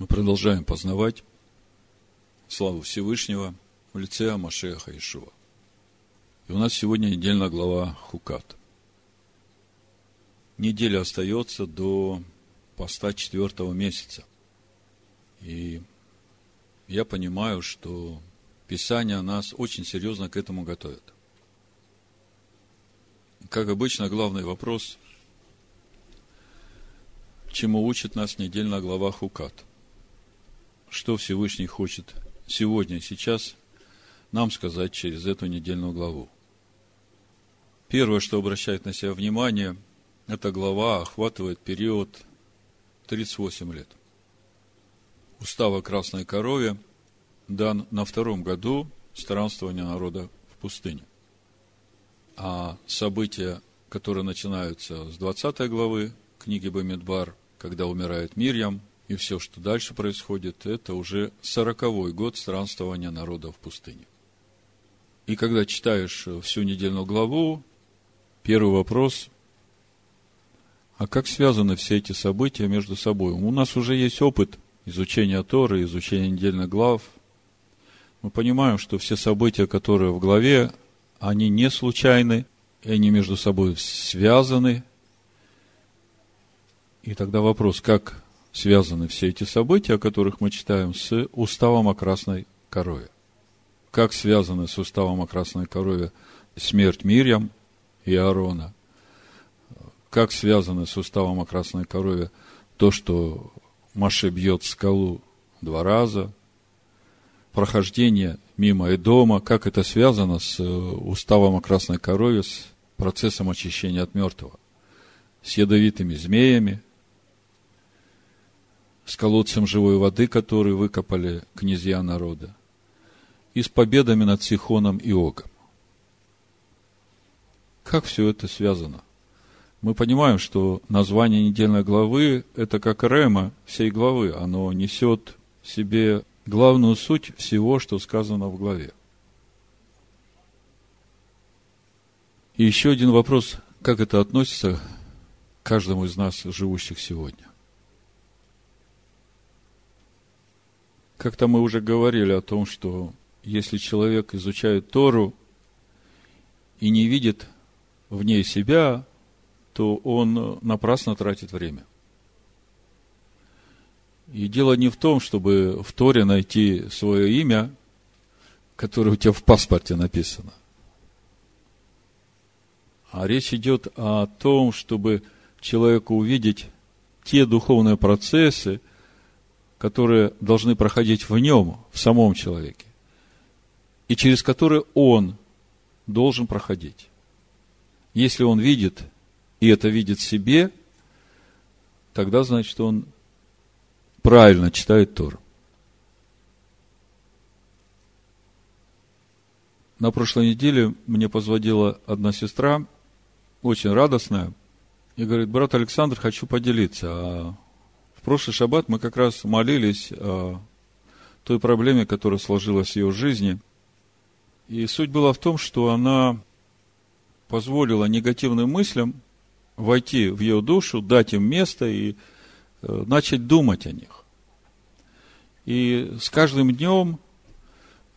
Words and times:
Мы 0.00 0.06
продолжаем 0.06 0.64
познавать 0.64 1.22
славу 2.48 2.80
Всевышнего 2.80 3.54
в 3.92 3.98
лице 3.98 4.30
Амашеха 4.30 4.96
Ишуа. 4.96 5.28
И 6.48 6.52
у 6.52 6.56
нас 6.56 6.72
сегодня 6.72 7.08
недельная 7.08 7.50
глава 7.50 7.98
Хукат. 8.04 8.56
Неделя 10.56 11.02
остается 11.02 11.66
до 11.66 12.22
поста 12.76 13.12
четвертого 13.12 13.74
месяца. 13.74 14.24
И 15.42 15.82
я 16.88 17.04
понимаю, 17.04 17.60
что 17.60 18.22
Писание 18.68 19.20
нас 19.20 19.52
очень 19.54 19.84
серьезно 19.84 20.30
к 20.30 20.38
этому 20.38 20.62
готовит. 20.62 21.02
Как 23.50 23.68
обычно, 23.68 24.08
главный 24.08 24.44
вопрос, 24.44 24.96
чему 27.52 27.84
учит 27.84 28.14
нас 28.14 28.38
недельная 28.38 28.80
глава 28.80 29.12
Хукат– 29.12 29.52
что 30.90 31.16
Всевышний 31.16 31.66
хочет 31.66 32.14
сегодня, 32.46 33.00
сейчас 33.00 33.54
нам 34.32 34.50
сказать 34.50 34.92
через 34.92 35.24
эту 35.26 35.46
недельную 35.46 35.92
главу. 35.92 36.28
Первое, 37.88 38.20
что 38.20 38.38
обращает 38.38 38.84
на 38.84 38.92
себя 38.92 39.14
внимание, 39.14 39.76
эта 40.26 40.52
глава 40.52 41.02
охватывает 41.02 41.58
период 41.58 42.20
38 43.06 43.72
лет. 43.72 43.88
Устава 45.40 45.80
Красной 45.80 46.24
Корове 46.24 46.76
дан 47.48 47.86
на 47.90 48.04
втором 48.04 48.42
году 48.42 48.88
странствования 49.14 49.84
народа 49.84 50.28
в 50.52 50.56
пустыне. 50.60 51.02
А 52.36 52.78
события, 52.86 53.60
которые 53.88 54.22
начинаются 54.22 55.10
с 55.10 55.16
20 55.16 55.68
главы 55.68 56.12
книги 56.38 56.68
Бамидбар, 56.68 57.34
когда 57.58 57.86
умирает 57.86 58.36
Мирьям, 58.36 58.80
и 59.10 59.16
все, 59.16 59.40
что 59.40 59.60
дальше 59.60 59.92
происходит, 59.92 60.66
это 60.66 60.94
уже 60.94 61.32
сороковой 61.42 62.12
год 62.12 62.36
странствования 62.36 63.10
народа 63.10 63.50
в 63.50 63.56
пустыне. 63.56 64.06
И 65.26 65.34
когда 65.34 65.66
читаешь 65.66 66.28
всю 66.42 66.62
недельную 66.62 67.04
главу, 67.04 67.60
первый 68.44 68.72
вопрос, 68.72 69.26
а 70.96 71.08
как 71.08 71.26
связаны 71.26 71.74
все 71.74 71.96
эти 71.96 72.12
события 72.12 72.68
между 72.68 72.94
собой? 72.94 73.32
У 73.32 73.50
нас 73.50 73.76
уже 73.76 73.96
есть 73.96 74.22
опыт 74.22 74.60
изучения 74.86 75.42
Торы, 75.42 75.82
изучения 75.82 76.28
недельных 76.28 76.68
глав. 76.68 77.02
Мы 78.22 78.30
понимаем, 78.30 78.78
что 78.78 78.96
все 78.98 79.16
события, 79.16 79.66
которые 79.66 80.12
в 80.12 80.20
главе, 80.20 80.70
они 81.18 81.48
не 81.48 81.68
случайны, 81.68 82.46
и 82.84 82.92
они 82.92 83.10
между 83.10 83.36
собой 83.36 83.76
связаны. 83.76 84.84
И 87.02 87.14
тогда 87.14 87.40
вопрос, 87.40 87.80
как 87.80 88.19
связаны 88.52 89.08
все 89.08 89.28
эти 89.28 89.44
события, 89.44 89.94
о 89.94 89.98
которых 89.98 90.40
мы 90.40 90.50
читаем, 90.50 90.94
с 90.94 91.28
уставом 91.32 91.88
о 91.88 91.94
красной 91.94 92.46
корове. 92.68 93.08
Как 93.90 94.12
связаны 94.12 94.68
с 94.68 94.78
уставом 94.78 95.20
о 95.20 95.26
красной 95.26 95.66
корове 95.66 96.12
смерть 96.56 97.04
Мирьям 97.04 97.50
и 98.04 98.14
Аарона? 98.14 98.72
Как 100.10 100.32
связаны 100.32 100.86
с 100.86 100.96
уставом 100.96 101.40
о 101.40 101.46
красной 101.46 101.84
корове 101.84 102.30
то, 102.76 102.90
что 102.90 103.52
Маше 103.94 104.30
бьет 104.30 104.64
скалу 104.64 105.20
два 105.60 105.82
раза, 105.82 106.32
прохождение 107.52 108.38
мимо 108.56 108.94
Эдома, 108.94 109.40
как 109.40 109.66
это 109.66 109.82
связано 109.82 110.38
с 110.38 110.60
уставом 110.60 111.56
о 111.56 111.60
красной 111.60 111.98
корове, 111.98 112.42
с 112.42 112.66
процессом 112.96 113.50
очищения 113.50 114.02
от 114.02 114.14
мертвого, 114.14 114.58
с 115.42 115.56
ядовитыми 115.56 116.14
змеями– 116.14 116.80
с 119.10 119.16
колодцем 119.16 119.66
живой 119.66 119.96
воды, 119.96 120.28
который 120.28 120.72
выкопали 120.72 121.42
князья 121.56 122.00
народа, 122.00 122.54
и 123.54 123.62
с 123.62 123.68
победами 123.68 124.22
над 124.22 124.40
Сихоном 124.40 124.98
и 124.98 125.10
Огом. 125.10 125.50
Как 127.82 128.04
все 128.04 128.28
это 128.28 128.46
связано? 128.46 129.02
Мы 129.82 129.94
понимаем, 129.94 130.38
что 130.38 130.80
название 130.88 131.42
недельной 131.42 131.82
главы– 131.82 132.44
это 132.54 132.78
как 132.78 133.02
рема 133.02 133.50
всей 133.66 133.90
главы. 133.90 134.32
Оно 134.32 134.72
несет 134.72 135.36
в 135.62 135.68
себе 135.68 136.22
главную 136.46 136.94
суть 136.94 137.32
всего, 137.36 137.80
что 137.80 137.98
сказано 137.98 138.46
в 138.46 138.58
главе. 138.58 138.92
И 142.56 142.64
еще 142.64 142.92
один 142.92 143.10
вопрос, 143.10 143.56
как 143.82 143.98
это 143.98 144.20
относится 144.20 144.80
к 145.64 145.66
каждому 145.66 146.04
из 146.04 146.16
нас, 146.16 146.44
живущих 146.44 147.00
сегодня. 147.00 147.49
Как-то 151.20 151.48
мы 151.48 151.60
уже 151.60 151.82
говорили 151.82 152.32
о 152.32 152.40
том, 152.40 152.64
что 152.64 153.12
если 153.44 153.76
человек 153.76 154.32
изучает 154.32 154.90
Тору 154.90 155.34
и 156.78 156.88
не 156.88 157.08
видит 157.08 157.46
в 158.08 158.22
ней 158.22 158.42
себя, 158.42 159.04
то 159.74 159.96
он 159.96 160.58
напрасно 160.62 161.14
тратит 161.14 161.52
время. 161.52 161.84
И 164.32 164.48
дело 164.48 164.72
не 164.72 164.88
в 164.88 164.96
том, 164.96 165.20
чтобы 165.20 165.82
в 165.82 165.92
Торе 165.92 166.24
найти 166.24 166.88
свое 166.88 167.30
имя, 167.38 167.70
которое 168.74 169.10
у 169.10 169.16
тебя 169.16 169.32
в 169.32 169.44
паспорте 169.44 169.96
написано. 169.96 170.54
А 173.10 173.26
речь 173.26 173.52
идет 173.52 173.88
о 173.94 174.26
том, 174.26 174.72
чтобы 174.72 175.22
человеку 175.60 176.14
увидеть 176.14 176.68
те 177.24 177.44
духовные 177.44 177.98
процессы, 177.98 178.80
которые 179.80 180.34
должны 180.40 180.76
проходить 180.76 181.30
в 181.30 181.38
нем, 181.38 181.78
в 181.90 181.98
самом 181.98 182.34
человеке, 182.34 182.84
и 184.08 184.14
через 184.14 184.42
которые 184.42 184.84
он 184.92 185.38
должен 186.06 186.46
проходить. 186.46 187.08
Если 188.12 188.44
он 188.44 188.60
видит, 188.60 189.02
и 189.58 189.68
это 189.68 189.88
видит 189.88 190.20
себе, 190.20 190.70
тогда 192.12 192.42
значит 192.42 192.78
он 192.78 193.06
правильно 194.20 194.70
читает 194.70 195.14
Тору. 195.14 195.40
На 199.98 200.10
прошлой 200.10 200.50
неделе 200.50 200.94
мне 201.06 201.30
позвонила 201.30 201.98
одна 202.04 202.32
сестра, 202.32 202.84
очень 203.62 203.94
радостная, 203.94 204.52
и 205.16 205.24
говорит, 205.24 205.48
брат 205.48 205.74
Александр, 205.74 206.20
хочу 206.20 206.46
поделиться. 206.46 207.06
А 207.10 207.54
в 208.20 208.22
прошлый 208.22 208.52
шаббат 208.52 208.90
мы 208.90 208.98
как 208.98 209.16
раз 209.16 209.44
молились 209.44 210.12
о 210.12 210.60
той 211.44 211.58
проблеме, 211.58 212.04
которая 212.04 212.38
сложилась 212.38 212.90
в 212.90 212.96
ее 212.96 213.10
жизни. 213.12 213.58
И 214.68 214.86
суть 214.86 215.08
была 215.08 215.32
в 215.32 215.38
том, 215.38 215.56
что 215.56 215.88
она 215.88 216.38
позволила 217.48 218.04
негативным 218.04 218.70
мыслям 218.70 219.14
войти 219.76 220.28
в 220.28 220.40
ее 220.40 220.60
душу, 220.60 221.00
дать 221.00 221.32
им 221.32 221.44
место 221.44 221.86
и 221.86 222.14
э, 222.82 223.04
начать 223.06 223.46
думать 223.46 223.86
о 223.86 223.92
них. 223.92 224.24
И 225.64 226.14
с 226.20 226.28
каждым 226.28 226.72
днем 226.72 227.18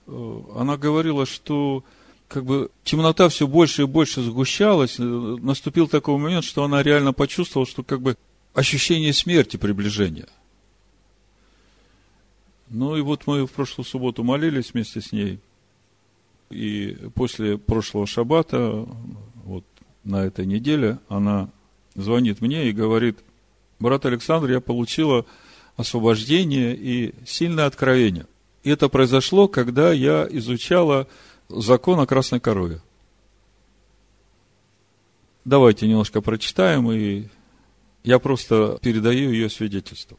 э, 0.05 0.41
она 0.55 0.75
говорила, 0.75 1.25
что 1.25 1.85
как 2.27 2.43
бы 2.43 2.69
темнота 2.83 3.29
все 3.29 3.47
больше 3.47 3.83
и 3.83 3.85
больше 3.85 4.21
сгущалась. 4.21 4.95
Наступил 4.97 5.87
такой 5.87 6.17
момент, 6.17 6.43
что 6.43 6.65
она 6.65 6.83
реально 6.83 7.13
почувствовала, 7.13 7.65
что 7.65 7.83
как 7.83 8.01
бы 8.01 8.17
ощущение 8.53 9.13
смерти, 9.13 9.57
приближения. 9.57 10.27
Ну 12.69 12.95
и 12.95 13.01
вот 13.01 13.27
мы 13.27 13.45
в 13.45 13.51
прошлую 13.51 13.85
субботу 13.85 14.23
молились 14.23 14.73
вместе 14.73 15.01
с 15.01 15.11
ней. 15.11 15.39
И 16.49 16.97
после 17.15 17.57
прошлого 17.57 18.07
шаббата, 18.07 18.87
вот 19.43 19.65
на 20.03 20.25
этой 20.25 20.45
неделе, 20.45 20.99
она 21.07 21.49
звонит 21.95 22.41
мне 22.41 22.69
и 22.69 22.73
говорит, 22.73 23.19
брат 23.79 24.05
Александр, 24.05 24.51
я 24.51 24.61
получила 24.61 25.25
освобождение 25.75 26.75
и 26.75 27.13
сильное 27.25 27.65
откровение. 27.65 28.27
И 28.63 28.69
это 28.69 28.89
произошло, 28.89 29.47
когда 29.47 29.91
я 29.91 30.27
изучала 30.29 31.07
закон 31.49 31.99
о 31.99 32.05
красной 32.05 32.39
корове. 32.39 32.81
Давайте 35.45 35.87
немножко 35.87 36.21
прочитаем 36.21 36.89
и 36.91 37.27
я 38.03 38.19
просто 38.19 38.77
передаю 38.81 39.31
ее 39.31 39.49
свидетельство. 39.49 40.17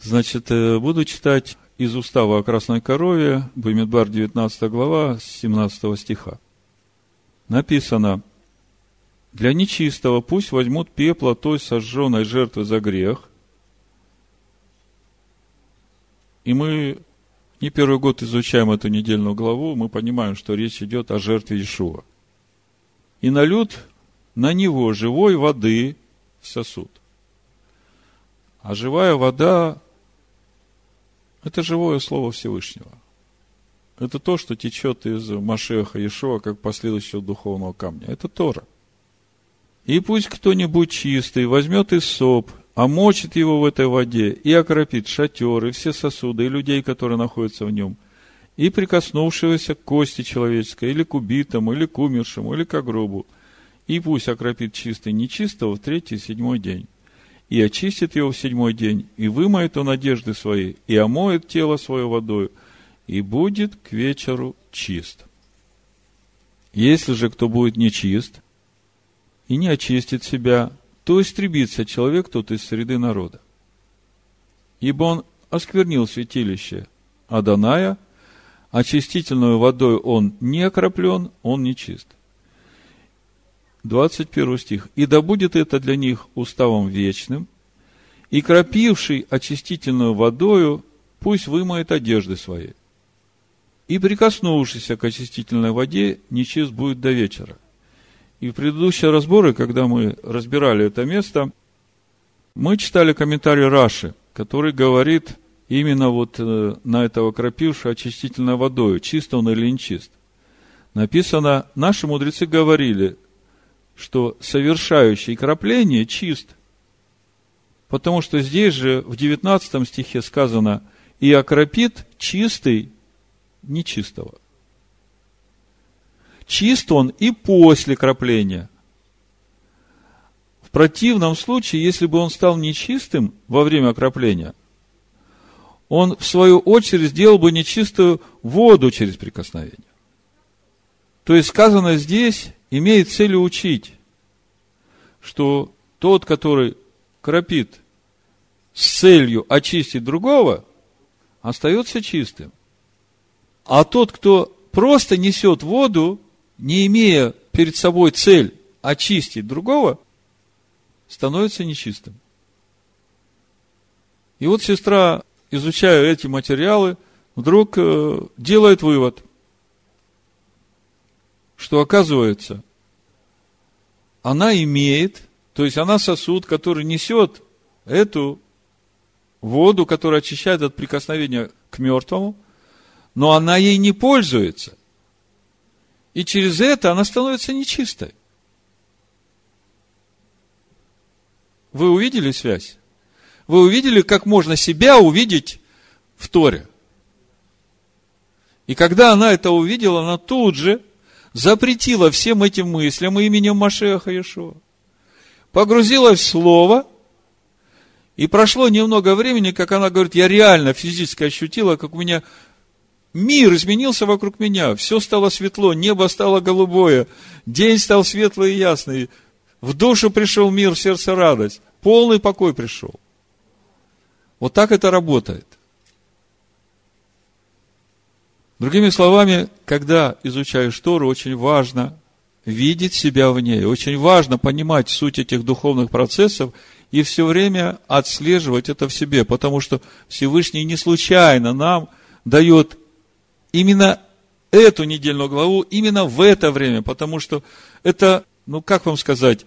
Значит, 0.00 0.50
э, 0.50 0.78
буду 0.78 1.04
читать 1.04 1.56
из 1.78 1.94
устава 1.96 2.38
о 2.38 2.42
красной 2.42 2.80
корове, 2.80 3.48
Бамидбар 3.54 4.08
19 4.08 4.62
глава, 4.70 5.18
17 5.20 5.96
стиха. 5.98 6.38
Написано, 7.48 8.22
для 9.32 9.52
нечистого 9.52 10.20
пусть 10.20 10.52
возьмут 10.52 10.90
пепла 10.90 11.34
той 11.34 11.58
сожженной 11.58 12.24
жертвы 12.24 12.64
за 12.64 12.80
грех. 12.80 13.28
И 16.44 16.54
мы 16.54 16.98
не 17.60 17.70
первый 17.70 17.98
год 17.98 18.22
изучаем 18.22 18.70
эту 18.70 18.88
недельную 18.88 19.34
главу, 19.34 19.76
мы 19.76 19.88
понимаем, 19.88 20.34
что 20.34 20.54
речь 20.54 20.82
идет 20.82 21.10
о 21.10 21.18
жертве 21.18 21.60
Ишуа. 21.60 22.02
И 23.20 23.30
нальют 23.30 23.86
на 24.34 24.52
него 24.52 24.92
живой 24.92 25.36
воды 25.36 25.96
в 26.42 26.46
сосуд. 26.46 26.90
А 28.60 28.74
живая 28.74 29.14
вода 29.14 29.78
Это 31.42 31.62
живое 31.62 31.98
слово 31.98 32.30
Всевышнего. 32.30 32.86
Это 33.98 34.18
то, 34.18 34.36
что 34.36 34.54
течет 34.54 35.06
из 35.06 35.28
Машеха 35.28 35.98
Иешуа, 35.98 36.38
как 36.38 36.60
последующего 36.60 37.20
духовного 37.20 37.72
камня. 37.72 38.06
Это 38.06 38.28
Тора. 38.28 38.64
И 39.84 39.98
пусть 40.00 40.28
кто-нибудь 40.28 40.90
чистый 40.90 41.46
возьмет 41.46 41.92
из 41.92 42.04
соп, 42.04 42.50
омочит 42.74 43.36
его 43.36 43.60
в 43.60 43.64
этой 43.64 43.86
воде 43.86 44.30
и 44.30 44.52
окропит 44.52 45.08
шатер, 45.08 45.66
и 45.66 45.70
все 45.72 45.92
сосуды, 45.92 46.46
и 46.46 46.48
людей, 46.48 46.82
которые 46.82 47.18
находятся 47.18 47.66
в 47.66 47.70
нем, 47.70 47.96
и 48.56 48.70
прикоснувшегося 48.70 49.74
к 49.74 49.82
кости 49.82 50.22
человеческой, 50.22 50.90
или 50.92 51.02
к 51.02 51.14
убитому, 51.14 51.72
или 51.72 51.86
к 51.86 51.98
умершему, 51.98 52.54
или 52.54 52.64
к 52.64 52.80
гробу, 52.82 53.26
и 53.86 54.00
пусть 54.00 54.28
окропит 54.28 54.72
чистый 54.72 55.12
нечистого 55.12 55.74
в 55.74 55.80
третий 55.80 56.16
и 56.16 56.18
седьмой 56.18 56.58
день. 56.58 56.86
И 57.48 57.60
очистит 57.60 58.16
его 58.16 58.30
в 58.32 58.36
седьмой 58.36 58.72
день, 58.72 59.06
и 59.16 59.28
вымоет 59.28 59.76
он 59.76 59.88
одежды 59.88 60.32
свои, 60.32 60.74
и 60.86 60.96
омоет 60.96 61.48
тело 61.48 61.76
свое 61.76 62.06
водою, 62.06 62.50
и 63.06 63.20
будет 63.20 63.76
к 63.76 63.92
вечеру 63.92 64.56
чист. 64.70 65.26
Если 66.72 67.12
же 67.12 67.28
кто 67.28 67.48
будет 67.48 67.76
нечист 67.76 68.40
и 69.48 69.56
не 69.56 69.68
очистит 69.68 70.24
себя, 70.24 70.72
то 71.04 71.20
истребится 71.20 71.84
человек 71.84 72.30
тот 72.30 72.50
из 72.50 72.62
среды 72.62 72.96
народа. 72.96 73.40
Ибо 74.80 75.04
он 75.04 75.24
осквернил 75.50 76.06
святилище 76.06 76.86
Аданая, 77.28 77.98
очистительную 78.70 79.58
водой 79.58 79.96
он 79.96 80.34
не 80.40 80.62
окроплен, 80.62 81.30
он 81.42 81.62
нечист. 81.62 82.06
21 83.84 84.58
стих. 84.58 84.88
«И 84.96 85.06
да 85.06 85.20
будет 85.22 85.56
это 85.56 85.80
для 85.80 85.96
них 85.96 86.28
уставом 86.34 86.88
вечным, 86.88 87.48
и 88.30 88.40
кропивший 88.40 89.26
очистительную 89.28 90.14
водою, 90.14 90.84
пусть 91.20 91.46
вымоет 91.46 91.92
одежды 91.92 92.36
свои. 92.36 92.68
И 93.88 93.98
прикоснувшийся 93.98 94.96
к 94.96 95.04
очистительной 95.04 95.72
воде, 95.72 96.20
нечист 96.30 96.72
будет 96.72 97.00
до 97.00 97.10
вечера». 97.10 97.58
И 98.40 98.50
в 98.50 98.54
предыдущие 98.54 99.12
разборы, 99.12 99.54
когда 99.54 99.86
мы 99.86 100.16
разбирали 100.24 100.86
это 100.86 101.04
место, 101.04 101.52
мы 102.56 102.76
читали 102.76 103.12
комментарий 103.12 103.68
Раши, 103.68 104.14
который 104.32 104.72
говорит 104.72 105.38
именно 105.68 106.10
вот 106.10 106.36
э, 106.38 106.74
на 106.82 107.04
этого 107.04 107.30
кропившего 107.30 107.92
очистительной 107.92 108.56
водой, 108.56 108.98
чист 108.98 109.32
он 109.32 109.48
или 109.48 109.70
нечист. 109.70 110.10
Написано, 110.92 111.66
наши 111.76 112.08
мудрецы 112.08 112.46
говорили, 112.46 113.16
что 113.96 114.36
совершающий 114.40 115.36
крапление 115.36 116.06
чист. 116.06 116.56
Потому 117.88 118.22
что 118.22 118.40
здесь 118.40 118.74
же 118.74 119.02
в 119.02 119.16
19 119.16 119.88
стихе 119.88 120.22
сказано, 120.22 120.82
и 121.20 121.32
окропит 121.32 122.06
чистый 122.18 122.90
нечистого 123.62 124.38
чист 126.52 126.92
он 126.92 127.08
и 127.08 127.30
после 127.30 127.96
кропления. 127.96 128.68
В 130.60 130.70
противном 130.70 131.34
случае, 131.34 131.82
если 131.82 132.06
бы 132.06 132.18
он 132.18 132.30
стал 132.30 132.56
нечистым 132.56 133.34
во 133.48 133.64
время 133.64 133.88
окропления, 133.88 134.54
он, 135.88 136.16
в 136.16 136.24
свою 136.24 136.58
очередь, 136.58 137.10
сделал 137.10 137.38
бы 137.38 137.52
нечистую 137.52 138.20
воду 138.42 138.90
через 138.90 139.16
прикосновение. 139.16 139.91
То 141.24 141.34
есть, 141.34 141.48
сказано 141.48 141.96
здесь, 141.96 142.52
имеет 142.70 143.10
целью 143.10 143.42
учить, 143.42 143.92
что 145.20 145.72
тот, 145.98 146.24
который 146.24 146.76
кропит 147.20 147.80
с 148.74 149.00
целью 149.00 149.46
очистить 149.48 150.02
другого, 150.02 150.64
остается 151.42 152.02
чистым. 152.02 152.52
А 153.64 153.84
тот, 153.84 154.10
кто 154.10 154.56
просто 154.72 155.16
несет 155.16 155.62
воду, 155.62 156.18
не 156.58 156.86
имея 156.86 157.34
перед 157.52 157.76
собой 157.76 158.10
цель 158.10 158.54
очистить 158.80 159.46
другого, 159.46 159.98
становится 161.08 161.64
нечистым. 161.64 162.14
И 164.38 164.46
вот 164.46 164.62
сестра, 164.62 165.22
изучая 165.50 166.04
эти 166.10 166.26
материалы, 166.26 166.96
вдруг 167.36 167.74
э, 167.76 168.20
делает 168.36 168.82
вывод, 168.82 169.22
что 171.62 171.80
оказывается, 171.80 172.64
она 174.24 174.52
имеет, 174.64 175.22
то 175.54 175.64
есть 175.64 175.78
она 175.78 176.00
сосуд, 176.00 176.44
который 176.44 176.82
несет 176.82 177.40
эту 177.84 178.40
воду, 179.40 179.86
которая 179.86 180.18
очищает 180.18 180.60
от 180.62 180.74
прикосновения 180.74 181.52
к 181.70 181.78
мертвому, 181.78 182.34
но 183.14 183.30
она 183.30 183.58
ей 183.58 183.76
не 183.76 183.92
пользуется. 183.92 184.76
И 186.14 186.24
через 186.24 186.60
это 186.60 186.90
она 186.90 187.04
становится 187.04 187.52
нечистой. 187.52 188.12
Вы 191.72 191.90
увидели 191.90 192.32
связь? 192.32 192.76
Вы 193.46 193.60
увидели, 193.60 194.02
как 194.02 194.26
можно 194.26 194.56
себя 194.56 194.98
увидеть 194.98 195.60
в 196.16 196.28
Торе? 196.28 196.66
И 198.66 198.74
когда 198.74 199.12
она 199.12 199.32
это 199.32 199.52
увидела, 199.52 200.02
она 200.02 200.18
тут 200.18 200.56
же 200.56 200.82
запретила 201.32 202.10
всем 202.10 202.42
этим 202.42 202.70
мыслям 202.70 203.18
именем 203.18 203.56
Машеха 203.56 204.10
Иешуа. 204.10 204.54
Погрузилась 205.52 206.20
в 206.20 206.26
Слово, 206.26 206.86
и 208.16 208.26
прошло 208.26 208.68
немного 208.68 209.14
времени, 209.14 209.50
как 209.52 209.72
она 209.72 209.90
говорит, 209.90 210.14
я 210.14 210.28
реально 210.28 210.72
физически 210.72 211.24
ощутила, 211.24 211.76
как 211.76 211.94
у 211.94 211.98
меня 211.98 212.22
Мир 213.12 213.52
изменился 213.54 214.06
вокруг 214.06 214.38
меня, 214.38 214.74
все 214.74 214.98
стало 214.98 215.28
светло, 215.28 215.74
небо 215.74 216.08
стало 216.08 216.40
голубое, 216.40 217.06
день 217.44 217.78
стал 217.78 218.04
светлый 218.04 218.54
и 218.54 218.58
ясный, 218.58 219.10
в 219.60 219.74
душу 219.74 220.10
пришел 220.10 220.50
мир, 220.50 220.74
в 220.74 220.78
сердце 220.78 221.14
радость, 221.14 221.60
полный 221.82 222.18
покой 222.18 222.54
пришел. 222.54 222.94
Вот 224.40 224.54
так 224.54 224.72
это 224.72 224.90
работает. 224.90 225.46
Другими 228.62 228.90
словами, 228.90 229.48
когда 229.64 230.14
изучаешь 230.22 230.78
Тору, 230.78 231.08
очень 231.08 231.36
важно 231.36 231.98
видеть 232.44 232.94
себя 232.94 233.32
в 233.32 233.40
ней. 233.40 233.64
Очень 233.64 233.98
важно 233.98 234.38
понимать 234.38 234.88
суть 234.88 235.18
этих 235.18 235.44
духовных 235.44 235.90
процессов 235.90 236.52
и 236.92 237.02
все 237.02 237.26
время 237.26 237.80
отслеживать 237.88 238.68
это 238.68 238.88
в 238.88 238.94
себе, 238.94 239.24
потому 239.24 239.58
что 239.58 239.80
Всевышний 240.06 240.62
не 240.62 240.76
случайно 240.76 241.52
нам 241.52 241.88
дает 242.24 242.78
именно 243.50 243.98
эту 244.52 244.84
недельную 244.84 245.28
главу 245.28 245.62
именно 245.62 246.04
в 246.04 246.20
это 246.20 246.52
время, 246.52 246.82
потому 246.82 247.18
что 247.18 247.42
это, 247.82 248.24
ну 248.46 248.62
как 248.62 248.86
вам 248.86 248.96
сказать, 248.96 249.44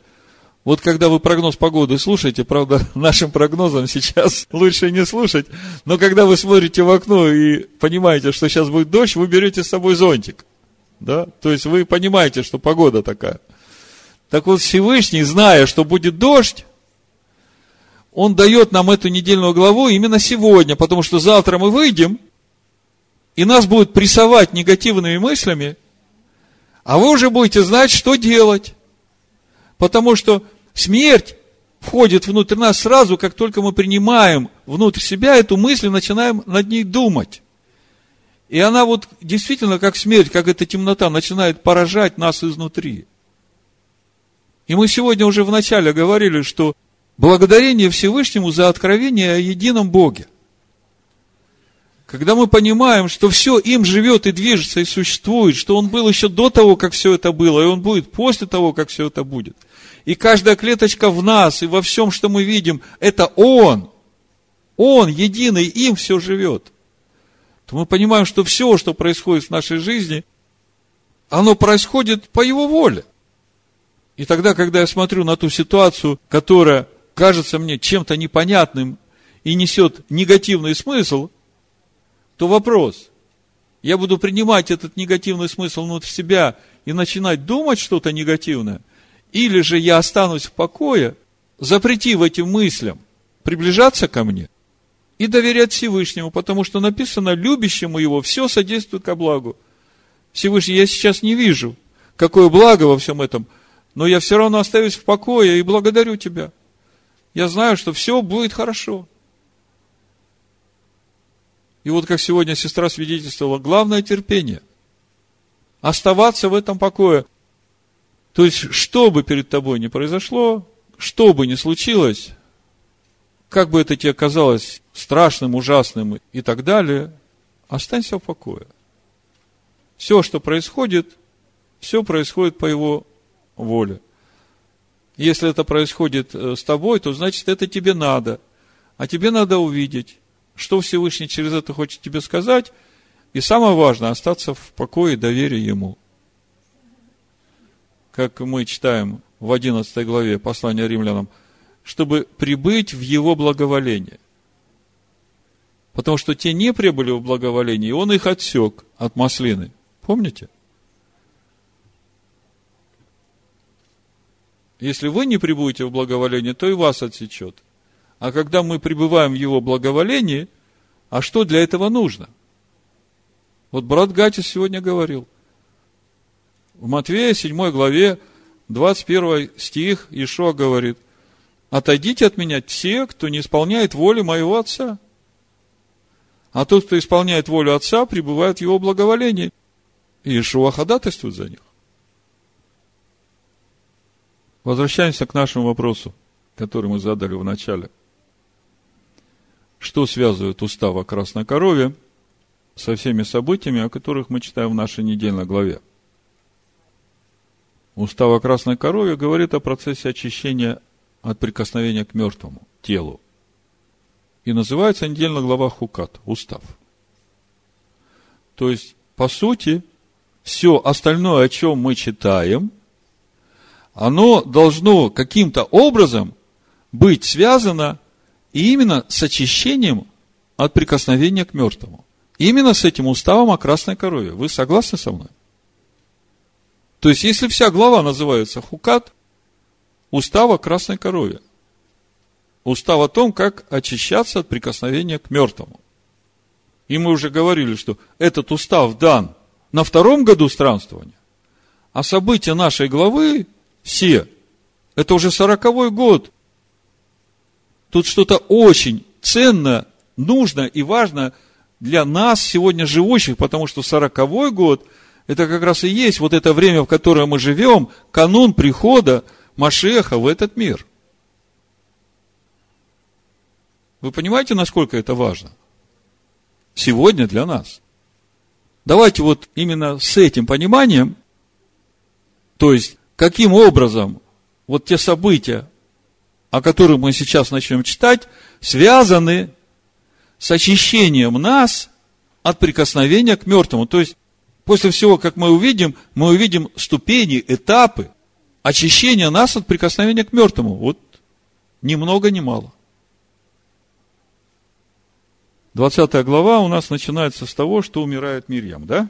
вот 0.65 0.81
когда 0.81 1.10
вы 1.10 1.19
прогноз 1.19 1.55
погоды 1.55 2.00
слушаете, 2.00 2.43
правда, 2.43 2.81
нашим 2.95 3.31
прогнозом 3.31 3.88
сейчас 3.88 4.48
лучше 4.51 4.91
не 4.91 5.05
слушать, 5.05 5.45
но 5.86 5.98
когда 5.98 6.25
вы 6.25 6.36
смотрите 6.36 6.81
в 6.81 6.89
окно 6.89 7.29
и 7.29 7.63
понимаете, 7.63 8.31
что 8.31 8.50
сейчас 8.50 8.69
будет 8.69 8.89
дождь, 8.89 9.15
вы 9.15 9.27
берете 9.27 9.63
с 9.63 9.69
собой 9.69 9.95
зонтик. 9.95 10.43
Да? 11.00 11.27
То 11.39 11.51
есть 11.51 11.65
вы 11.65 11.86
понимаете, 11.86 12.41
что 12.41 12.57
погода 12.57 13.03
такая. 13.03 13.39
Так 14.31 14.48
вот 14.48 14.60
Всевышний, 14.60 15.22
зная, 15.22 15.67
что 15.67 15.86
будет 15.86 16.17
дождь, 16.17 16.65
он 18.12 18.34
дает 18.34 18.72
нам 18.72 18.89
эту 18.89 19.10
недельную 19.10 19.53
главу 19.53 19.88
именно 19.88 20.17
сегодня, 20.19 20.75
потому 20.75 21.03
что 21.03 21.19
завтра 21.19 21.60
мы 21.60 21.69
выйдем, 21.69 22.17
и 23.36 23.45
нас 23.45 23.67
будут 23.67 23.93
прессовать 23.93 24.53
негативными 24.53 25.17
мыслями, 25.19 25.75
а 26.84 26.98
вы 26.98 27.12
уже 27.12 27.29
будете 27.29 27.62
знать, 27.62 27.91
что 27.91 28.15
делать. 28.15 28.74
Потому 29.77 30.15
что 30.15 30.43
смерть 30.75 31.36
входит 31.79 32.27
внутрь 32.27 32.55
нас 32.55 32.79
сразу, 32.79 33.17
как 33.17 33.34
только 33.34 33.63
мы 33.63 33.72
принимаем 33.72 34.50
внутрь 34.67 35.00
себя 35.00 35.36
эту 35.38 35.58
мысль 35.58 35.88
и 35.88 35.89
начинаем 35.89 36.44
над 36.46 36.67
ней 36.67 36.84
думать. 36.84 37.41
И 38.50 38.60
она 38.60 38.86
вот 38.86 39.08
действительно, 39.22 39.79
как 39.79 39.96
смерть, 39.96 40.29
как 40.29 40.48
эта 40.48 40.65
темнота, 40.65 41.10
начинает 41.10 41.63
поражать 41.63 42.17
нас 42.17 42.44
изнутри. 42.44 43.05
И 44.67 44.75
мы 44.75 44.88
сегодня 44.88 45.25
уже 45.25 45.44
вначале 45.44 45.94
говорили, 45.94 46.41
что 46.41 46.75
благодарение 47.17 47.89
Всевышнему 47.89 48.51
за 48.51 48.70
откровение 48.70 49.34
о 49.34 49.38
едином 49.38 49.89
Боге. 49.89 50.27
Когда 52.05 52.36
мы 52.36 52.48
понимаем, 52.48 53.10
что 53.10 53.29
все 53.29 53.58
им 53.58 53.84
живет 53.84 54.27
и 54.27 54.32
движется 54.32 54.79
и 54.79 54.86
существует, 54.86 55.55
что 55.55 55.75
он 55.75 55.88
был 55.88 56.08
еще 56.08 56.29
до 56.29 56.50
того, 56.51 56.75
как 56.75 56.94
все 56.94 57.13
это 57.13 57.32
было, 57.32 57.62
и 57.62 57.65
он 57.65 57.82
будет 57.82 58.12
после 58.12 58.46
того, 58.46 58.74
как 58.74 58.89
все 58.89 59.08
это 59.08 59.24
будет. 59.24 59.58
И 60.05 60.13
каждая 60.15 60.55
клеточка 60.55 61.09
в 61.09 61.21
нас 61.24 61.63
и 61.63 61.67
во 61.67 61.81
всем, 61.81 62.12
что 62.12 62.29
мы 62.29 62.43
видим, 62.43 62.81
это 63.00 63.25
он. 63.35 63.89
Он 64.77 65.09
единый, 65.09 65.65
им 65.65 65.95
все 65.95 66.19
живет. 66.19 66.71
То 67.65 67.75
мы 67.75 67.85
понимаем, 67.85 68.25
что 68.25 68.43
все, 68.43 68.77
что 68.77 68.93
происходит 68.93 69.45
в 69.45 69.50
нашей 69.50 69.79
жизни, 69.79 70.24
оно 71.29 71.55
происходит 71.55 72.29
по 72.29 72.41
его 72.41 72.67
воле. 72.67 73.03
И 74.15 74.25
тогда, 74.25 74.53
когда 74.53 74.81
я 74.81 74.88
смотрю 74.88 75.24
на 75.24 75.35
ту 75.35 75.50
ситуацию, 75.50 76.19
которая 76.29 76.88
кажется 77.15 77.57
мне 77.57 77.79
чем-то 77.79 78.15
непонятным 78.15 78.97
и 79.43 79.55
несет 79.55 80.09
негативный 80.09 80.75
смысл, 80.75 81.29
то 82.38 82.47
вопрос, 82.47 83.09
я 83.81 83.97
буду 83.97 84.17
принимать 84.17 84.71
этот 84.71 84.97
негативный 84.97 85.50
смысл 85.50 85.85
внутрь 85.85 86.07
себя 86.07 86.57
и 86.85 86.93
начинать 86.93 87.45
думать 87.45 87.79
что-то 87.79 88.12
негативное, 88.12 88.81
или 89.35 89.59
же 89.59 89.77
я 89.77 89.97
останусь 89.97 90.45
в 90.45 90.53
покое, 90.53 91.17
запретив 91.59 92.21
этим 92.21 92.49
мыслям 92.49 92.99
приближаться 93.43 94.07
ко 94.07 94.23
мне 94.23 94.49
и 95.17 95.27
доверять 95.27 95.73
Всевышнему, 95.73 96.31
потому 96.31 96.63
что 96.63 96.79
написано, 96.79 97.33
любящему 97.33 97.99
его 97.99 98.21
все 98.21 98.47
содействует 98.47 99.03
ко 99.03 99.13
благу. 99.13 99.57
Всевышний, 100.31 100.75
я 100.75 100.87
сейчас 100.87 101.21
не 101.21 101.35
вижу, 101.35 101.75
какое 102.15 102.47
благо 102.47 102.85
во 102.85 102.97
всем 102.97 103.21
этом, 103.21 103.45
но 103.93 104.07
я 104.07 104.21
все 104.21 104.37
равно 104.37 104.59
остаюсь 104.59 104.95
в 104.95 105.03
покое 105.03 105.59
и 105.59 105.63
благодарю 105.63 106.15
тебя. 106.15 106.53
Я 107.33 107.49
знаю, 107.49 107.75
что 107.75 107.91
все 107.91 108.21
будет 108.21 108.53
хорошо. 108.53 109.05
И 111.83 111.89
вот 111.89 112.05
как 112.05 112.21
сегодня 112.21 112.55
сестра 112.55 112.87
свидетельствовала, 112.87 113.59
главное 113.59 114.01
терпение. 114.01 114.61
Оставаться 115.81 116.47
в 116.47 116.53
этом 116.53 116.79
покое. 116.79 117.25
То 118.35 118.43
есть, 118.43 118.73
что 118.73 119.11
бы 119.11 119.23
перед 119.23 119.47
тобой 119.47 119.79
ни 119.79 119.87
произошло, 119.87 120.67
что 120.97 121.33
бы 121.33 121.47
ни 121.47 121.55
случилось, 121.55 122.31
как 123.47 123.69
бы 123.69 123.79
это 123.79 123.95
тебе 123.95 124.13
казалось 124.13 124.81
страшным, 124.91 125.55
ужасным 125.55 126.19
и 126.33 126.41
так 126.41 126.65
далее, 126.65 127.13
останься 127.69 128.19
в 128.19 128.23
покое. 128.23 128.67
Все, 129.95 130.21
что 130.21 130.41
происходит, 130.41 131.17
все 131.79 132.03
происходит 132.03 132.57
по 132.57 132.65
его 132.65 133.07
воле. 133.55 134.01
Если 135.15 135.49
это 135.49 135.63
происходит 135.63 136.35
э, 136.35 136.57
с 136.57 136.63
тобой, 136.65 136.99
то 136.99 137.13
значит 137.13 137.47
это 137.47 137.67
тебе 137.67 137.93
надо. 137.93 138.41
А 138.97 139.07
тебе 139.07 139.31
надо 139.31 139.59
увидеть, 139.59 140.17
что 140.55 140.81
Всевышний 140.81 141.29
через 141.29 141.53
это 141.53 141.71
хочет 141.71 142.01
тебе 142.01 142.19
сказать, 142.19 142.73
и 143.31 143.39
самое 143.39 143.75
важное, 143.75 144.09
остаться 144.09 144.53
в 144.53 144.73
покое 144.75 145.13
и 145.13 145.17
доверии 145.17 145.59
Ему. 145.59 145.97
Как 148.15 148.39
мы 148.39 148.63
читаем 148.63 149.22
в 149.41 149.51
11 149.51 150.05
главе 150.05 150.39
послания 150.39 150.88
римлянам, 150.88 151.27
чтобы 151.84 152.25
прибыть 152.38 152.93
в 152.93 153.01
Его 153.01 153.36
благоволение. 153.36 154.22
Потому 155.91 156.15
что 156.15 156.34
те 156.34 156.53
не 156.53 156.72
прибыли 156.72 157.12
в 157.12 157.19
благоволение, 157.19 157.89
и 157.89 157.93
Он 157.93 158.13
их 158.13 158.25
отсек 158.25 158.86
от 158.95 159.17
маслины. 159.17 159.74
Помните? 160.01 160.48
Если 164.79 165.10
вы 165.10 165.25
не 165.25 165.38
прибудете 165.38 165.84
в 165.84 165.91
благоволение, 165.91 166.53
то 166.53 166.69
и 166.69 166.74
вас 166.74 167.03
отсечет. 167.03 167.62
А 168.19 168.31
когда 168.31 168.63
мы 168.63 168.79
пребываем 168.79 169.34
в 169.34 169.36
Его 169.36 169.60
благоволении, 169.60 170.48
а 171.10 171.22
что 171.22 171.43
для 171.43 171.60
этого 171.60 171.89
нужно? 171.89 172.29
Вот 173.72 173.84
брат 173.84 174.13
Гатис 174.13 174.48
сегодня 174.48 174.79
говорил. 174.79 175.27
В 176.79 176.88
Матвея 176.88 177.34
7 177.34 177.72
главе 177.72 178.20
21 178.70 179.51
стих 179.58 180.08
Ишуа 180.12 180.53
говорит, 180.53 180.98
отойдите 181.70 182.25
от 182.25 182.38
меня 182.38 182.62
те, 182.62 183.08
кто 183.08 183.29
не 183.29 183.39
исполняет 183.39 183.94
воли 183.94 184.22
моего 184.22 184.58
Отца. 184.58 185.00
А 186.51 186.65
тот, 186.65 186.86
кто 186.86 186.98
исполняет 186.98 187.50
волю 187.50 187.75
Отца, 187.75 188.05
пребывает 188.05 188.60
в 188.60 188.62
его 188.62 188.79
благоволении. 188.79 189.51
И 190.24 190.39
Ишуа 190.39 190.72
ходатайствует 190.72 191.36
за 191.36 191.50
них. 191.50 191.60
Возвращаемся 194.63 195.25
к 195.25 195.34
нашему 195.34 195.65
вопросу, 195.65 196.13
который 196.55 196.89
мы 196.89 197.00
задали 197.00 197.36
в 197.36 197.44
начале– 197.44 197.89
что 199.86 200.08
связывает 200.08 200.63
устав 200.63 200.96
о 200.96 201.03
красной 201.03 201.46
корове 201.46 201.94
со 202.75 202.96
всеми 202.96 203.22
событиями, 203.22 203.82
о 203.82 203.89
которых 203.89 204.32
мы 204.32 204.41
читаем 204.41 204.72
в 204.72 204.75
нашей 204.75 205.03
недельной 205.03 205.46
главе. 205.46 205.79
Устав 207.95 208.31
о 208.31 208.39
красной 208.39 208.75
корове 208.75 209.15
говорит 209.15 209.53
о 209.53 209.59
процессе 209.59 210.09
очищения 210.09 210.79
от 211.21 211.39
прикосновения 211.39 212.05
к 212.05 212.13
мертвому 212.13 212.61
телу. 212.81 213.21
И 214.43 214.53
называется 214.53 215.07
недельная 215.07 215.41
глава 215.41 215.69
Хукат, 215.69 216.19
устав. 216.25 216.61
То 218.55 218.69
есть, 218.69 218.95
по 219.15 219.27
сути, 219.27 219.81
все 220.43 220.77
остальное, 220.83 221.45
о 221.45 221.49
чем 221.49 221.79
мы 221.79 221.95
читаем, 221.95 222.69
оно 223.93 224.43
должно 224.43 225.09
каким-то 225.09 225.63
образом 225.63 226.35
быть 226.91 227.23
связано 227.23 227.97
именно 228.51 229.05
с 229.07 229.23
очищением 229.23 230.05
от 230.57 230.73
прикосновения 230.73 231.45
к 231.45 231.53
мертвому. 231.53 232.05
Именно 232.37 232.73
с 232.73 232.83
этим 232.83 233.07
уставом 233.07 233.51
о 233.51 233.57
красной 233.57 233.95
корове. 233.95 234.31
Вы 234.31 234.49
согласны 234.49 234.97
со 234.97 235.11
мной? 235.11 235.29
То 237.05 237.09
есть, 237.09 237.24
если 237.24 237.47
вся 237.47 237.69
глава 237.69 238.01
называется 238.01 238.62
Хукат, 238.62 239.13
устав 240.09 240.50
о 240.50 240.57
красной 240.57 240.97
корове. 240.97 241.39
Устав 242.63 243.00
о 243.00 243.07
том, 243.07 243.31
как 243.31 243.63
очищаться 243.69 244.39
от 244.39 244.47
прикосновения 244.47 245.19
к 245.19 245.29
мертвому. 245.29 245.79
И 246.88 246.97
мы 246.97 247.12
уже 247.12 247.29
говорили, 247.29 247.75
что 247.75 248.00
этот 248.17 248.51
устав 248.51 248.97
дан 248.97 249.35
на 249.71 249.83
втором 249.83 250.25
году 250.25 250.50
странствования, 250.50 251.13
а 251.93 252.01
события 252.01 252.55
нашей 252.55 252.88
главы 252.88 253.45
все, 253.83 254.27
это 254.95 255.13
уже 255.13 255.29
сороковой 255.29 255.91
год 255.91 256.31
Тут 257.91 258.07
что-то 258.07 258.38
очень 258.38 259.05
ценное, 259.21 259.85
нужно 260.17 260.62
и 260.62 260.81
важно 260.81 261.33
для 261.79 262.03
нас 262.03 262.41
сегодня 262.41 262.88
живущих, 262.88 263.38
потому 263.38 263.67
что 263.67 263.83
сороковой 263.83 264.50
год– 264.50 264.88
это 265.27 265.48
как 265.48 265.63
раз 265.63 265.84
и 265.84 265.89
есть 265.89 266.20
вот 266.20 266.34
это 266.34 266.53
время, 266.53 266.84
в 266.84 266.88
которое 266.88 267.25
мы 267.25 267.39
живем, 267.39 267.89
канун 268.12 268.53
прихода 268.53 269.24
Машеха 269.55 270.17
в 270.17 270.27
этот 270.27 270.55
мир. 270.55 270.86
Вы 274.01 274.12
понимаете, 274.12 274.53
насколько 274.53 274.98
это 274.98 275.15
важно? 275.15 275.51
Сегодня 276.75 277.27
для 277.27 277.46
нас. 277.46 277.82
Давайте 278.84 279.24
вот 279.24 279.50
именно 279.55 279.98
с 279.98 280.15
этим 280.17 280.46
пониманием, 280.46 281.15
то 282.58 282.72
есть, 282.72 282.98
каким 283.15 283.53
образом 283.53 284.22
вот 284.67 284.86
те 284.86 284.98
события, 284.98 285.67
о 286.51 286.62
которых 286.62 287.00
мы 287.00 287.12
сейчас 287.12 287.50
начнем 287.50 287.82
читать, 287.82 288.27
связаны 288.60 289.50
с 290.38 290.51
очищением 290.51 291.34
нас 291.41 291.89
от 292.44 292.60
прикосновения 292.60 293.36
к 293.38 293.48
мертвому. 293.48 293.88
То 293.88 294.00
есть, 294.00 294.15
после 294.65 294.91
всего, 294.91 295.17
как 295.17 295.38
мы 295.38 295.51
увидим, 295.51 295.95
мы 296.15 296.29
увидим 296.29 296.69
ступени, 296.75 297.43
этапы 297.48 298.12
очищения 298.63 299.29
нас 299.29 299.55
от 299.55 299.67
прикосновения 299.67 300.25
к 300.25 300.34
мертвому. 300.34 300.75
Вот 300.75 301.00
ни 301.81 301.95
много, 301.95 302.31
ни 302.31 302.39
мало. 302.39 302.74
20 305.75 306.25
глава 306.25 306.60
у 306.60 306.67
нас 306.67 306.89
начинается 306.89 307.45
с 307.45 307.53
того, 307.53 307.81
что 307.81 308.01
умирает 308.01 308.50
Мирьям, 308.50 308.86
да? 308.86 309.10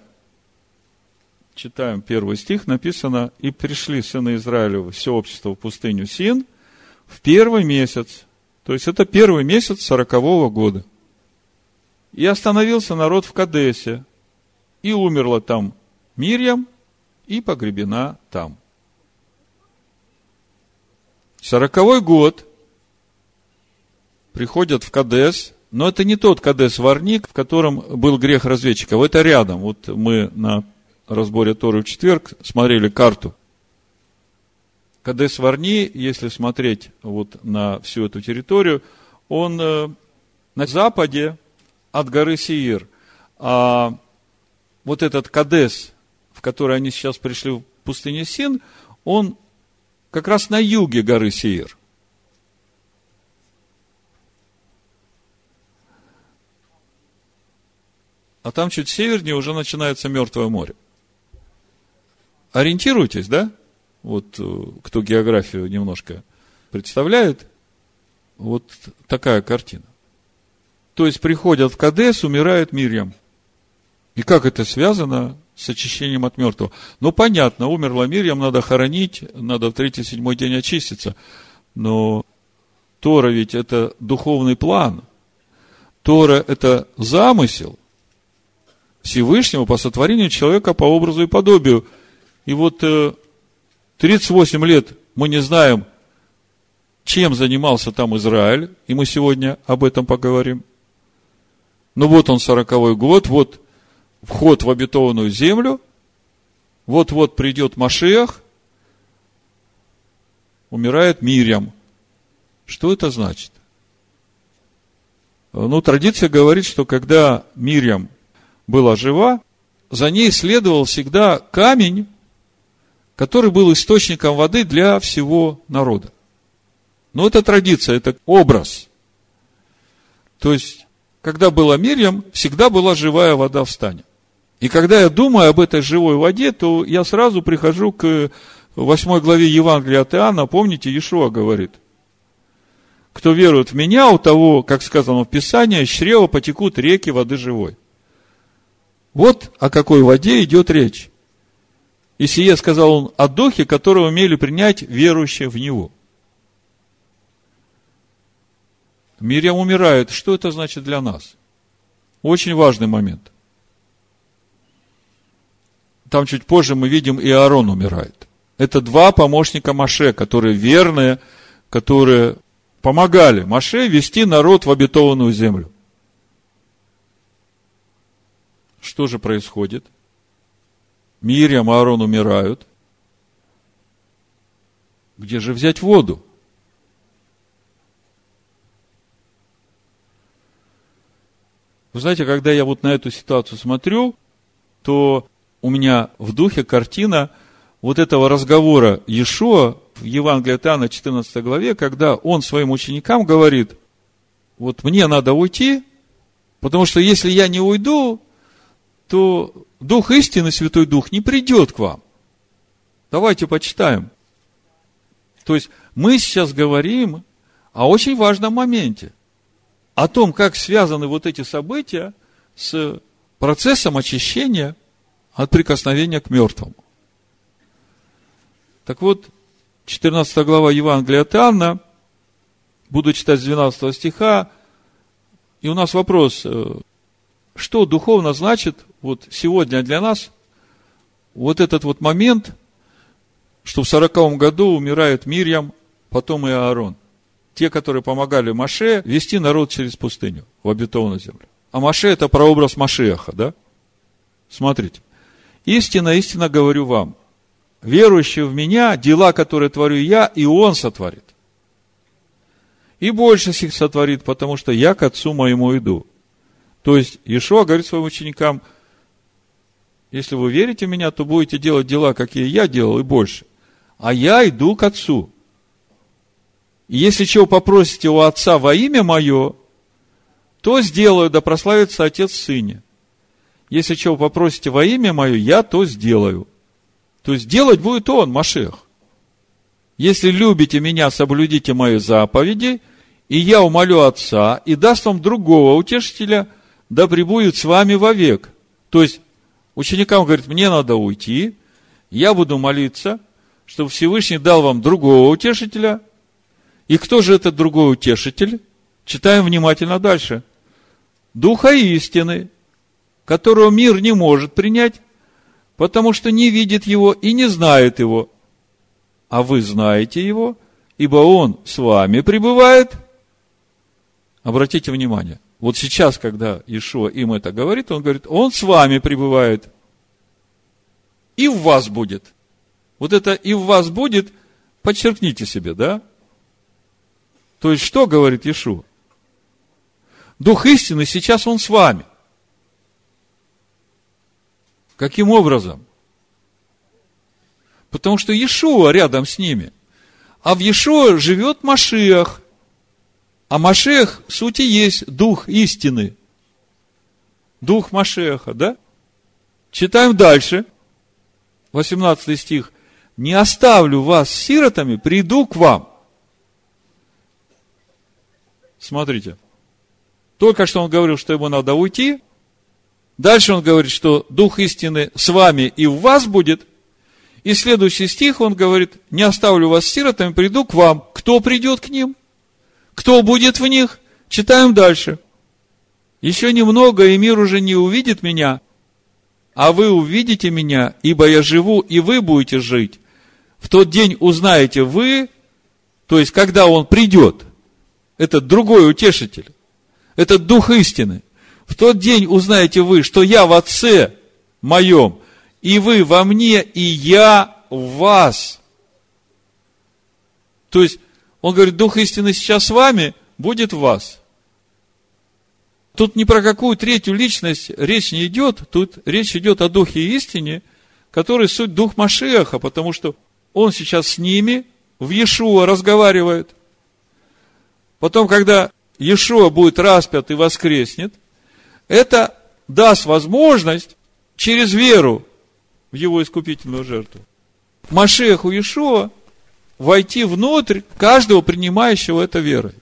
Читаем 1.54 2.02
первый 2.02 2.36
стих, 2.36 2.68
написано, 2.68 3.32
«И 3.40 3.52
пришли 3.52 4.02
сыны 4.02 4.36
Израилева 4.36 4.92
все 4.92 5.14
общество 5.14 5.52
в 5.52 5.56
пустыню 5.56 6.06
Син, 6.06 6.46
в 7.06 7.22
первый 7.22 7.64
месяц, 7.64 8.26
то 8.64 8.74
есть 8.74 8.88
это 8.88 9.06
первый 9.06 9.44
месяц 9.44 9.84
сорокового 9.84 10.50
года. 10.50 10.84
И 12.12 12.26
остановился 12.26 12.96
народ 12.96 13.26
в 13.26 13.32
Кадесе, 13.32 14.04
и 14.86 14.94
умерла 14.94 15.42
там 15.42 15.74
Мирьям, 16.16 16.68
и 17.26 17.42
погребена 17.42 18.20
там. 18.30 18.56
Сороковой 21.42 22.02
год 22.02 22.46
приходят 24.32 24.84
в 24.84 24.92
Кадес, 24.92 25.54
но 25.72 25.88
это 25.88 26.04
не 26.04 26.18
тот 26.18 26.40
Кадес-Варник, 26.40 27.28
в 27.28 27.34
котором 27.34 27.80
был 27.80 28.20
грех 28.20 28.46
разведчиков, 28.46 29.02
это 29.02 29.24
рядом. 29.24 29.62
Вот 29.62 29.88
мы 29.88 30.30
на 30.36 30.64
разборе 31.08 31.56
Торы 31.56 31.82
в 31.82 31.86
четверг 31.86 32.34
смотрели 32.44 32.90
карту– 32.90 33.34
Кадес 35.06 35.38
Варни, 35.38 35.90
если 35.94 36.30
смотреть 36.30 36.90
вот 37.04 37.44
на 37.44 37.80
всю 37.82 38.06
эту 38.06 38.22
территорию, 38.22 38.82
он 39.30 39.62
э, 39.62 39.88
на 40.56 40.66
западе 40.66 41.38
от 41.92 42.10
горы 42.10 42.38
Сиир. 42.38 42.88
А 43.38 44.00
вот 44.86 45.04
этот 45.04 45.28
Кадес, 45.28 45.92
в 46.32 46.42
который 46.42 46.78
они 46.78 46.92
сейчас 46.92 47.18
пришли 47.18 47.52
в 47.52 47.64
пустыне 47.84 48.24
Син, 48.24 48.62
он 49.04 49.38
как 50.12 50.30
раз 50.30 50.50
на 50.50 50.58
юге 50.58 51.02
горы 51.02 51.30
Сиир. 51.32 51.78
А 58.44 58.52
там 58.52 58.70
чуть 58.70 58.88
севернее 58.88 59.36
уже 59.36 59.54
начинается 59.54 60.08
Мертвое 60.08 60.48
море. 60.48 60.76
Ориентируйтесь, 62.54 63.28
да? 63.28 63.52
вот 64.06 64.40
э, 64.40 64.64
кто 64.84 65.02
географию 65.02 65.66
немножко 65.66 66.24
представляет, 66.70 67.48
вот 68.38 68.72
такая 69.08 69.42
картина. 69.42 69.84
То 70.94 71.08
есть 71.08 71.20
приходят 71.20 71.74
в 71.74 71.78
Кадес, 71.78 72.24
умирает 72.24 72.72
Мирьям. 72.72 73.16
И 74.16 74.24
как 74.24 74.46
это 74.46 74.64
связано 74.64 75.38
с 75.56 75.70
очищением 75.70 76.26
от 76.26 76.38
мертвого? 76.38 76.72
Ну, 77.02 77.12
понятно, 77.12 77.68
умерла 77.68 78.08
Мирьям, 78.08 78.40
надо 78.40 78.62
хоронить, 78.62 79.24
надо 79.36 79.70
в 79.70 79.74
третий, 79.74 80.04
седьмой 80.04 80.36
день 80.36 80.56
очиститься. 80.56 81.16
Но 81.76 82.26
Тора 83.02 83.28
ведь 83.28 83.54
это 83.54 83.94
духовный 84.00 84.56
план. 84.56 85.04
Тора 86.02 86.44
это 86.48 86.88
замысел 86.98 87.78
Всевышнего 89.02 89.66
по 89.66 89.78
сотворению 89.78 90.30
человека 90.30 90.74
по 90.74 90.86
образу 90.86 91.24
и 91.24 91.28
подобию. 91.28 91.86
И 92.46 92.54
вот 92.54 92.84
38 93.98 94.64
э, 94.64 94.68
лет 94.68 94.98
мы 95.14 95.28
не 95.28 95.42
знаем, 95.42 95.86
чем 97.04 97.36
занимался 97.36 97.92
там 97.92 98.16
Израиль, 98.18 98.70
и 98.88 98.94
мы 98.94 99.06
сегодня 99.06 99.60
об 99.66 99.84
этом 99.84 100.06
поговорим. 100.06 100.64
Ну 101.96 102.08
вот 102.08 102.30
он, 102.30 102.40
сороковой 102.40 102.96
год, 102.96 103.28
вот 103.28 103.60
вход 104.26 104.64
в 104.64 104.70
обетованную 104.70 105.30
землю, 105.30 105.82
вот-вот 106.86 107.36
придет 107.36 107.78
Машех, 107.78 108.42
умирает 110.70 111.22
Мирям. 111.22 111.72
Что 112.66 112.92
это 112.92 113.12
значит? 113.12 113.52
Ну, 115.54 115.82
традиция 115.82 116.28
говорит, 116.30 116.66
что 116.66 116.86
когда 116.86 117.46
Мирям 117.56 118.10
была 118.68 118.96
жива, 118.96 119.42
за 119.90 120.10
ней 120.12 120.32
следовал 120.32 120.86
всегда 120.86 121.40
камень, 121.40 122.08
который 123.16 123.52
был 123.52 123.72
источником 123.72 124.36
воды 124.36 124.66
для 124.66 125.00
всего 125.00 125.62
народа. 125.68 126.12
Но 127.14 127.28
это 127.28 127.42
традиция, 127.42 127.96
это 127.96 128.18
образ. 128.26 128.90
То 130.40 130.52
есть, 130.52 130.86
когда 131.22 131.50
была 131.50 131.78
Мирьям, 131.78 132.26
всегда 132.34 132.70
была 132.70 132.94
живая 132.94 133.36
вода 133.36 133.64
в 133.64 133.72
стане. 133.72 134.04
И 134.66 134.68
когда 134.68 135.02
я 135.02 135.10
думаю 135.10 135.50
об 135.52 135.60
этой 135.60 135.82
живой 135.82 136.16
воде, 136.16 136.52
то 136.52 136.84
я 136.84 137.04
сразу 137.04 137.44
прихожу 137.44 137.92
к 137.92 138.32
восьмой 138.76 139.22
главе 139.22 139.48
Евангелия 139.48 140.02
от 140.02 140.16
Иоанна. 140.16 140.48
Помните, 140.48 140.90
Иешуа 140.90 141.30
говорит, 141.30 141.74
кто 143.14 143.34
верует 143.34 143.72
в 143.72 143.76
меня, 143.76 144.10
у 144.10 144.18
того, 144.18 144.64
как 144.64 144.82
сказано 144.82 145.24
в 145.24 145.30
Писании, 145.30 145.84
из 145.84 145.90
чрева 145.90 146.26
потекут 146.26 146.80
реки 146.80 147.12
воды 147.12 147.38
живой. 147.38 147.78
Вот 149.14 149.54
о 149.60 149.70
какой 149.70 150.02
воде 150.02 150.44
идет 150.44 150.72
речь. 150.72 151.12
И 152.18 152.26
сие 152.26 152.58
сказал 152.58 152.92
он 152.92 153.12
о 153.18 153.28
духе, 153.28 153.66
которого 153.66 154.08
умели 154.08 154.36
принять 154.36 154.82
верующие 154.82 155.48
в 155.48 155.58
него. 155.58 155.92
Мирьям 159.20 159.58
умирает. 159.58 160.10
Что 160.10 160.34
это 160.34 160.50
значит 160.50 160.84
для 160.84 161.02
нас? 161.02 161.36
Очень 162.24 162.56
важный 162.56 162.88
момент. 162.88 163.32
Там 166.10 166.26
чуть 166.26 166.46
позже 166.46 166.76
мы 166.76 166.88
видим, 166.88 167.20
и 167.20 167.30
Аарон 167.30 167.70
умирает. 167.70 168.28
Это 168.58 168.82
два 168.82 169.12
помощника 169.12 169.74
Маше, 169.74 170.14
которые 170.14 170.54
верные, 170.54 171.20
которые 171.70 172.38
помогали 172.82 173.42
Маше 173.42 173.88
вести 173.88 174.26
народ 174.26 174.66
в 174.66 174.72
обетованную 174.72 175.32
землю. 175.32 175.72
Что 178.80 179.08
же 179.08 179.18
происходит? 179.18 179.86
Мирьям 181.22 181.70
и 181.70 181.74
Аарон 181.74 182.02
умирают. 182.02 182.68
Где 185.18 185.40
же 185.40 185.54
взять 185.54 185.82
воду? 185.82 186.24
Вы 191.94 192.02
знаете, 192.02 192.26
когда 192.26 192.52
я 192.52 192.66
вот 192.66 192.84
на 192.84 192.90
эту 192.90 193.10
ситуацию 193.10 193.58
смотрю, 193.58 194.16
то 194.84 195.28
у 195.66 195.72
меня 195.72 196.12
в 196.20 196.32
духе 196.32 196.64
картина 196.64 197.32
вот 197.82 197.98
этого 197.98 198.30
разговора 198.30 199.02
Иешуа 199.08 199.78
в 199.96 200.04
Евангелии 200.04 200.54
от 200.54 200.66
Иоанна 200.68 200.90
14 200.90 201.44
главе, 201.44 201.74
когда 201.74 202.14
он 202.14 202.44
своим 202.44 202.70
ученикам 202.70 203.26
говорит, 203.26 203.72
вот 204.60 204.84
мне 204.84 205.08
надо 205.08 205.34
уйти, 205.34 205.84
потому 206.60 206.86
что 206.86 207.00
если 207.00 207.32
я 207.32 207.48
не 207.48 207.60
уйду, 207.60 208.22
то 209.08 209.66
Дух 209.80 210.12
истины, 210.12 210.52
Святой 210.52 210.86
Дух, 210.86 211.12
не 211.12 211.22
придет 211.22 211.72
к 211.72 211.80
вам. 211.80 212.04
Давайте 213.10 213.48
почитаем. 213.48 214.12
То 215.46 215.56
есть 215.56 215.72
мы 215.96 216.20
сейчас 216.20 216.54
говорим 216.54 217.24
о 217.74 217.90
очень 217.90 218.16
важном 218.16 218.54
моменте 218.54 219.14
о 219.96 220.08
том, 220.08 220.32
как 220.32 220.56
связаны 220.56 221.08
вот 221.08 221.26
эти 221.26 221.42
события 221.42 222.14
с 222.54 223.00
процессом 223.40 223.98
очищения 223.98 224.76
от 225.36 225.52
прикосновения 225.52 226.20
к 226.20 226.32
мертвому. 226.32 226.74
Так 228.86 229.02
вот, 229.02 229.26
14 229.86 230.46
глава 230.46 230.72
Евангелия 230.72 231.22
от 231.22 231.36
Иоанна, 231.36 231.80
буду 232.90 233.14
читать 233.14 233.40
с 233.40 233.44
12 233.44 233.96
стиха, 233.96 234.50
и 235.62 235.68
у 235.68 235.76
нас 235.76 235.94
вопрос, 235.94 236.42
э, 236.46 236.80
что 237.56 237.86
духовно 237.86 238.34
значит 238.34 238.86
вот 239.02 239.28
сегодня 239.30 239.84
для 239.84 240.02
нас 240.02 240.32
вот 241.36 241.60
этот 241.60 241.84
вот 241.84 242.02
момент, 242.02 242.56
что 243.64 243.84
в 243.84 243.90
сороковом 243.90 244.38
году 244.38 244.70
умирает 244.70 245.26
Мирьям, 245.26 245.74
потом 246.10 246.48
и 246.48 246.52
Аарон 246.52 246.96
те, 247.56 247.70
которые 247.70 248.04
помогали 248.04 248.52
Маше 248.52 249.02
вести 249.06 249.40
народ 249.40 249.72
через 249.72 249.96
пустыню 249.96 250.46
в 250.62 250.70
обетованную 250.70 251.20
землю. 251.20 251.48
А 251.72 251.80
Маше 251.80 252.10
это 252.10 252.28
прообраз 252.28 252.78
Машеха, 252.78 253.32
да? 253.32 253.54
Смотрите. 254.50 255.02
Истинно, 255.66 256.16
истинно 256.16 256.48
говорю 256.48 256.86
вам, 256.86 257.16
верующий 257.82 258.44
в 258.44 258.54
меня, 258.54 258.96
дела, 258.98 259.34
которые 259.34 259.70
творю 259.70 259.98
я, 259.98 260.28
и 260.28 260.46
он 260.46 260.76
сотворит. 260.76 261.24
И 263.00 263.12
больше 263.12 263.50
их 263.52 263.74
сотворит, 263.74 264.24
потому 264.24 264.58
что 264.58 264.72
я 264.72 264.94
к 264.94 265.04
отцу 265.04 265.34
моему 265.34 265.76
иду. 265.78 266.06
То 266.84 266.98
есть, 266.98 267.20
Иешуа 267.26 267.66
говорит 267.66 267.86
своим 267.86 268.04
ученикам, 268.04 268.62
если 270.12 270.36
вы 270.36 270.52
верите 270.52 270.86
в 270.86 270.90
меня, 270.90 271.12
то 271.12 271.26
будете 271.26 271.58
делать 271.58 271.88
дела, 271.88 272.14
какие 272.14 272.46
я 272.46 272.68
делал, 272.68 273.00
и 273.00 273.04
больше. 273.04 273.46
А 273.98 274.14
я 274.14 274.48
иду 274.48 274.76
к 274.76 274.84
отцу. 274.84 275.32
Если 276.88 277.26
чего 277.26 277.48
попросите 277.48 278.10
у 278.10 278.20
Отца 278.20 278.60
во 278.60 278.76
имя 278.76 279.04
Мое, 279.04 279.56
то 280.62 280.82
сделаю, 280.82 281.30
да 281.30 281.42
прославится 281.42 282.04
Отец 282.04 282.32
в 282.32 282.36
Сыне. 282.36 282.84
Если 283.70 283.96
чего 283.96 284.18
попросите 284.18 284.70
во 284.70 284.86
имя 284.86 285.14
Мое, 285.14 285.36
я 285.36 285.64
то 285.64 285.86
сделаю. 285.86 286.48
То 287.24 287.34
есть 287.34 287.48
делать 287.48 287.80
будет 287.80 288.10
Он, 288.10 288.32
Машех. 288.32 288.80
Если 289.98 290.30
любите 290.30 290.80
меня, 290.80 291.10
соблюдите 291.10 291.74
мои 291.74 291.98
заповеди, 291.98 292.82
и 293.30 293.38
я 293.38 293.62
умолю 293.62 294.02
Отца, 294.02 294.62
и 294.66 294.76
даст 294.76 295.06
вам 295.06 295.22
другого 295.22 295.76
утешителя, 295.76 296.48
да 296.90 297.08
пребудет 297.08 297.56
с 297.56 297.64
вами 297.66 297.96
вовек. 297.96 298.50
То 298.90 299.02
есть, 299.02 299.22
ученикам 299.74 300.26
говорит, 300.26 300.48
мне 300.48 300.70
надо 300.70 300.96
уйти, 300.96 301.56
я 302.12 302.34
буду 302.34 302.58
молиться, 302.58 303.20
чтобы 303.66 303.90
Всевышний 303.90 304.38
дал 304.38 304.62
вам 304.62 304.82
другого 304.82 305.30
утешителя– 305.30 306.02
и 306.88 306.98
кто 306.98 307.22
же 307.22 307.34
этот 307.34 307.56
другой 307.56 307.94
утешитель? 307.94 308.62
Читаем 309.06 309.46
внимательно 309.46 310.00
дальше. 310.00 310.44
Духа 311.34 311.72
истины, 311.74 312.50
которого 313.26 313.72
мир 313.72 314.00
не 314.00 314.14
может 314.14 314.54
принять, 314.54 315.02
потому 315.78 316.14
что 316.14 316.32
не 316.32 316.50
видит 316.50 316.86
его 316.86 317.12
и 317.12 317.34
не 317.34 317.48
знает 317.48 318.00
его. 318.00 318.30
А 319.30 319.44
вы 319.44 319.62
знаете 319.62 320.26
его, 320.26 320.58
ибо 320.98 321.18
он 321.18 321.60
с 321.66 321.78
вами 321.78 322.22
пребывает. 322.22 322.94
Обратите 324.44 324.92
внимание, 324.92 325.40
вот 325.60 325.76
сейчас, 325.76 326.20
когда 326.20 326.62
Ишуа 326.68 327.08
им 327.08 327.34
это 327.34 327.52
говорит, 327.52 327.92
он 327.92 328.04
говорит, 328.04 328.26
он 328.28 328.52
с 328.52 328.62
вами 328.62 329.00
пребывает. 329.00 329.68
И 331.36 331.48
в 331.48 331.58
вас 331.58 331.90
будет. 331.90 332.34
Вот 333.00 333.12
это 333.12 333.34
и 333.34 333.54
в 333.54 333.62
вас 333.62 333.90
будет, 333.90 334.32
подчеркните 334.84 335.46
себе, 335.46 335.74
да? 335.74 336.02
То 337.60 337.72
есть, 337.72 337.84
что 337.84 338.06
говорит 338.06 338.46
Иешуа? 338.46 338.84
Дух 340.40 340.66
истины 340.66 341.06
сейчас 341.06 341.48
он 341.48 341.60
с 341.60 341.68
вами. 341.68 342.06
Каким 344.98 345.30
образом? 345.30 345.86
Потому 347.90 348.18
что 348.18 348.34
Иешуа 348.34 348.92
рядом 348.92 349.26
с 349.26 349.38
ними. 349.38 349.72
А 350.42 350.56
в 350.56 350.60
Иешуа 350.60 351.18
живет 351.18 351.64
Машиах. 351.64 352.42
А 353.48 353.58
Машех, 353.58 354.22
в 354.28 354.34
сути, 354.34 354.62
есть 354.62 355.06
Дух 355.06 355.48
истины. 355.50 356.16
Дух 357.62 357.92
Машеха, 357.92 358.54
да? 358.54 358.78
Читаем 359.72 360.16
дальше. 360.16 360.66
18 361.72 362.40
стих. 362.40 362.72
«Не 363.18 363.34
оставлю 363.34 364.02
вас 364.02 364.30
сиротами, 364.30 364.98
приду 364.98 365.46
к 365.48 365.56
вам». 365.56 365.90
Смотрите. 368.78 369.38
Только 370.38 370.66
что 370.66 370.84
он 370.84 370.90
говорил, 370.90 371.18
что 371.18 371.32
ему 371.32 371.48
надо 371.48 371.74
уйти. 371.74 372.22
Дальше 373.18 373.54
он 373.54 373.64
говорит, 373.64 373.92
что 373.92 374.26
Дух 374.30 374.60
истины 374.60 375.12
с 375.16 375.30
вами 375.30 375.72
и 375.76 375.86
в 375.86 376.00
вас 376.00 376.28
будет. 376.28 376.68
И 377.44 377.54
следующий 377.54 378.08
стих 378.08 378.42
он 378.42 378.56
говорит, 378.56 378.94
не 379.12 379.24
оставлю 379.24 379.70
вас 379.70 379.86
сиротами, 379.86 380.34
приду 380.34 380.66
к 380.66 380.74
вам. 380.74 381.06
Кто 381.14 381.40
придет 381.40 381.80
к 381.80 381.90
ним? 381.90 382.16
Кто 382.94 383.22
будет 383.22 383.60
в 383.60 383.68
них? 383.68 384.00
Читаем 384.30 384.74
дальше. 384.74 385.20
Еще 386.22 386.52
немного, 386.52 387.06
и 387.06 387.18
мир 387.18 387.38
уже 387.38 387.62
не 387.62 387.76
увидит 387.76 388.24
меня, 388.24 388.62
а 389.54 389.72
вы 389.72 389.92
увидите 389.92 390.50
меня, 390.50 390.96
ибо 391.04 391.28
я 391.28 391.44
живу, 391.44 391.82
и 391.82 392.00
вы 392.00 392.22
будете 392.22 392.60
жить. 392.60 393.00
В 393.60 393.70
тот 393.70 393.90
день 393.90 394.18
узнаете 394.20 394.84
вы, 394.84 395.30
то 396.08 396.20
есть, 396.20 396.32
когда 396.32 396.68
он 396.68 396.86
придет, 396.86 397.46
это 398.18 398.42
другой 398.42 398.90
утешитель, 398.90 399.52
это 400.16 400.40
Дух 400.40 400.72
истины. 400.72 401.22
В 401.66 401.76
тот 401.76 402.00
день 402.00 402.26
узнаете 402.28 402.82
вы, 402.82 403.04
что 403.04 403.24
я 403.24 403.46
в 403.46 403.54
Отце 403.54 404.14
моем, 404.62 405.20
и 405.62 405.80
вы 405.80 406.04
во 406.04 406.24
мне, 406.24 406.62
и 406.62 406.82
я 406.82 407.56
в 407.70 407.98
вас. 407.98 408.62
То 410.70 410.84
есть, 410.84 411.00
он 411.42 411.54
говорит, 411.54 411.76
Дух 411.76 411.98
истины 411.98 412.34
сейчас 412.34 412.66
с 412.66 412.70
вами, 412.70 413.16
будет 413.38 413.74
в 413.74 413.80
вас. 413.80 414.20
Тут 415.96 416.16
ни 416.16 416.24
про 416.24 416.42
какую 416.42 416.76
третью 416.76 417.14
личность 417.14 417.72
речь 417.78 418.12
не 418.12 418.26
идет, 418.26 418.62
тут 418.70 418.98
речь 419.06 419.36
идет 419.36 419.62
о 419.62 419.70
Духе 419.70 420.02
истине, 420.02 420.62
который 421.10 421.48
суть 421.48 421.74
Дух 421.74 421.96
Машеха, 421.96 422.60
потому 422.60 422.92
что 422.92 423.16
он 423.54 423.72
сейчас 423.72 424.08
с 424.08 424.18
ними, 424.18 424.66
в 425.00 425.10
Иешуа 425.10 425.66
разговаривает. 425.66 426.50
Потом, 428.00 428.28
когда 428.28 428.72
Иешуа 429.00 429.50
будет 429.50 429.80
распят 429.80 430.32
и 430.32 430.34
воскреснет, 430.34 431.14
это 431.88 432.36
даст 432.68 433.06
возможность 433.06 433.96
через 434.36 434.74
веру 434.74 435.26
в 435.92 435.96
его 435.96 436.22
искупительную 436.22 436.84
жертву 436.84 437.22
Машеху 437.90 438.52
Иешуа 438.52 439.12
войти 439.78 440.24
внутрь 440.24 440.82
каждого 440.98 441.42
принимающего 441.42 442.22
это 442.22 442.40
верой. 442.40 442.74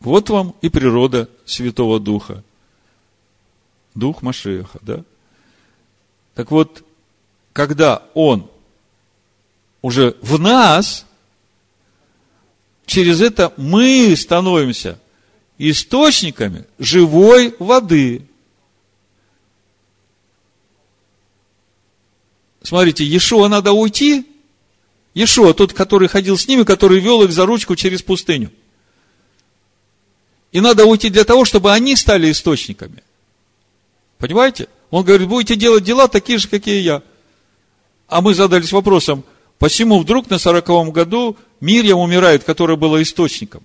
Вот 0.00 0.30
вам 0.30 0.54
и 0.60 0.68
природа 0.68 1.28
Святого 1.44 1.98
Духа. 1.98 2.44
Дух 3.94 4.22
Машеха, 4.22 4.78
да? 4.82 5.02
Так 6.34 6.52
вот, 6.52 6.84
когда 7.52 8.04
Он 8.14 8.48
уже 9.82 10.16
в 10.22 10.38
нас, 10.38 11.04
через 12.86 13.20
это 13.20 13.52
мы 13.56 14.14
становимся 14.16 15.00
источниками 15.58 16.64
живой 16.78 17.54
воды. 17.58 18.22
Смотрите, 22.62 23.04
Иешуа 23.04 23.48
надо 23.48 23.72
уйти. 23.72 24.26
Иешуа, 25.14 25.52
тот, 25.52 25.72
который 25.72 26.08
ходил 26.08 26.38
с 26.38 26.46
ними, 26.46 26.62
который 26.62 27.00
вел 27.00 27.22
их 27.22 27.32
за 27.32 27.44
ручку 27.44 27.76
через 27.76 28.02
пустыню. 28.02 28.52
И 30.52 30.60
надо 30.60 30.86
уйти 30.86 31.10
для 31.10 31.24
того, 31.24 31.44
чтобы 31.44 31.72
они 31.72 31.96
стали 31.96 32.30
источниками. 32.30 33.02
Понимаете? 34.18 34.68
Он 34.90 35.04
говорит, 35.04 35.28
будете 35.28 35.56
делать 35.56 35.84
дела 35.84 36.08
такие 36.08 36.38
же, 36.38 36.48
какие 36.48 36.80
я. 36.80 37.02
А 38.06 38.22
мы 38.22 38.34
задались 38.34 38.72
вопросом, 38.72 39.24
почему 39.58 39.98
вдруг 39.98 40.30
на 40.30 40.38
сороковом 40.38 40.92
году 40.92 41.36
Мирьям 41.60 41.98
умирает, 41.98 42.44
которая 42.44 42.76
была 42.76 43.02
источником? 43.02 43.62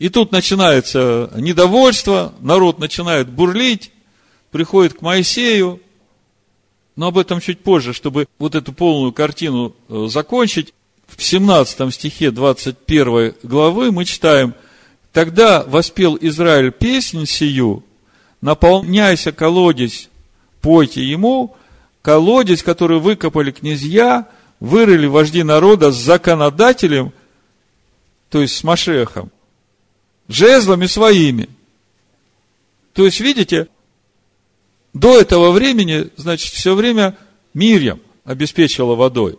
И 0.00 0.08
тут 0.08 0.32
начинается 0.32 1.30
недовольство, 1.36 2.32
народ 2.40 2.78
начинает 2.78 3.28
бурлить, 3.28 3.92
приходит 4.50 4.94
к 4.94 5.02
Моисею, 5.02 5.78
но 6.96 7.08
об 7.08 7.18
этом 7.18 7.38
чуть 7.40 7.60
позже, 7.60 7.92
чтобы 7.92 8.26
вот 8.38 8.54
эту 8.54 8.72
полную 8.72 9.12
картину 9.12 9.76
э, 9.88 10.06
закончить. 10.08 10.72
В 11.06 11.22
17 11.22 11.92
стихе 11.92 12.30
21 12.30 13.34
главы 13.42 13.92
мы 13.92 14.06
читаем, 14.06 14.54
«Тогда 15.12 15.64
воспел 15.64 16.16
Израиль 16.18 16.72
песнь 16.72 17.26
сию, 17.26 17.84
наполняйся 18.40 19.32
колодец, 19.32 20.08
пойте 20.62 21.04
ему, 21.04 21.56
колодец, 22.00 22.62
который 22.62 23.00
выкопали 23.00 23.50
князья, 23.50 24.28
вырыли 24.60 25.06
вожди 25.06 25.42
народа 25.42 25.92
с 25.92 25.96
законодателем, 25.96 27.12
то 28.30 28.40
есть 28.40 28.56
с 28.56 28.64
Машехом, 28.64 29.30
жезлами 30.30 30.86
своими. 30.86 31.48
То 32.92 33.04
есть, 33.04 33.20
видите, 33.20 33.68
до 34.94 35.20
этого 35.20 35.50
времени, 35.50 36.10
значит, 36.16 36.52
все 36.52 36.74
время 36.74 37.16
Мирьям 37.54 38.00
обеспечивала 38.24 38.94
водой. 38.94 39.38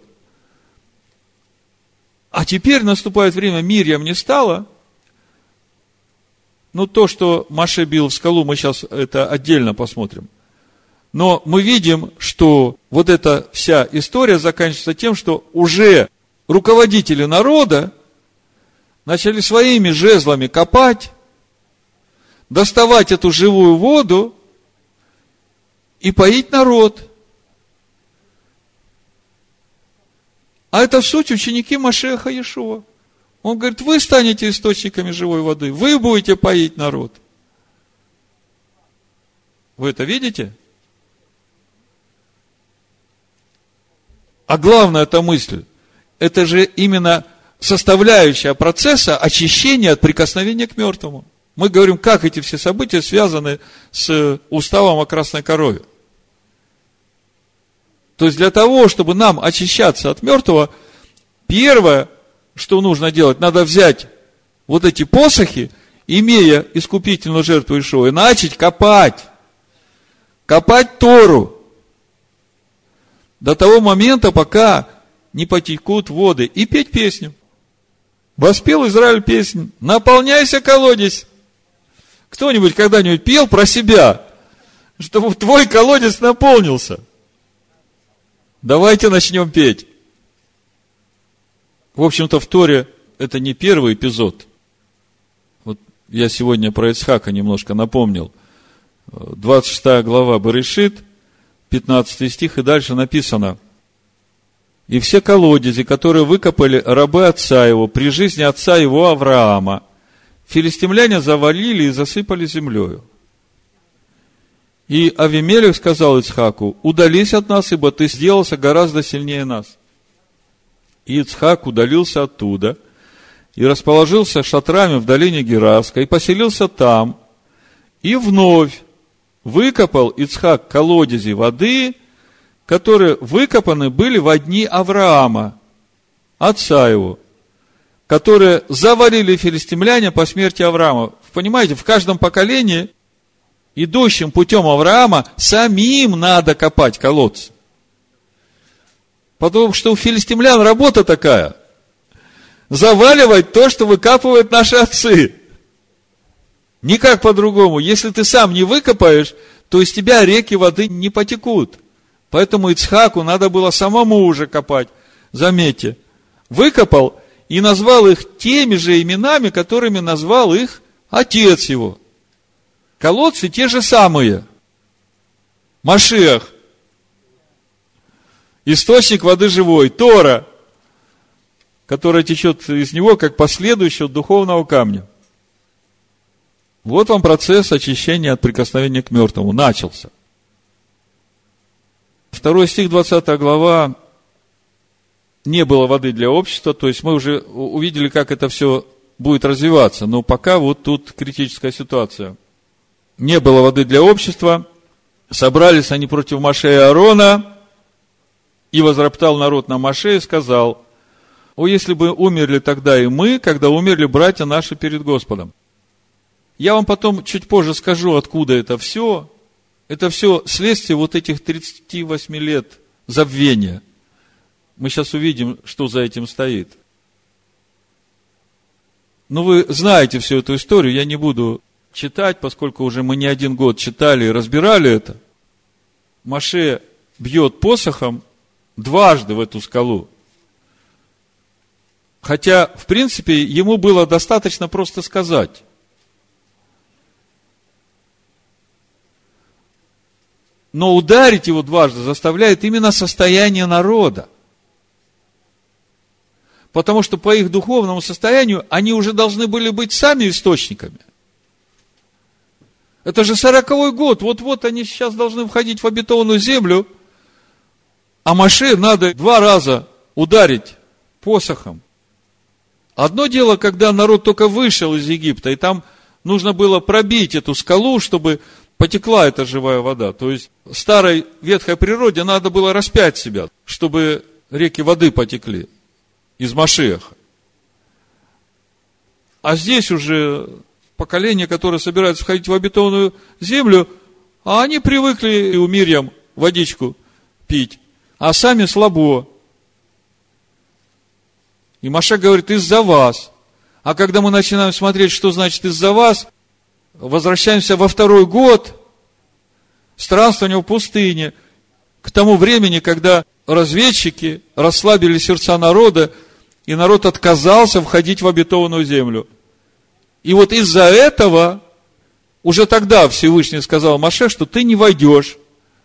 А 2.30 2.45
теперь 2.45 2.84
наступает 2.84 3.34
время, 3.34 3.62
Мирьям 3.62 4.04
не 4.04 4.13
стало. 4.13 4.67
Ну, 6.73 6.88
то, 6.88 7.08
что 7.08 7.45
Маше 7.49 7.84
бил 7.84 8.08
в 8.08 8.13
скалу, 8.13 8.45
мы 8.45 8.56
сейчас 8.56 8.84
это 8.84 9.27
отдельно 9.27 9.73
посмотрим– 9.73 10.30
но 11.13 11.41
мы 11.45 11.62
видим, 11.62 12.12
что 12.17 12.77
вот 12.89 13.10
эта 13.10 13.47
вся 13.51 13.88
история 13.91 14.39
заканчивается 14.39 14.93
тем, 14.93 15.15
что 15.15 15.43
уже 15.54 16.08
руководители 16.47 17.25
народа 17.25 17.91
начали 19.05 19.39
своими 19.39 19.89
жезлами 19.89 20.47
копать, 20.47 21.11
доставать 22.49 23.11
эту 23.11 23.31
живую 23.31 23.77
воду 23.77 24.35
и 25.99 26.11
поить 26.11 26.51
народ. 26.51 27.07
А 30.69 30.81
это 30.81 31.01
в 31.01 31.05
суть 31.05 31.31
ученики 31.31 31.77
Машеха 31.77 32.29
Иешуа. 32.29 32.83
Он 33.41 33.57
говорит, 33.57 33.81
вы 33.81 33.99
станете 33.99 34.49
источниками 34.49 35.11
живой 35.11 35.41
воды, 35.41 35.73
вы 35.73 35.97
будете 35.99 36.35
поить 36.35 36.77
народ. 36.77 37.13
Вы 39.77 39.89
это 39.89 40.03
видите? 40.03 40.53
А 44.45 44.57
главная 44.57 45.03
эта 45.03 45.21
мысль, 45.21 45.65
это 46.19 46.45
же 46.45 46.63
именно 46.63 47.25
составляющая 47.62 48.56
процесса 48.56 49.15
очищения 49.15 49.93
от 49.93 50.02
прикосновения 50.02 50.67
к 50.67 50.76
мертвому. 50.76 51.24
Мы 51.56 51.69
говорим, 51.69 51.97
как 51.97 52.26
эти 52.26 52.41
все 52.41 52.58
события 52.58 53.02
связаны 53.02 53.60
с 53.91 54.39
уставом 54.50 55.00
о 55.00 55.06
красной 55.06 55.43
корове. 55.43 55.82
То 58.17 58.26
есть 58.26 58.38
для 58.38 58.50
того, 58.52 58.88
чтобы 58.88 59.13
нам 59.13 59.39
очищаться 59.39 60.10
от 60.10 60.24
мертвого, 60.24 60.71
первое, 61.47 62.10
что 62.56 62.82
нужно 62.82 63.12
делать, 63.12 63.39
надо 63.39 63.63
взять 63.63 64.08
вот 64.65 64.84
эти 64.84 65.04
посохи, 65.04 65.69
имея 66.08 66.65
искупительную 66.74 67.43
жертву 67.43 67.80
Ишуа, 67.80 68.08
и 68.08 68.12
начать 68.12 68.58
копать. 68.58 69.26
Копать 70.47 70.97
Тору 70.97 71.62
до 73.39 73.56
того 73.56 73.82
момента, 73.82 74.32
пока 74.32 74.88
не 75.32 75.45
потекут 75.45 76.10
воды, 76.10 76.45
и 76.45 76.65
петь 76.65 76.91
песню. 76.91 77.34
Воспел 78.37 78.87
Израиль 78.87 79.21
песню, 79.21 79.69
наполняйся 79.79 80.61
колодец. 80.61 81.27
Кто-нибудь 82.29 82.73
когда-нибудь 82.75 83.23
пел 83.23 83.47
про 83.47 83.65
себя, 83.65 84.25
чтобы 84.99 85.35
твой 85.35 85.67
колодец 85.67 86.19
наполнился? 86.21 86.99
Давайте 88.61 89.09
начнем 89.09 89.49
петь. 89.49 89.85
В 91.93 92.03
общем-то, 92.03 92.39
в 92.39 92.45
Торе 92.47 92.87
это 93.17 93.39
не 93.39 93.53
первый 93.53 93.93
эпизод. 93.95 94.47
Вот 95.65 95.77
я 96.09 96.29
сегодня 96.29 96.71
про 96.71 96.91
Ицхака 96.91 97.31
немножко 97.31 97.73
напомнил. 97.73 98.31
26 99.07 100.05
глава 100.05 100.39
Барышит– 100.39 101.03
15 101.71 102.31
стих, 102.31 102.57
и 102.57 102.63
дальше 102.63 102.95
написано. 102.95 103.57
И 104.91 104.99
все 104.99 105.21
колодези, 105.21 105.86
которые 105.86 106.25
выкопали 106.25 106.84
рабы 106.86 107.25
отца 107.25 107.65
его 107.65 107.88
при 107.88 108.10
жизни 108.10 108.43
отца 108.43 108.75
его 108.75 109.08
Авраама, 109.08 109.84
филистимляне 110.45 111.21
завалили 111.21 111.84
и 111.84 111.91
засыпали 111.91 112.45
землею. 112.45 113.01
И 114.89 115.13
Авимелех 115.15 115.77
сказал 115.77 116.19
Ицхаку, 116.19 116.75
удались 116.84 117.34
от 117.34 117.47
нас, 117.47 117.71
ибо 117.71 117.93
ты 117.93 118.10
сделался 118.10 118.58
гораздо 118.58 119.01
сильнее 119.01 119.45
нас. 119.45 119.77
И 121.06 121.21
Ицхак 121.21 121.67
удалился 121.67 122.23
оттуда 122.23 122.77
и 123.56 123.65
расположился 123.65 124.43
шатрами 124.43 124.97
в 124.97 125.06
долине 125.06 125.41
Гераска 125.41 126.01
и 126.01 126.06
поселился 126.06 126.67
там, 126.67 127.17
и 128.01 128.17
вновь 128.17 128.82
выкопал 129.45 130.10
Ицхак 130.10 130.67
колодези 130.67 131.32
воды, 131.32 131.95
которые 132.71 133.17
выкопаны 133.19 133.89
были 133.89 134.17
в 134.17 134.39
дни 134.39 134.63
Авраама, 134.63 135.60
отца 136.39 136.88
его, 136.88 137.19
которые 138.07 138.63
завалили 138.69 139.36
филистимляне 139.36 140.10
по 140.13 140.25
смерти 140.25 140.63
Авраама. 140.63 141.12
Понимаете, 141.34 141.75
в 141.75 141.84
каждом 141.84 142.17
поколении, 142.17 142.89
идущим 143.75 144.31
путем 144.31 144.65
Авраама, 144.65 145.25
самим 145.36 146.12
надо 146.12 146.55
копать 146.55 146.97
колодцы. 146.97 147.51
Потому 149.38 149.73
что 149.73 149.91
у 149.91 149.97
филистимлян 149.97 150.62
работа 150.62 151.03
такая. 151.03 151.57
Заваливать 152.69 153.51
то, 153.51 153.69
что 153.69 153.86
выкапывают 153.86 154.49
наши 154.49 154.77
отцы. 154.77 155.36
Никак 156.81 157.19
по-другому. 157.19 157.79
Если 157.79 158.12
ты 158.12 158.23
сам 158.23 158.53
не 158.53 158.63
выкопаешь, 158.63 159.34
то 159.67 159.81
из 159.81 159.91
тебя 159.91 160.23
реки 160.23 160.55
воды 160.55 160.88
не 160.88 161.10
потекут. 161.10 161.75
Поэтому 162.31 162.69
Ицхаку 162.69 163.23
надо 163.23 163.49
было 163.49 163.69
самому 163.71 164.25
уже 164.25 164.47
копать. 164.47 164.87
Заметьте, 165.33 165.97
выкопал 166.49 167.21
и 167.49 167.59
назвал 167.59 168.07
их 168.07 168.37
теми 168.37 168.75
же 168.75 168.99
именами, 169.01 169.49
которыми 169.49 169.99
назвал 169.99 170.53
их 170.53 170.81
отец 171.09 171.65
его. 171.69 171.99
Колодцы 172.97 173.49
те 173.49 173.67
же 173.67 173.81
самые. 173.81 174.45
Машех. 175.83 176.49
Источник 178.63 179.23
воды 179.23 179.49
живой. 179.49 179.89
Тора, 179.89 180.47
которая 181.85 182.23
течет 182.23 182.69
из 182.69 182.93
него, 182.93 183.17
как 183.17 183.35
последующего 183.35 184.07
духовного 184.07 184.63
камня. 184.63 185.05
Вот 186.85 187.09
вам 187.09 187.21
процесс 187.21 187.73
очищения 187.73 188.31
от 188.31 188.39
прикосновения 188.39 189.01
к 189.01 189.11
мертвому. 189.11 189.51
Начался. 189.51 190.09
Второй 192.31 192.67
стих, 192.67 192.89
20 192.89 193.27
глава. 193.37 193.95
Не 195.45 195.65
было 195.65 195.87
воды 195.87 196.11
для 196.11 196.29
общества, 196.29 196.73
то 196.73 196.87
есть 196.87 197.03
мы 197.03 197.13
уже 197.13 197.39
увидели, 197.39 198.09
как 198.09 198.31
это 198.31 198.47
все 198.49 198.85
будет 199.17 199.45
развиваться. 199.45 200.07
Но 200.07 200.21
пока 200.21 200.57
вот 200.57 200.83
тут 200.83 201.11
критическая 201.13 201.71
ситуация. 201.71 202.35
Не 203.17 203.39
было 203.39 203.61
воды 203.61 203.85
для 203.85 204.01
общества. 204.01 204.65
Собрались 205.29 205.91
они 205.91 206.07
против 206.07 206.39
Маше 206.39 206.71
и 206.71 206.75
Аарона. 206.75 207.57
И 208.71 208.81
возроптал 208.81 209.37
народ 209.37 209.67
на 209.67 209.77
Маше 209.77 210.15
и 210.15 210.19
сказал, 210.19 210.83
о, 211.55 211.67
если 211.67 211.93
бы 211.93 212.11
умерли 212.11 212.59
тогда 212.59 212.99
и 212.99 213.07
мы, 213.07 213.37
когда 213.37 213.69
умерли 213.69 214.05
братья 214.05 214.45
наши 214.45 214.75
перед 214.75 215.03
Господом. 215.03 215.53
Я 216.57 216.75
вам 216.75 216.85
потом 216.85 217.23
чуть 217.23 217.47
позже 217.47 217.73
скажу, 217.73 218.15
откуда 218.15 218.53
это 218.53 218.77
все. 218.77 219.29
Это 219.91 220.10
все 220.10 220.41
следствие 220.45 220.95
вот 220.95 221.15
этих 221.15 221.43
38 221.43 222.34
лет 222.38 222.80
забвения. 223.08 223.84
Мы 224.77 224.89
сейчас 224.89 225.13
увидим, 225.13 225.60
что 225.65 225.89
за 225.89 225.99
этим 225.99 226.27
стоит. 226.27 226.77
Ну, 229.27 229.43
вы 229.43 229.65
знаете 229.67 230.19
всю 230.19 230.38
эту 230.38 230.56
историю, 230.56 230.93
я 230.93 231.04
не 231.04 231.17
буду 231.17 231.62
читать, 231.91 232.39
поскольку 232.39 232.86
уже 232.86 233.04
мы 233.04 233.17
не 233.17 233.25
один 233.25 233.58
год 233.58 233.77
читали 233.77 234.23
и 234.23 234.32
разбирали 234.32 234.89
это. 234.89 235.17
Маше 236.23 236.82
бьет 237.19 237.60
посохом 237.60 238.23
дважды 238.77 239.34
в 239.34 239.41
эту 239.41 239.60
скалу. 239.60 240.08
Хотя, 242.21 242.67
в 242.77 242.86
принципе, 242.86 243.43
ему 243.43 243.75
было 243.75 244.08
достаточно 244.08 244.69
просто 244.69 245.01
сказать. 245.01 245.63
Но 250.73 250.95
ударить 250.95 251.47
его 251.47 251.62
дважды 251.63 252.01
заставляет 252.01 252.63
именно 252.63 252.91
состояние 252.91 253.65
народа. 253.65 254.29
Потому 256.71 257.03
что 257.03 257.17
по 257.17 257.36
их 257.36 257.51
духовному 257.51 258.01
состоянию 258.01 258.65
они 258.69 258.93
уже 258.93 259.12
должны 259.12 259.47
были 259.47 259.69
быть 259.69 259.91
сами 259.91 260.29
источниками. 260.29 260.99
Это 263.03 263.23
же 263.23 263.36
сороковой 263.36 263.91
год, 263.91 264.21
вот-вот 264.21 264.63
они 264.63 264.86
сейчас 264.86 265.15
должны 265.15 265.47
входить 265.47 265.81
в 265.81 265.88
обетованную 265.88 266.39
землю, 266.39 266.88
а 268.23 268.36
Маше 268.36 268.77
надо 268.77 269.13
два 269.13 269.39
раза 269.39 269.88
ударить 270.13 270.75
посохом. 271.19 271.81
Одно 272.95 273.25
дело, 273.25 273.57
когда 273.57 273.91
народ 273.91 274.23
только 274.23 274.47
вышел 274.47 274.95
из 274.95 275.10
Египта, 275.10 275.49
и 275.49 275.55
там 275.55 275.84
нужно 276.23 276.53
было 276.53 276.79
пробить 276.79 277.34
эту 277.34 277.55
скалу, 277.55 277.99
чтобы 277.99 278.39
потекла 278.81 279.27
эта 279.27 279.45
живая 279.45 279.77
вода. 279.77 280.11
То 280.11 280.31
есть 280.31 280.49
старой 280.71 281.27
ветхой 281.43 281.77
природе 281.77 282.23
надо 282.23 282.49
было 282.49 282.73
распять 282.73 283.15
себя, 283.15 283.47
чтобы 283.63 284.25
реки 284.49 284.81
воды 284.81 285.11
потекли 285.11 285.69
из 286.39 286.55
Машеха. 286.55 287.13
А 289.43 289.55
здесь 289.55 289.91
уже 289.91 290.49
поколение, 290.97 291.45
которое 291.45 291.77
собирается 291.77 292.23
входить 292.23 292.47
в 292.47 292.53
обетованную 292.53 293.13
землю, 293.39 293.87
а 294.43 294.63
они 294.63 294.79
привыкли 294.79 295.51
и 295.53 295.57
у 295.57 295.67
Мирьям 295.67 296.09
водичку 296.35 296.97
пить, 297.45 297.77
а 298.17 298.33
сами 298.33 298.65
слабо. 298.65 299.27
И 301.81 301.89
Маша 301.89 302.17
говорит, 302.17 302.49
из-за 302.49 302.81
вас. 302.81 303.31
А 303.83 303.93
когда 303.93 304.21
мы 304.21 304.31
начинаем 304.31 304.73
смотреть, 304.73 305.11
что 305.11 305.31
значит 305.31 305.65
из-за 305.65 305.91
вас, 305.91 306.27
возвращаемся 307.01 307.75
во 307.75 307.87
второй 307.87 308.25
год 308.25 308.79
странствования 309.97 310.57
в 310.57 310.63
пустыне, 310.63 311.33
к 312.01 312.11
тому 312.11 312.37
времени, 312.37 312.79
когда 312.79 313.25
разведчики 313.45 314.41
расслабили 314.55 315.17
сердца 315.17 315.57
народа, 315.57 316.11
и 316.65 316.75
народ 316.75 317.05
отказался 317.05 317.81
входить 317.81 318.21
в 318.21 318.27
обетованную 318.27 318.85
землю. 318.85 319.27
И 320.23 320.33
вот 320.33 320.53
из-за 320.53 320.83
этого 320.83 321.61
уже 322.43 322.65
тогда 322.67 323.09
Всевышний 323.09 323.61
сказал 323.61 323.97
Маше, 323.97 324.29
что 324.29 324.45
ты 324.45 324.63
не 324.63 324.75
войдешь 324.75 325.37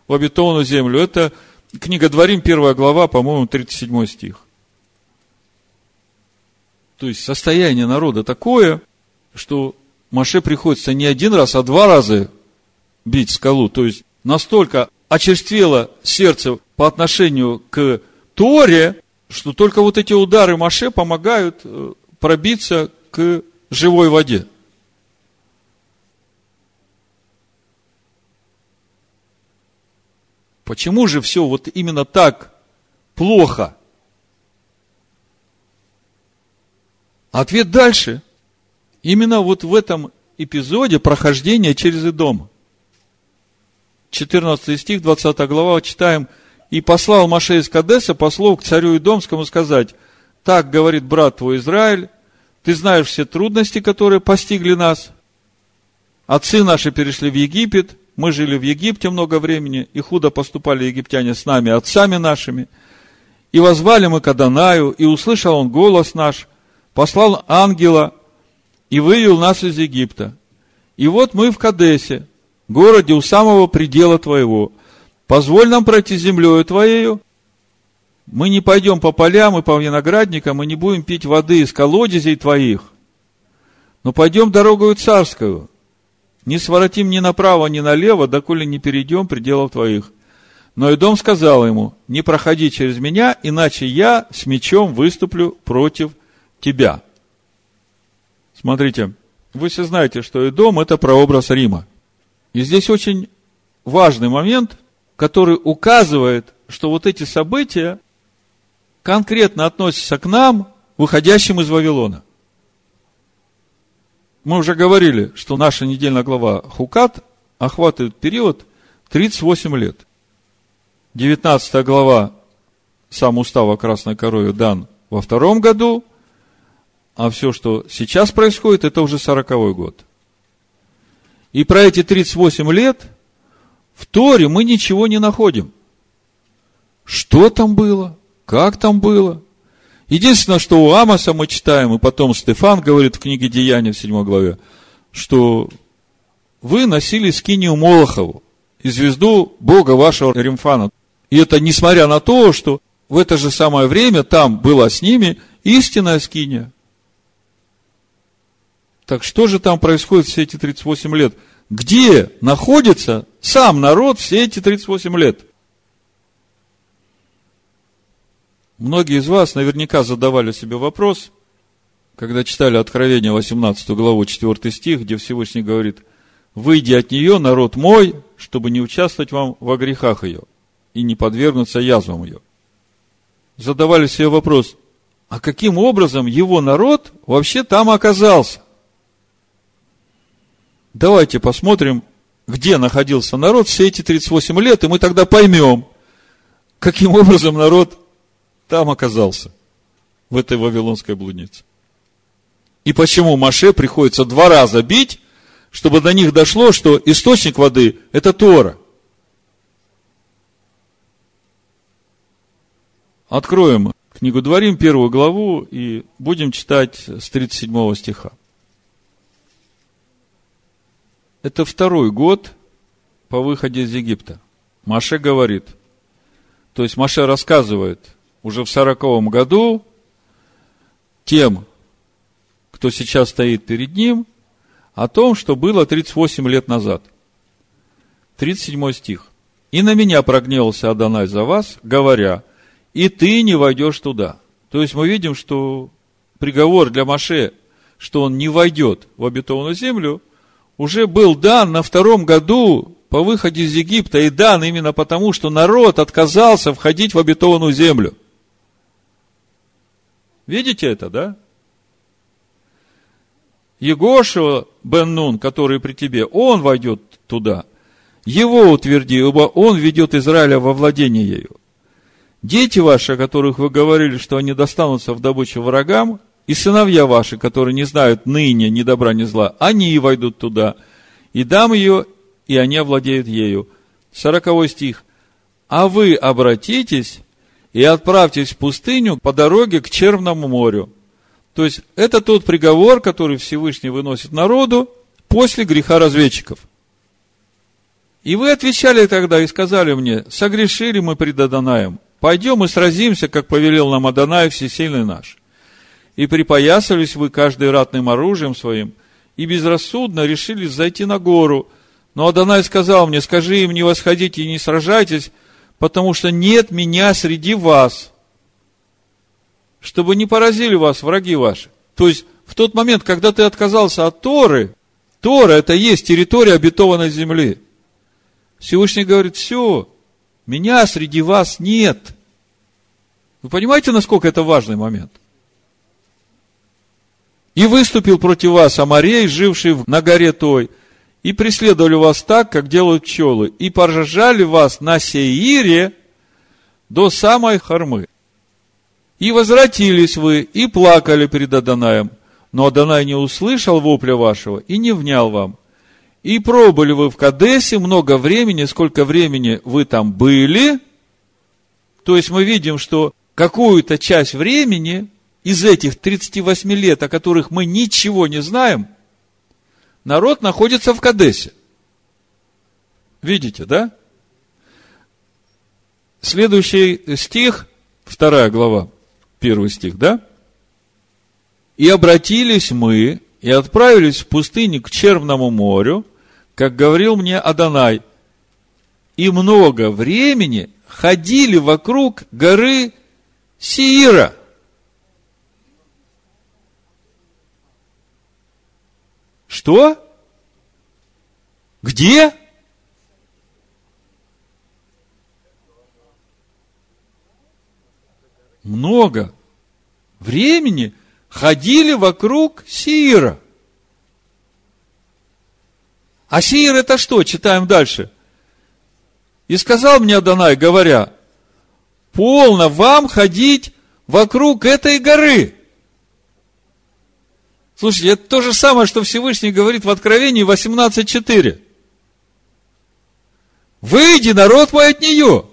в 0.06 0.12
обетованную 0.12 0.64
землю. 0.64 1.00
Это 1.00 1.32
книга 1.80 2.08
Дворим, 2.08 2.42
первая 2.42 2.74
глава, 2.74 3.08
по-моему, 3.08 3.46
37 3.46 4.06
стих. 4.06 4.40
То 6.98 7.08
есть 7.08 7.24
состояние 7.24 7.86
народа 7.86 8.22
такое, 8.22 8.80
что 9.34 9.74
Маше 10.10 10.40
приходится 10.40 10.94
не 10.94 11.06
один 11.06 11.34
раз, 11.34 11.54
а 11.54 11.62
два 11.62 11.86
раза 11.86 12.30
бить 13.04 13.30
скалу. 13.30 13.68
То 13.68 13.84
есть 13.84 14.04
настолько 14.24 14.88
очерствело 15.08 15.90
сердце 16.02 16.58
по 16.76 16.86
отношению 16.86 17.62
к 17.70 18.00
Торе, 18.34 19.02
что 19.28 19.52
только 19.52 19.82
вот 19.82 19.98
эти 19.98 20.12
удары 20.12 20.56
Маше 20.56 20.90
помогают 20.90 21.60
э, 21.64 21.92
пробиться 22.20 22.90
к 23.10 23.42
живой 23.70 24.08
воде. 24.08 24.46
Почему 30.64 31.06
же 31.06 31.20
все 31.20 31.46
вот 31.46 31.68
именно 31.68 32.04
так 32.04 32.52
плохо? 33.14 33.76
Ответ 37.30 37.70
дальше. 37.70 38.22
Именно 39.06 39.38
вот 39.40 39.62
в 39.62 39.72
этом 39.72 40.10
эпизоде 40.36 40.98
прохождения 40.98 41.76
через 41.76 42.04
Идом. 42.04 42.50
14 44.10 44.80
стих, 44.80 45.00
20 45.00 45.38
глава, 45.48 45.80
читаем. 45.80 46.26
«И 46.72 46.80
послал 46.80 47.28
Маше 47.28 47.58
из 47.58 47.68
Кадеса 47.68 48.16
послов 48.16 48.58
к 48.58 48.64
царю 48.64 48.96
Идомскому 48.96 49.44
сказать, 49.44 49.94
так 50.42 50.70
говорит 50.70 51.04
брат 51.04 51.36
твой 51.36 51.58
Израиль, 51.58 52.08
ты 52.64 52.74
знаешь 52.74 53.06
все 53.06 53.24
трудности, 53.24 53.80
которые 53.80 54.18
постигли 54.18 54.74
нас. 54.74 55.12
Отцы 56.26 56.64
наши 56.64 56.90
перешли 56.90 57.30
в 57.30 57.34
Египет, 57.34 57.96
мы 58.16 58.32
жили 58.32 58.58
в 58.58 58.62
Египте 58.62 59.08
много 59.08 59.38
времени, 59.38 59.86
и 59.92 60.00
худо 60.00 60.30
поступали 60.30 60.82
египтяне 60.82 61.36
с 61.36 61.46
нами, 61.46 61.70
отцами 61.70 62.16
нашими. 62.16 62.66
И 63.52 63.60
возвали 63.60 64.08
мы 64.08 64.20
к 64.20 64.26
Адонаю, 64.26 64.90
и 64.90 65.04
услышал 65.04 65.54
он 65.54 65.68
голос 65.68 66.14
наш, 66.14 66.48
послал 66.92 67.44
ангела, 67.46 68.12
и 68.90 69.00
вывел 69.00 69.38
нас 69.38 69.64
из 69.64 69.78
Египта. 69.78 70.36
И 70.96 71.08
вот 71.08 71.34
мы 71.34 71.50
в 71.50 71.58
Кадесе, 71.58 72.26
городе 72.68 73.14
у 73.14 73.20
самого 73.20 73.66
предела 73.66 74.18
твоего. 74.18 74.72
Позволь 75.26 75.68
нам 75.68 75.84
пройти 75.84 76.16
землею 76.16 76.64
твоею. 76.64 77.20
Мы 78.26 78.48
не 78.48 78.60
пойдем 78.60 79.00
по 79.00 79.12
полям 79.12 79.56
и 79.58 79.62
по 79.62 79.78
виноградникам, 79.78 80.62
и 80.62 80.66
не 80.66 80.74
будем 80.74 81.02
пить 81.02 81.24
воды 81.24 81.60
из 81.60 81.72
колодезей 81.72 82.36
твоих. 82.36 82.92
Но 84.02 84.12
пойдем 84.12 84.50
дорогою 84.50 84.94
царскую. 84.94 85.68
Не 86.44 86.58
своротим 86.58 87.10
ни 87.10 87.18
направо, 87.18 87.66
ни 87.66 87.80
налево, 87.80 88.28
доколе 88.28 88.64
не 88.64 88.78
перейдем 88.78 89.26
пределов 89.26 89.72
твоих. 89.72 90.12
Но 90.76 90.90
и 90.90 90.96
дом 90.96 91.16
сказал 91.16 91.66
ему, 91.66 91.94
не 92.06 92.22
проходи 92.22 92.70
через 92.70 92.98
меня, 92.98 93.36
иначе 93.42 93.86
я 93.86 94.28
с 94.30 94.46
мечом 94.46 94.94
выступлю 94.94 95.56
против 95.64 96.12
тебя. 96.60 97.02
Смотрите, 98.66 99.12
вы 99.54 99.68
все 99.68 99.84
знаете, 99.84 100.22
что 100.22 100.44
и 100.44 100.50
дом 100.50 100.80
это 100.80 100.96
прообраз 100.96 101.50
Рима. 101.50 101.86
И 102.52 102.62
здесь 102.62 102.90
очень 102.90 103.28
важный 103.84 104.28
момент, 104.28 104.76
который 105.14 105.56
указывает, 105.62 106.52
что 106.66 106.90
вот 106.90 107.06
эти 107.06 107.22
события 107.22 108.00
конкретно 109.04 109.66
относятся 109.66 110.18
к 110.18 110.26
нам 110.26 110.66
выходящим 110.96 111.60
из 111.60 111.70
Вавилона. 111.70 112.24
Мы 114.42 114.58
уже 114.58 114.74
говорили, 114.74 115.30
что 115.36 115.56
наша 115.56 115.86
недельная 115.86 116.24
глава 116.24 116.60
Хукат 116.62 117.24
охватывает 117.58 118.16
период 118.16 118.66
38 119.10 119.76
лет. 119.76 120.08
19 121.14 121.84
глава, 121.84 122.32
сам 123.10 123.38
устав 123.38 123.68
о 123.68 123.76
Красной 123.76 124.16
Корове 124.16 124.50
дан 124.50 124.88
во 125.08 125.22
втором 125.22 125.60
году, 125.60 126.02
а 127.16 127.30
все, 127.30 127.52
что 127.52 127.86
сейчас 127.88 128.30
происходит, 128.30 128.84
это 128.84 129.00
уже 129.00 129.18
40 129.18 129.48
год. 129.74 130.04
И 131.52 131.64
про 131.64 131.82
эти 131.82 132.02
38 132.02 132.70
лет 132.72 133.06
в 133.94 134.04
Торе 134.04 134.48
мы 134.48 134.62
ничего 134.62 135.06
не 135.06 135.18
находим. 135.18 135.72
Что 137.04 137.48
там 137.48 137.74
было? 137.74 138.18
Как 138.44 138.76
там 138.76 139.00
было? 139.00 139.42
Единственное, 140.08 140.58
что 140.58 140.84
у 140.84 140.92
Амоса 140.92 141.32
мы 141.32 141.46
читаем, 141.46 141.94
и 141.94 141.98
потом 141.98 142.34
Стефан 142.34 142.80
говорит 142.80 143.16
в 143.16 143.20
книге 143.20 143.48
Деяния 143.48 143.92
в 143.92 143.98
7 143.98 144.22
главе, 144.22 144.58
что 145.10 145.70
вы 146.60 146.86
носили 146.86 147.30
скинию 147.30 147.76
Молохову 147.76 148.42
и 148.82 148.90
звезду 148.90 149.56
Бога 149.58 149.92
вашего 149.92 150.32
Римфана. 150.32 150.90
И 151.30 151.38
это 151.38 151.58
несмотря 151.58 152.06
на 152.06 152.20
то, 152.20 152.52
что 152.52 152.80
в 153.08 153.16
это 153.16 153.38
же 153.38 153.50
самое 153.50 153.88
время 153.88 154.22
там 154.22 154.58
была 154.58 154.90
с 154.90 155.00
ними 155.00 155.40
истинная 155.64 156.18
скиния. 156.18 156.70
Так 159.06 159.22
что 159.22 159.46
же 159.46 159.60
там 159.60 159.78
происходит 159.78 160.26
все 160.26 160.42
эти 160.42 160.56
38 160.56 161.16
лет? 161.16 161.34
Где 161.70 162.30
находится 162.40 163.26
сам 163.40 163.80
народ 163.80 164.18
все 164.18 164.44
эти 164.44 164.60
38 164.60 165.16
лет? 165.16 165.40
Многие 168.78 169.18
из 169.18 169.28
вас 169.28 169.54
наверняка 169.54 170.02
задавали 170.02 170.52
себе 170.52 170.76
вопрос, 170.76 171.30
когда 172.16 172.44
читали 172.44 172.76
Откровение 172.76 173.32
18 173.32 173.88
главу 173.90 174.24
4 174.24 174.70
стих, 174.70 175.00
где 175.02 175.16
Всевышний 175.16 175.62
говорит, 175.62 175.98
«Выйди 176.54 176.92
от 176.94 177.10
нее, 177.10 177.38
народ 177.38 177.76
мой, 177.76 178.14
чтобы 178.36 178.70
не 178.70 178.80
участвовать 178.80 179.32
вам 179.32 179.56
во 179.60 179.76
грехах 179.76 180.24
ее 180.24 180.42
и 180.94 181.02
не 181.02 181.14
подвергнуться 181.14 181.78
язвам 181.78 182.24
ее». 182.24 182.40
Задавали 183.56 184.06
себе 184.06 184.28
вопрос, 184.28 184.76
а 185.28 185.40
каким 185.40 185.78
образом 185.78 186.26
его 186.26 186.60
народ 186.60 187.12
вообще 187.26 187.62
там 187.62 187.88
оказался? 187.88 188.60
Давайте 190.98 191.40
посмотрим, 191.40 192.02
где 192.46 192.78
находился 192.78 193.36
народ 193.36 193.68
все 193.68 193.88
эти 193.88 194.00
38 194.00 194.58
лет, 194.60 194.82
и 194.82 194.88
мы 194.88 194.98
тогда 194.98 195.26
поймем, 195.26 195.84
каким 196.78 197.12
образом 197.12 197.54
народ 197.56 197.98
там 198.66 198.88
оказался, 198.88 199.52
в 200.30 200.38
этой 200.38 200.56
вавилонской 200.56 201.14
блуднице. 201.14 201.64
И 202.86 202.94
почему 202.94 203.36
Маше 203.36 203.74
приходится 203.74 204.24
два 204.24 204.48
раза 204.48 204.82
бить, 204.82 205.20
чтобы 205.70 206.00
до 206.00 206.14
них 206.14 206.32
дошло, 206.32 206.72
что 206.72 206.98
источник 207.04 207.58
воды– 207.58 207.98
это 208.12 208.32
Тора. 208.32 208.78
Откроем 213.28 213.92
книгу 214.14 214.40
Дворим, 214.40 214.78
первую 214.78 215.10
главу, 215.10 215.60
и 215.70 216.06
будем 216.18 216.52
читать 216.52 217.04
с 217.06 217.28
37 217.28 217.94
стиха. 217.96 218.32
Это 221.46 221.64
второй 221.64 222.10
год 222.10 222.50
по 223.28 223.40
выходе 223.40 223.82
из 223.82 223.94
Египта. 223.94 224.40
Маше 224.84 225.18
говорит, 225.18 225.62
то 226.74 226.82
есть 226.82 226.96
Маше 226.96 227.24
рассказывает 227.24 228.00
уже 228.42 228.64
в 228.64 228.68
сороковом 228.68 229.28
году 229.28 229.84
тем, 231.24 231.64
кто 232.72 232.90
сейчас 232.90 233.28
стоит 233.28 233.64
перед 233.64 233.94
ним, 233.94 234.26
о 234.96 235.06
том, 235.06 235.36
что 235.36 235.54
было 235.54 235.86
38 235.86 236.48
лет 236.48 236.66
назад. 236.66 237.04
37 238.38 238.90
стих. 238.90 239.28
«И 239.70 239.82
на 239.82 239.94
меня 239.94 240.22
прогневался 240.22 240.90
Адонай 240.90 241.28
за 241.28 241.44
вас, 241.44 241.78
говоря, 241.84 242.42
и 242.92 243.08
ты 243.08 243.42
не 243.42 243.54
войдешь 243.54 244.00
туда». 244.00 244.40
То 244.72 244.82
есть 244.82 244.94
мы 244.94 245.06
видим, 245.06 245.36
что 245.36 245.90
приговор 246.40 246.90
для 246.90 247.04
Маше, 247.04 247.52
что 247.98 248.22
он 248.22 248.36
не 248.36 248.48
войдет 248.48 249.06
в 249.16 249.24
обетованную 249.24 249.76
землю, 249.76 250.20
уже 250.78 251.06
был 251.06 251.34
дан 251.34 251.72
на 251.72 251.82
втором 251.82 252.24
году 252.24 252.96
по 253.08 253.22
выходе 253.22 253.62
из 253.62 253.74
Египта, 253.74 254.18
и 254.18 254.30
дан 254.30 254.64
именно 254.64 254.92
потому, 254.92 255.32
что 255.32 255.50
народ 255.50 255.98
отказался 255.98 256.74
входить 256.74 257.14
в 257.14 257.18
обетованную 257.18 257.72
землю– 257.72 258.14
Видите 260.46 260.86
это, 260.86 261.10
да? 261.10 261.36
Егошева 263.80 264.68
бен 264.84 265.14
Нун, 265.14 265.38
который 265.38 265.80
при 265.80 265.92
тебе, 265.92 266.24
он 266.24 266.62
войдет 266.62 267.02
туда. 267.26 267.66
Его 268.24 268.70
утверди, 268.70 269.18
ибо 269.18 269.40
он 269.40 269.76
ведет 269.76 270.14
Израиля 270.14 270.58
во 270.58 270.72
владение 270.72 271.26
ею. 271.26 271.56
Дети 272.42 272.78
ваши, 272.78 273.12
о 273.12 273.16
которых 273.16 273.58
вы 273.58 273.70
говорили, 273.70 274.18
что 274.18 274.36
они 274.36 274.54
достанутся 274.54 275.14
в 275.14 275.20
добычу 275.20 275.62
врагам, 275.62 276.20
и 276.46 276.54
сыновья 276.54 277.06
ваши, 277.06 277.38
которые 277.38 277.74
не 277.74 277.84
знают 277.84 278.26
ныне 278.26 278.70
ни 278.70 278.82
добра, 278.82 279.12
ни 279.12 279.24
зла, 279.24 279.54
они 279.58 279.90
и 279.90 279.98
войдут 279.98 280.38
туда, 280.38 280.76
и 281.32 281.44
дам 281.44 281.72
ее, 281.72 282.06
и 282.46 282.56
они 282.56 282.76
овладеют 282.76 283.26
ею. 283.26 283.68
Сороковой 284.12 284.68
стих. 284.68 285.04
А 285.68 285.88
вы 285.88 286.14
обратитесь 286.14 287.20
и 287.72 287.82
отправьтесь 287.82 288.52
в 288.52 288.56
пустыню 288.56 289.16
по 289.16 289.32
дороге 289.32 289.80
к 289.80 289.90
Черному 289.90 290.48
морю. 290.48 290.90
То 291.54 291.64
есть, 291.64 291.80
это 291.96 292.20
тот 292.20 292.44
приговор, 292.44 293.00
который 293.00 293.38
Всевышний 293.38 293.90
выносит 293.90 294.32
народу 294.32 294.90
после 295.28 295.64
греха 295.64 295.98
разведчиков. 295.98 296.60
И 298.22 298.36
вы 298.36 298.50
отвечали 298.50 299.06
тогда 299.06 299.40
и 299.42 299.46
сказали 299.46 299.94
мне, 299.94 300.24
согрешили 300.28 301.00
мы 301.00 301.16
пред 301.16 301.38
Адонаем, 301.40 301.98
пойдем 302.20 302.62
и 302.64 302.68
сразимся, 302.68 303.28
как 303.28 303.46
повелел 303.46 303.90
нам 303.90 304.06
Адонай, 304.06 304.48
всесильный 304.48 305.04
наш. 305.04 305.36
И 306.16 306.26
припоясались 306.26 307.14
вы 307.14 307.28
каждый 307.30 307.70
ратным 307.70 308.08
оружием 308.08 308.56
своим, 308.56 308.94
и 309.36 309.44
безрассудно 309.44 310.24
решили 310.24 310.66
зайти 310.66 311.04
на 311.04 311.18
гору. 311.18 311.68
Но 312.14 312.26
Адонай 312.26 312.64
сказал 312.64 313.06
мне, 313.06 313.20
скажи 313.20 313.58
им, 313.58 313.72
не 313.72 313.82
восходите 313.82 314.42
и 314.42 314.48
не 314.48 314.58
сражайтесь, 314.58 315.30
потому 315.78 316.14
что 316.14 316.30
нет 316.30 316.70
меня 316.70 317.12
среди 317.12 317.54
вас, 317.54 318.12
чтобы 319.80 320.16
не 320.16 320.26
поразили 320.26 320.74
вас 320.74 321.02
враги 321.02 321.36
ваши. 321.36 321.68
То 321.94 322.08
есть, 322.08 322.24
в 322.46 322.54
тот 322.54 322.74
момент, 322.74 323.02
когда 323.02 323.32
ты 323.32 323.42
отказался 323.42 324.06
от 324.06 324.22
Торы, 324.22 324.74
Тора– 325.20 325.52
это 325.52 325.74
есть 325.74 326.06
территория 326.06 326.54
обетованной 326.54 327.10
земли. 327.10 327.58
Всевышний 328.58 329.04
говорит, 329.04 329.36
все, 329.36 329.88
меня 330.46 330.86
среди 330.86 331.20
вас 331.20 331.58
нет. 331.60 332.14
Вы 333.42 333.50
понимаете, 333.50 333.92
насколько 333.92 334.28
это 334.28 334.42
важный 334.42 334.76
момент? 334.76 335.12
И 337.56 337.66
выступил 337.66 338.18
против 338.20 338.50
вас 338.50 338.78
Амарей, 338.78 339.26
живший 339.26 339.76
на 339.88 340.00
горе 340.02 340.32
той– 340.32 340.70
и 341.26 341.32
преследовали 341.32 341.94
вас 341.94 342.22
так, 342.22 342.52
как 342.52 342.68
делают 342.68 343.02
пчелы, 343.02 343.52
и 343.58 343.68
поражали 343.68 344.44
вас 344.44 344.80
на 344.80 345.00
Сеире 345.00 345.92
до 346.88 347.10
самой 347.10 347.58
Хармы. 347.58 348.06
И 349.18 349.32
возвратились 349.32 350.16
вы, 350.16 350.42
и 350.42 350.68
плакали 350.68 351.26
перед 351.26 351.52
Адонаем, 351.52 352.12
но 352.52 352.66
Адонай 352.66 353.04
не 353.04 353.16
услышал 353.16 353.80
вопля 353.80 354.14
вашего 354.14 354.58
и 354.58 354.78
не 354.78 354.92
внял 354.92 355.30
вам. 355.30 355.56
И 356.22 356.38
пробыли 356.38 356.92
вы 356.92 357.10
в 357.10 357.16
Кадесе 357.16 357.80
много 357.80 358.18
времени, 358.18 358.64
сколько 358.64 359.04
времени 359.04 359.60
вы 359.64 359.84
там 359.84 360.12
были. 360.12 360.78
То 362.04 362.16
есть 362.16 362.30
мы 362.30 362.44
видим, 362.44 362.78
что 362.78 363.12
какую-то 363.34 363.98
часть 363.98 364.34
времени 364.34 365.08
из 365.46 365.64
этих 365.64 365.96
38 365.96 366.72
лет, 366.72 367.04
о 367.04 367.08
которых 367.08 367.52
мы 367.52 367.66
ничего 367.66 368.26
не 368.26 368.42
знаем– 368.42 368.88
народ 370.04 370.42
находится 370.42 370.92
в 370.92 371.00
Кадесе. 371.00 371.52
Видите, 373.22 373.64
да? 373.64 373.92
Следующий 376.20 377.00
стих, 377.14 377.68
вторая 378.04 378.50
глава, 378.50 378.88
первый 379.38 379.70
стих, 379.70 379.96
да? 379.96 380.20
И 381.76 381.88
обратились 381.90 382.72
мы, 382.72 383.20
и 383.40 383.48
отправились 383.48 384.22
в 384.22 384.26
пустыню 384.26 384.82
к 384.82 384.90
Черному 384.90 385.50
морю, 385.50 386.04
как 386.56 386.74
говорил 386.74 387.14
мне 387.14 387.38
Адонай, 387.38 388.02
и 389.16 389.30
много 389.30 389.92
времени 389.92 390.70
ходили 390.88 391.56
вокруг 391.56 392.24
горы 392.32 392.92
Сиира– 393.60 394.34
Что? 399.56 399.96
Где? 401.82 402.34
Много. 408.62 409.32
времени 410.20 410.94
ходили 411.30 411.94
вокруг 411.94 412.64
Сиира. 412.66 413.40
А 416.28 416.42
Сиир 416.42 416.74
это 416.74 416.98
что? 416.98 417.22
Читаем 417.22 417.66
дальше. 417.66 418.10
И 419.48 419.56
сказал 419.56 420.00
мне 420.00 420.18
Адонай, 420.18 420.54
говоря, 420.54 421.14
полно 422.12 422.68
вам 422.68 423.08
ходить 423.08 423.72
вокруг 424.06 424.66
этой 424.66 424.98
горы. 424.98 425.55
Слушайте, 427.76 428.08
это 428.08 428.26
то 428.26 428.40
же 428.40 428.54
самое, 428.54 428.86
что 428.86 429.02
Всевышний 429.02 429.52
говорит 429.52 429.84
в 429.84 429.90
Откровении 429.90 430.46
18.4. 430.46 431.60
Выйди, 433.82 434.30
народ 434.30 434.72
мой, 434.72 434.90
от 434.90 435.00
нее. 435.00 435.46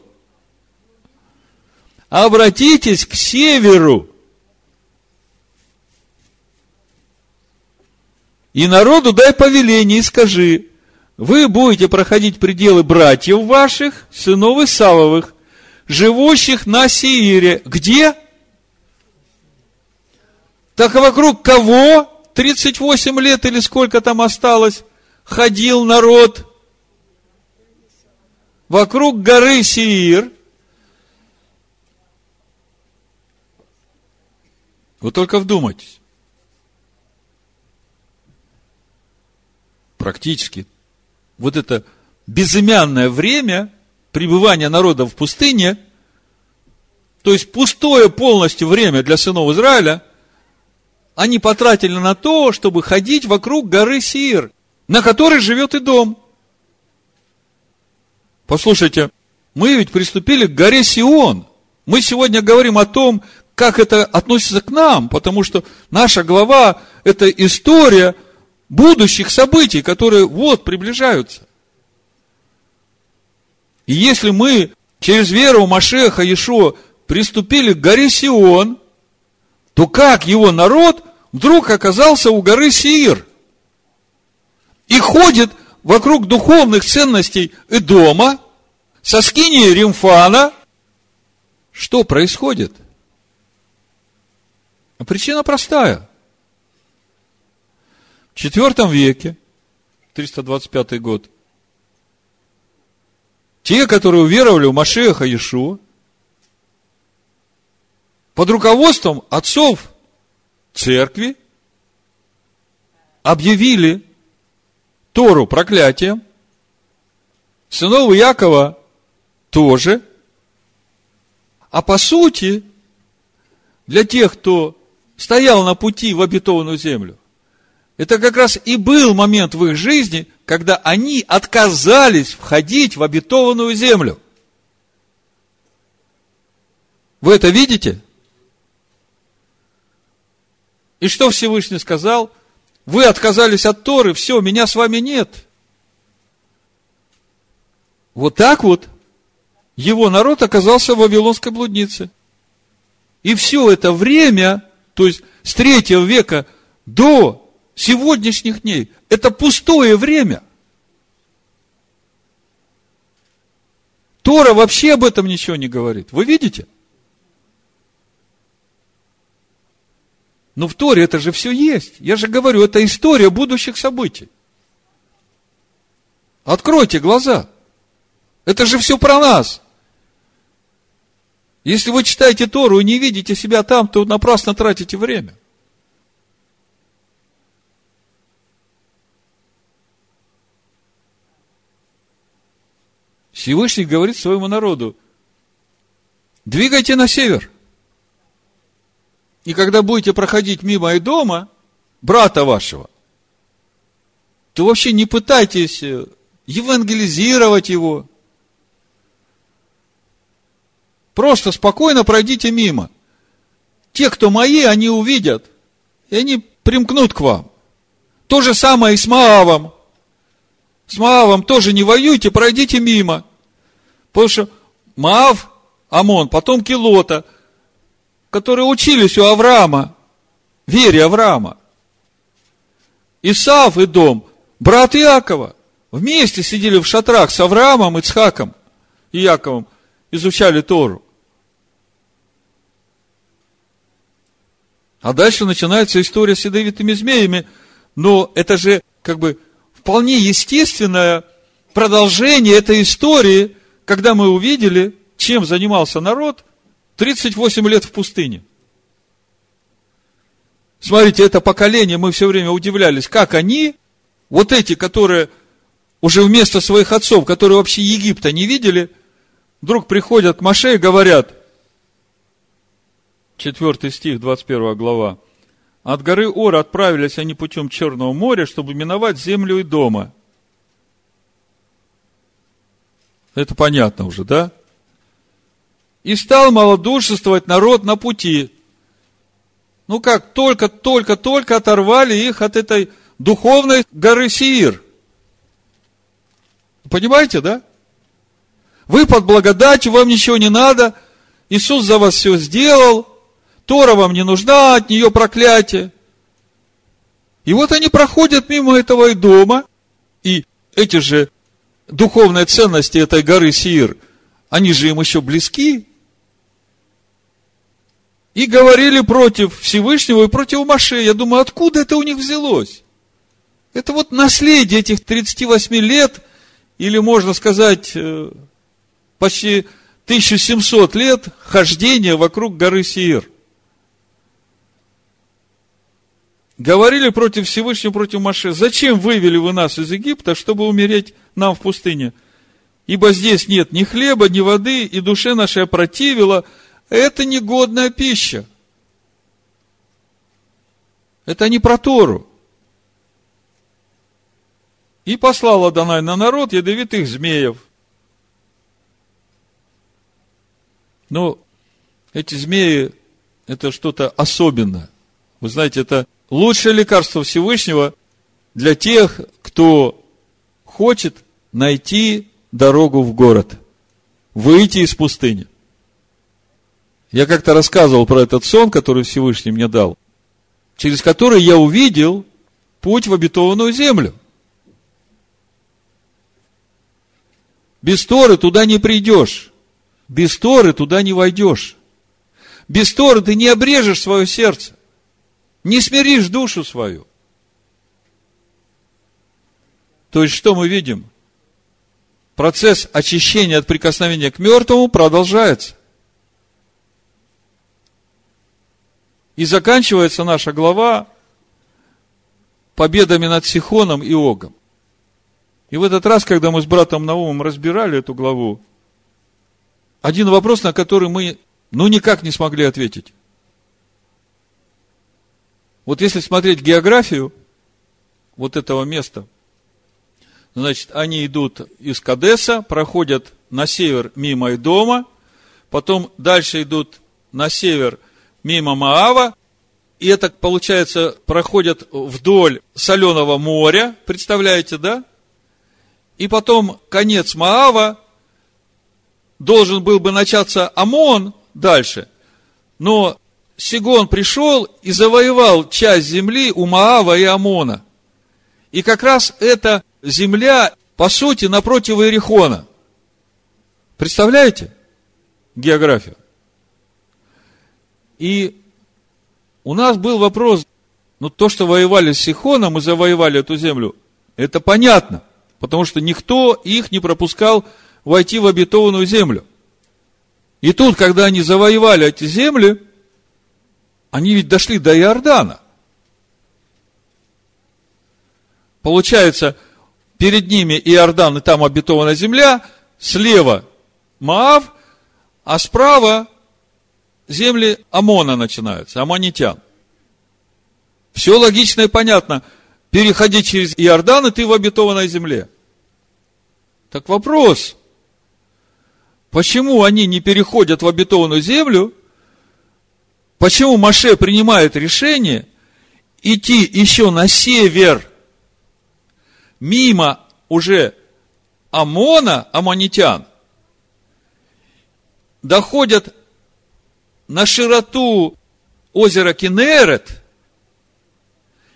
Обратитесь 2.10 3.06
к 3.06 3.14
северу. 3.14 4.10
И 8.54 8.68
народу 8.68 9.12
дай 9.12 9.34
повеление 9.34 10.00
и 10.00 10.04
скажи, 10.04 10.68
вы 11.18 11.50
будете 11.50 11.90
проходить 11.90 12.40
пределы 12.40 12.84
братьев 12.84 13.44
ваших, 13.46 14.08
сынов 14.12 14.64
Исавовых, 14.64 15.34
живущих 15.88 16.66
на 16.68 16.88
Сиире. 16.88 17.62
Где? 17.66 18.16
Так 20.76 20.94
вокруг 20.94 21.42
кого 21.42 22.13
38 22.34 23.20
лет 23.20 23.46
или 23.46 23.60
сколько 23.60 24.02
там 24.02 24.22
осталось, 24.22 24.84
ходил 25.24 25.86
народ? 25.86 26.50
Вокруг 28.70 29.22
горы 29.22 29.62
Сиир. 29.64 30.32
Вы 35.00 35.12
только 35.12 35.40
вдумайтесь. 35.40 36.00
Практически 39.98 40.66
вот 41.38 41.56
это 41.56 41.84
безымянное 42.26 43.10
время 43.10 43.72
пребывания 44.12 44.70
народа 44.70 45.06
в 45.06 45.14
пустыне, 45.14 45.78
то 47.22 47.32
есть 47.32 47.52
пустое 47.52 48.10
полностью 48.10 48.68
время 48.68 49.04
для 49.04 49.18
сынов 49.18 49.54
Израиля, 49.54 50.04
они 51.16 51.40
потратили 51.40 51.94
на 51.94 52.16
то, 52.16 52.52
чтобы 52.52 52.82
ходить 52.82 53.26
вокруг 53.26 53.70
горы 53.70 54.02
Сир, 54.02 54.52
на 54.88 55.02
которой 55.02 55.40
живет 55.40 55.76
и 55.76 55.80
дом. 55.80 56.18
Послушайте, 58.48 59.10
мы 59.54 59.76
ведь 59.76 59.92
приступили 59.92 60.48
к 60.48 60.56
горе 60.56 60.84
Сион. 60.84 61.48
Мы 61.86 62.02
сегодня 62.02 62.42
говорим 62.42 62.78
о 62.78 62.86
том, 62.86 63.22
как 63.56 63.80
это 63.80 64.04
относится 64.06 64.62
к 64.62 64.72
нам, 64.72 65.10
потому 65.10 65.44
что 65.44 65.64
наша 65.92 66.24
глава– 66.24 66.82
это 67.04 67.30
история 67.30 68.16
будущих 68.70 69.30
событий, 69.30 69.82
которые 69.82 70.28
вот 70.28 70.64
приближаются. 70.64 71.42
И 73.86 73.94
если 73.94 74.32
мы 74.32 74.72
через 75.00 75.30
веру 75.30 75.68
Машеха 75.68 76.24
Иешуа 76.24 76.74
приступили 77.06 77.74
к 77.74 77.80
горе 77.80 78.10
Сион, 78.10 78.80
то 79.74 79.88
как 79.88 80.28
его 80.28 80.52
народ 80.52 81.04
вдруг 81.32 81.70
оказался 81.70 82.32
у 82.32 82.42
горы 82.42 82.72
Сиир? 82.72 83.26
И 84.88 85.00
ходит 85.00 85.52
вокруг 85.84 86.28
духовных 86.28 86.86
ценностей 86.86 87.54
Эдома, 87.70 88.40
со 89.02 89.22
скинии 89.22 89.70
Римфана. 89.70 90.54
Что 91.72 92.04
происходит? 92.04 92.74
Причина 95.06 95.44
простая– 95.44 96.10
в 98.34 98.44
IV 98.44 98.92
веке, 98.92 99.38
325 100.14 101.02
год, 101.02 101.30
те, 103.62 103.88
которые 103.88 104.24
уверовали 104.24 104.66
в 104.66 104.74
Машеха 104.74 105.26
Иешуа, 105.26 105.78
под 108.34 108.50
руководством 108.50 109.24
отцов 109.30 109.92
церкви 110.74 111.36
объявили 113.22 114.04
Тору 115.12 115.46
проклятием, 115.46 116.24
сынов 117.70 118.14
Якова 118.14 118.80
тоже, 119.52 120.02
а 121.70 121.82
по 121.84 121.98
сути, 121.98 122.64
для 123.86 124.04
тех, 124.04 124.34
кто 124.34 124.76
стоял 125.18 125.64
на 125.64 125.76
пути 125.76 126.14
в 126.14 126.22
обетованную 126.22 126.78
землю, 126.78 127.18
это 127.98 128.18
как 128.18 128.36
раз 128.36 128.58
и 128.66 128.76
был 128.76 129.14
момент 129.14 129.54
в 129.54 129.64
их 129.68 129.78
жизни, 129.78 130.28
когда 130.46 130.78
они 130.78 131.24
отказались 131.28 132.34
входить 132.34 132.98
в 132.98 133.04
обетованную 133.04 133.76
землю. 133.76 134.20
Вы 137.22 137.36
это 137.36 137.50
видите? 137.50 138.02
И 141.04 141.10
что 141.10 141.32
Всевышний 141.32 141.80
сказал? 141.80 142.32
Вы 142.86 143.04
отказались 143.04 143.66
от 143.66 143.84
Торы, 143.84 144.14
все, 144.14 144.40
меня 144.40 144.66
с 144.66 144.74
вами 144.74 145.00
нет. 145.00 145.46
Вот 148.14 148.36
так 148.36 148.64
вот 148.64 148.88
его 149.76 150.10
народ 150.10 150.42
оказался 150.44 150.96
в 150.96 151.00
Вавилонской 151.00 151.52
блуднице. 151.52 152.10
И 153.22 153.36
все 153.36 153.70
это 153.70 153.92
время, 153.92 154.64
то 154.94 155.06
есть 155.06 155.24
с 155.42 155.54
третьего 155.54 156.06
века 156.06 156.46
до 156.86 157.54
сегодняшних 157.76 158.62
дней. 158.62 158.90
Это 159.10 159.30
пустое 159.30 159.98
время. 159.98 160.42
Тора 164.22 164.54
вообще 164.54 164.94
об 164.94 165.04
этом 165.04 165.26
ничего 165.28 165.58
не 165.58 165.68
говорит. 165.68 166.14
Вы 166.14 166.24
видите? 166.24 166.66
Но 170.56 170.68
в 170.68 170.76
Торе 170.76 171.04
это 171.04 171.20
же 171.20 171.32
все 171.32 171.52
есть. 171.52 171.96
Я 172.00 172.16
же 172.16 172.28
говорю, 172.28 172.64
это 172.64 172.84
история 172.86 173.30
будущих 173.30 173.78
событий. 173.78 174.30
Откройте 176.44 177.00
глаза. 177.00 177.50
Это 178.46 178.66
же 178.66 178.78
все 178.78 178.98
про 178.98 179.20
нас. 179.20 179.62
Если 181.64 181.92
вы 181.92 182.04
читаете 182.04 182.48
Тору 182.48 182.80
и 182.80 182.84
не 182.84 183.00
видите 183.00 183.36
себя 183.36 183.64
там, 183.64 183.88
то 183.88 184.04
напрасно 184.04 184.54
тратите 184.54 184.98
время. 184.98 185.36
Всевышний 193.32 193.86
говорит 193.86 194.16
своему 194.16 194.48
народу, 194.48 194.96
двигайте 196.46 196.96
на 196.96 197.08
север. 197.08 197.50
И 199.46 199.54
когда 199.54 199.82
будете 199.82 200.14
проходить 200.14 200.64
мимо 200.64 200.96
и 200.96 201.00
дома, 201.00 201.50
брата 202.02 202.46
вашего, 202.46 202.90
то 204.54 204.66
вообще 204.66 204.94
не 204.94 205.06
пытайтесь 205.06 205.84
э, 205.84 206.06
евангелизировать 206.46 207.70
его. 207.70 208.08
Просто 211.14 211.52
спокойно 211.52 212.04
пройдите 212.04 212.52
мимо. 212.52 212.90
Те, 213.92 214.10
кто 214.10 214.30
мои, 214.30 214.64
они 214.64 214.90
увидят, 214.90 215.46
и 216.10 216.16
они 216.16 216.38
примкнут 216.64 217.14
к 217.14 217.22
вам. 217.22 217.52
То 218.28 218.42
же 218.42 218.54
самое 218.54 218.96
и 218.96 218.98
с 218.98 219.06
Маавом. 219.06 219.74
С 220.88 220.98
Маавом 220.98 221.44
тоже 221.44 221.74
не 221.74 221.84
воюйте, 221.84 222.32
пройдите 222.32 222.80
мимо. 222.80 223.26
Потому 224.12 224.28
что 224.28 224.50
Маав, 224.96 225.52
Амон, 225.90 226.30
потом 226.30 226.64
Килота, 226.64 227.26
которые 228.34 228.66
учились 228.66 229.16
у 229.20 229.26
Авраама, 229.26 229.96
вере 230.66 231.04
Авраама. 231.04 231.58
Исав 233.22 233.78
и 233.78 233.86
дом, 233.86 234.28
брат 234.60 234.96
Иакова, 234.96 235.56
вместе 235.92 236.42
сидели 236.42 236.80
в 236.80 236.88
шатрах 236.88 237.30
с 237.30 237.40
Авраамом, 237.40 238.00
Ицхаком 238.00 238.56
и 239.12 239.20
Яковом, 239.20 239.68
изучали 240.10 240.62
Тору. 240.62 241.04
А 245.02 245.14
дальше 245.14 245.46
начинается 245.46 246.02
история 246.02 246.36
с 246.36 246.44
ядовитыми 246.44 246.94
змеями, 246.94 247.48
но 247.96 248.32
это 248.34 248.58
же 248.58 248.82
как 249.04 249.20
бы 249.20 249.38
вполне 249.76 250.18
естественное 250.18 251.24
продолжение 251.76 252.58
этой 252.58 252.82
истории, 252.82 253.56
когда 253.86 254.16
мы 254.16 254.30
увидели, 254.30 254.96
чем 255.18 255.46
занимался 255.46 256.00
народ 256.00 256.44
38 256.98 257.68
лет 257.68 257.86
в 257.86 257.92
пустыне. 257.92 258.44
Смотрите, 260.80 261.24
это 261.26 261.40
поколение, 261.40 261.98
мы 261.98 262.12
все 262.12 262.28
время 262.28 262.52
удивлялись, 262.52 263.08
как 263.08 263.34
они, 263.34 263.76
вот 264.30 264.52
эти, 264.52 264.76
которые 264.76 265.30
уже 266.02 266.24
вместо 266.24 266.60
своих 266.60 266.92
отцов, 266.92 267.26
которые 267.26 267.58
вообще 267.58 267.82
Египта 267.82 268.32
не 268.34 268.46
видели, 268.46 268.90
вдруг 269.62 269.88
приходят 269.88 270.40
к 270.40 270.42
Маше 270.42 270.76
и 270.76 270.78
говорят, 270.78 271.34
4 273.38 273.92
стих, 273.92 274.20
21 274.20 274.76
глава. 274.76 275.18
От 275.84 276.02
горы 276.02 276.30
Ора 276.30 276.60
отправились 276.60 277.18
они 277.18 277.34
путем 277.34 277.70
Черного 277.70 278.14
моря, 278.14 278.46
чтобы 278.46 278.74
миновать 278.74 279.18
землю 279.18 279.60
и 279.60 279.64
дома. 279.64 280.14
Это 283.36 283.56
понятно 283.56 284.06
уже, 284.06 284.24
да? 284.24 284.52
И 286.04 286.16
стал 286.16 286.52
малодушествовать 286.52 287.48
народ 287.48 287.84
на 287.84 287.96
пути. 287.96 288.52
Ну 289.88 290.00
как, 290.00 290.34
только, 290.34 290.70
только, 290.70 291.16
только 291.16 291.56
оторвали 291.56 292.16
их 292.16 292.42
от 292.42 292.56
этой 292.56 292.90
духовной 293.20 293.86
горы 293.92 294.30
Сиир. 294.30 294.82
Понимаете, 296.90 297.42
да? 297.42 297.62
Вы 298.88 299.06
под 299.06 299.26
благодатью, 299.26 299.92
вам 299.92 300.08
ничего 300.08 300.38
не 300.38 300.50
надо. 300.50 300.94
Иисус 301.50 301.86
за 301.86 301.98
вас 301.98 302.16
все 302.16 302.38
сделал. 302.38 303.08
Тора 303.66 303.96
вам 303.96 304.14
не 304.14 304.24
нужна, 304.24 304.76
от 304.76 304.90
нее 304.90 305.10
проклятие. 305.10 305.92
И 307.46 307.54
вот 307.54 307.72
они 307.72 307.88
проходят 307.88 308.50
мимо 308.50 308.78
этого 308.78 309.10
и 309.10 309.16
дома, 309.16 309.66
и 310.24 310.46
эти 310.76 310.98
же 310.98 311.30
духовные 311.88 312.46
ценности 312.46 312.98
этой 312.98 313.22
горы 313.22 313.52
Сиир, 313.52 313.98
они 314.50 314.74
же 314.74 314.90
им 314.90 315.00
еще 315.00 315.22
близки. 315.22 315.88
И 318.34 318.48
говорили 318.48 319.02
против 319.02 319.60
Всевышнего 319.60 320.24
и 320.24 320.28
против 320.28 320.66
Маше. 320.66 321.02
Я 321.02 321.14
думаю, 321.14 321.42
откуда 321.42 321.82
это 321.82 321.98
у 321.98 322.04
них 322.04 322.18
взялось? 322.18 322.84
Это 323.74 323.94
вот 323.94 324.12
наследие 324.12 324.80
этих 324.80 325.04
38 325.04 325.76
лет, 325.78 326.22
или 326.78 326.98
можно 326.98 327.34
сказать, 327.34 327.92
э, 327.96 328.32
почти 329.20 329.66
1700 330.06 330.96
лет 330.96 331.28
хождения 331.40 332.16
вокруг 332.16 332.58
горы 332.58 332.84
Сиир. 332.84 333.30
говорили 336.58 337.10
против 337.10 337.48
Всевышнего, 337.48 337.92
против 337.92 338.22
Маше, 338.22 338.54
зачем 338.54 339.00
вывели 339.00 339.38
вы 339.38 339.54
нас 339.54 339.78
из 339.78 339.92
Египта, 339.92 340.36
чтобы 340.36 340.68
умереть 340.68 341.14
нам 341.36 341.56
в 341.56 341.60
пустыне? 341.60 342.14
Ибо 342.88 343.14
здесь 343.14 343.48
нет 343.48 343.72
ни 343.72 343.84
хлеба, 343.84 344.28
ни 344.30 344.42
воды, 344.42 344.86
и 344.86 345.00
душе 345.00 345.36
нашей 345.36 345.64
опротивила. 345.64 346.44
Это 346.94 347.26
негодная 347.26 347.90
пища. 347.90 348.46
Это 351.26 351.50
не 351.50 351.58
про 351.58 351.80
Тору. 351.80 352.28
И 355.04 355.18
послала 355.18 355.72
Данай 355.72 356.04
на 356.04 356.16
народ 356.16 356.54
ядовитых 356.54 357.08
змеев. 357.08 357.58
Но 361.10 361.40
эти 362.14 362.36
змеи, 362.36 362.94
это 363.48 363.72
что-то 363.72 364.10
особенное. 364.10 364.92
Вы 365.40 365.50
знаете, 365.50 365.82
это 365.82 366.06
лучшее 366.30 366.76
лекарство 366.76 367.24
Всевышнего 367.24 367.96
для 368.54 368.76
тех, 368.76 369.20
кто 369.42 370.00
хочет 370.64 371.24
найти 371.54 372.30
дорогу 372.52 373.02
в 373.02 373.16
город, 373.16 373.60
выйти 374.36 374.84
из 374.86 374.94
пустыни. 374.94 375.48
Я 377.14 377.26
как-то 377.26 377.54
рассказывал 377.54 378.06
про 378.06 378.24
этот 378.24 378.44
сон, 378.44 378.70
который 378.70 379.04
Всевышний 379.04 379.54
мне 379.54 379.70
дал, 379.70 379.98
через 380.76 381.02
который 381.02 381.42
я 381.42 381.56
увидел 381.56 382.26
путь 382.82 383.08
в 383.08 383.14
обетованную 383.14 383.72
землю. 383.72 384.14
Без 387.82 388.06
Торы 388.06 388.36
туда 388.36 388.66
не 388.66 388.78
придешь. 388.80 389.54
Без 390.10 390.38
Торы 390.38 390.74
туда 390.74 391.02
не 391.02 391.14
войдешь. 391.14 391.78
Без 392.68 392.94
Торы 392.94 393.22
ты 393.22 393.36
не 393.36 393.48
обрежешь 393.48 394.02
свое 394.02 394.28
сердце 394.28 394.74
не 395.64 395.82
смиришь 395.82 396.28
душу 396.28 396.64
свою. 396.64 397.08
То 400.12 400.24
есть, 400.24 400.36
что 400.36 400.54
мы 400.54 400.68
видим? 400.68 401.10
Процесс 402.36 402.88
очищения 402.92 403.58
от 403.58 403.68
прикосновения 403.68 404.32
к 404.32 404.40
мертвому 404.40 404.88
продолжается. 404.88 405.76
И 409.36 409.46
заканчивается 409.46 410.24
наша 410.24 410.54
глава 410.54 411.08
победами 412.76 413.28
над 413.28 413.46
Сихоном 413.46 414.04
и 414.04 414.14
Огом. 414.14 414.56
И 415.70 415.78
в 415.78 415.84
этот 415.84 416.06
раз, 416.06 416.24
когда 416.24 416.52
мы 416.52 416.62
с 416.62 416.66
братом 416.66 417.06
Наумом 417.06 417.42
разбирали 417.42 417.98
эту 417.98 418.14
главу, 418.14 418.62
один 420.02 420.30
вопрос, 420.30 420.62
на 420.64 420.74
который 420.74 421.10
мы 421.10 421.40
ну 421.72 421.88
никак 421.88 422.22
не 422.22 422.30
смогли 422.30 422.66
ответить. 422.66 423.14
Вот 425.86 426.02
если 426.02 426.20
смотреть 426.20 426.62
географию 426.62 427.34
вот 428.36 428.56
этого 428.56 428.84
места, 428.84 429.26
значит, 430.54 430.92
они 430.94 431.26
идут 431.26 431.62
из 431.80 432.00
Кадеса, 432.00 432.62
проходят 432.62 433.34
на 433.50 433.66
север 433.66 434.12
мимо 434.16 434.56
дома, 434.58 435.06
потом 435.70 436.12
дальше 436.18 436.62
идут 436.62 437.00
на 437.32 437.50
север 437.50 437.98
мимо 438.44 438.76
Маава, 438.76 439.36
и 440.00 440.08
это, 440.08 440.30
получается, 440.30 441.16
проходят 441.26 441.88
вдоль 441.92 442.62
соленого 442.74 443.38
моря, 443.38 443.96
представляете, 444.06 444.78
да? 444.78 445.04
И 446.18 446.28
потом 446.28 446.80
конец 446.90 447.36
Маава, 447.36 448.00
должен 449.40 449.84
был 449.84 450.00
бы 450.00 450.12
начаться 450.12 450.70
Амон 450.76 451.34
дальше, 451.54 452.08
но 452.80 453.18
Сигон 453.58 454.08
пришел 454.08 454.66
и 454.82 454.92
завоевал 454.92 455.70
часть 455.70 456.08
земли 456.08 456.52
у 456.52 456.66
Маава 456.66 457.18
и 457.18 457.24
Амона. 457.24 457.84
И 458.72 458.82
как 458.82 459.04
раз 459.04 459.34
эта 459.40 459.84
земля, 460.02 460.74
по 460.96 461.08
сути, 461.10 461.46
напротив 461.46 461.98
Иерихона. 462.00 462.66
Представляете 463.98 464.74
географию? 465.56 466.18
И 468.18 468.62
у 469.64 469.74
нас 469.74 469.98
был 469.98 470.18
вопрос, 470.18 470.66
ну 471.20 471.30
то, 471.30 471.50
что 471.50 471.66
воевали 471.68 472.12
с 472.12 472.20
Сихоном 472.20 472.78
и 472.78 472.82
завоевали 472.82 473.40
эту 473.40 473.56
землю, 473.56 473.96
это 474.36 474.60
понятно, 474.60 475.24
потому 475.60 475.86
что 475.86 476.02
никто 476.02 476.54
их 476.54 476.92
не 476.92 477.00
пропускал 477.00 477.66
войти 478.04 478.40
в 478.40 478.48
обетованную 478.48 479.06
землю. 479.06 479.46
И 480.62 480.74
тут, 480.74 480.96
когда 480.96 481.26
они 481.26 481.42
завоевали 481.42 482.08
эти 482.08 482.26
земли, 482.26 482.82
они 484.12 484.36
ведь 484.36 484.48
дошли 484.48 484.80
до 484.80 484.98
Иордана. 484.98 485.60
Получается, 488.82 489.58
перед 490.18 490.48
ними 490.48 490.74
Иордан, 490.76 491.38
и 491.38 491.42
там 491.42 491.64
обетованная 491.64 492.16
земля, 492.16 492.62
слева 493.00 493.66
Маав, 494.20 494.72
а 495.44 495.58
справа 495.58 496.28
земли 497.28 497.80
Амона 497.92 498.36
начинаются, 498.36 499.02
амонитян. 499.02 499.60
Все 501.14 501.38
логично 501.38 501.82
и 501.82 501.88
понятно. 501.88 502.44
Переходи 502.90 503.44
через 503.44 503.74
Иордан, 503.78 504.28
и 504.28 504.32
ты 504.32 504.46
в 504.46 504.54
обетованной 504.54 505.08
земле. 505.08 505.50
Так 506.90 507.10
вопрос, 507.10 507.76
почему 509.32 509.84
они 509.84 510.06
не 510.06 510.20
переходят 510.20 510.82
в 510.82 510.88
обетованную 510.88 511.42
землю, 511.42 511.94
Почему 513.44 513.76
Маше 513.76 514.16
принимает 514.16 514.78
решение 514.78 515.46
идти 516.22 516.64
еще 516.64 517.12
на 517.12 517.28
север, 517.28 518.10
мимо 519.60 520.22
уже 520.48 520.96
Амона, 521.70 522.48
амонитян, 522.54 523.28
доходят 525.42 526.16
на 527.28 527.46
широту 527.46 528.38
озера 528.92 529.34
Кенерет, 529.34 530.22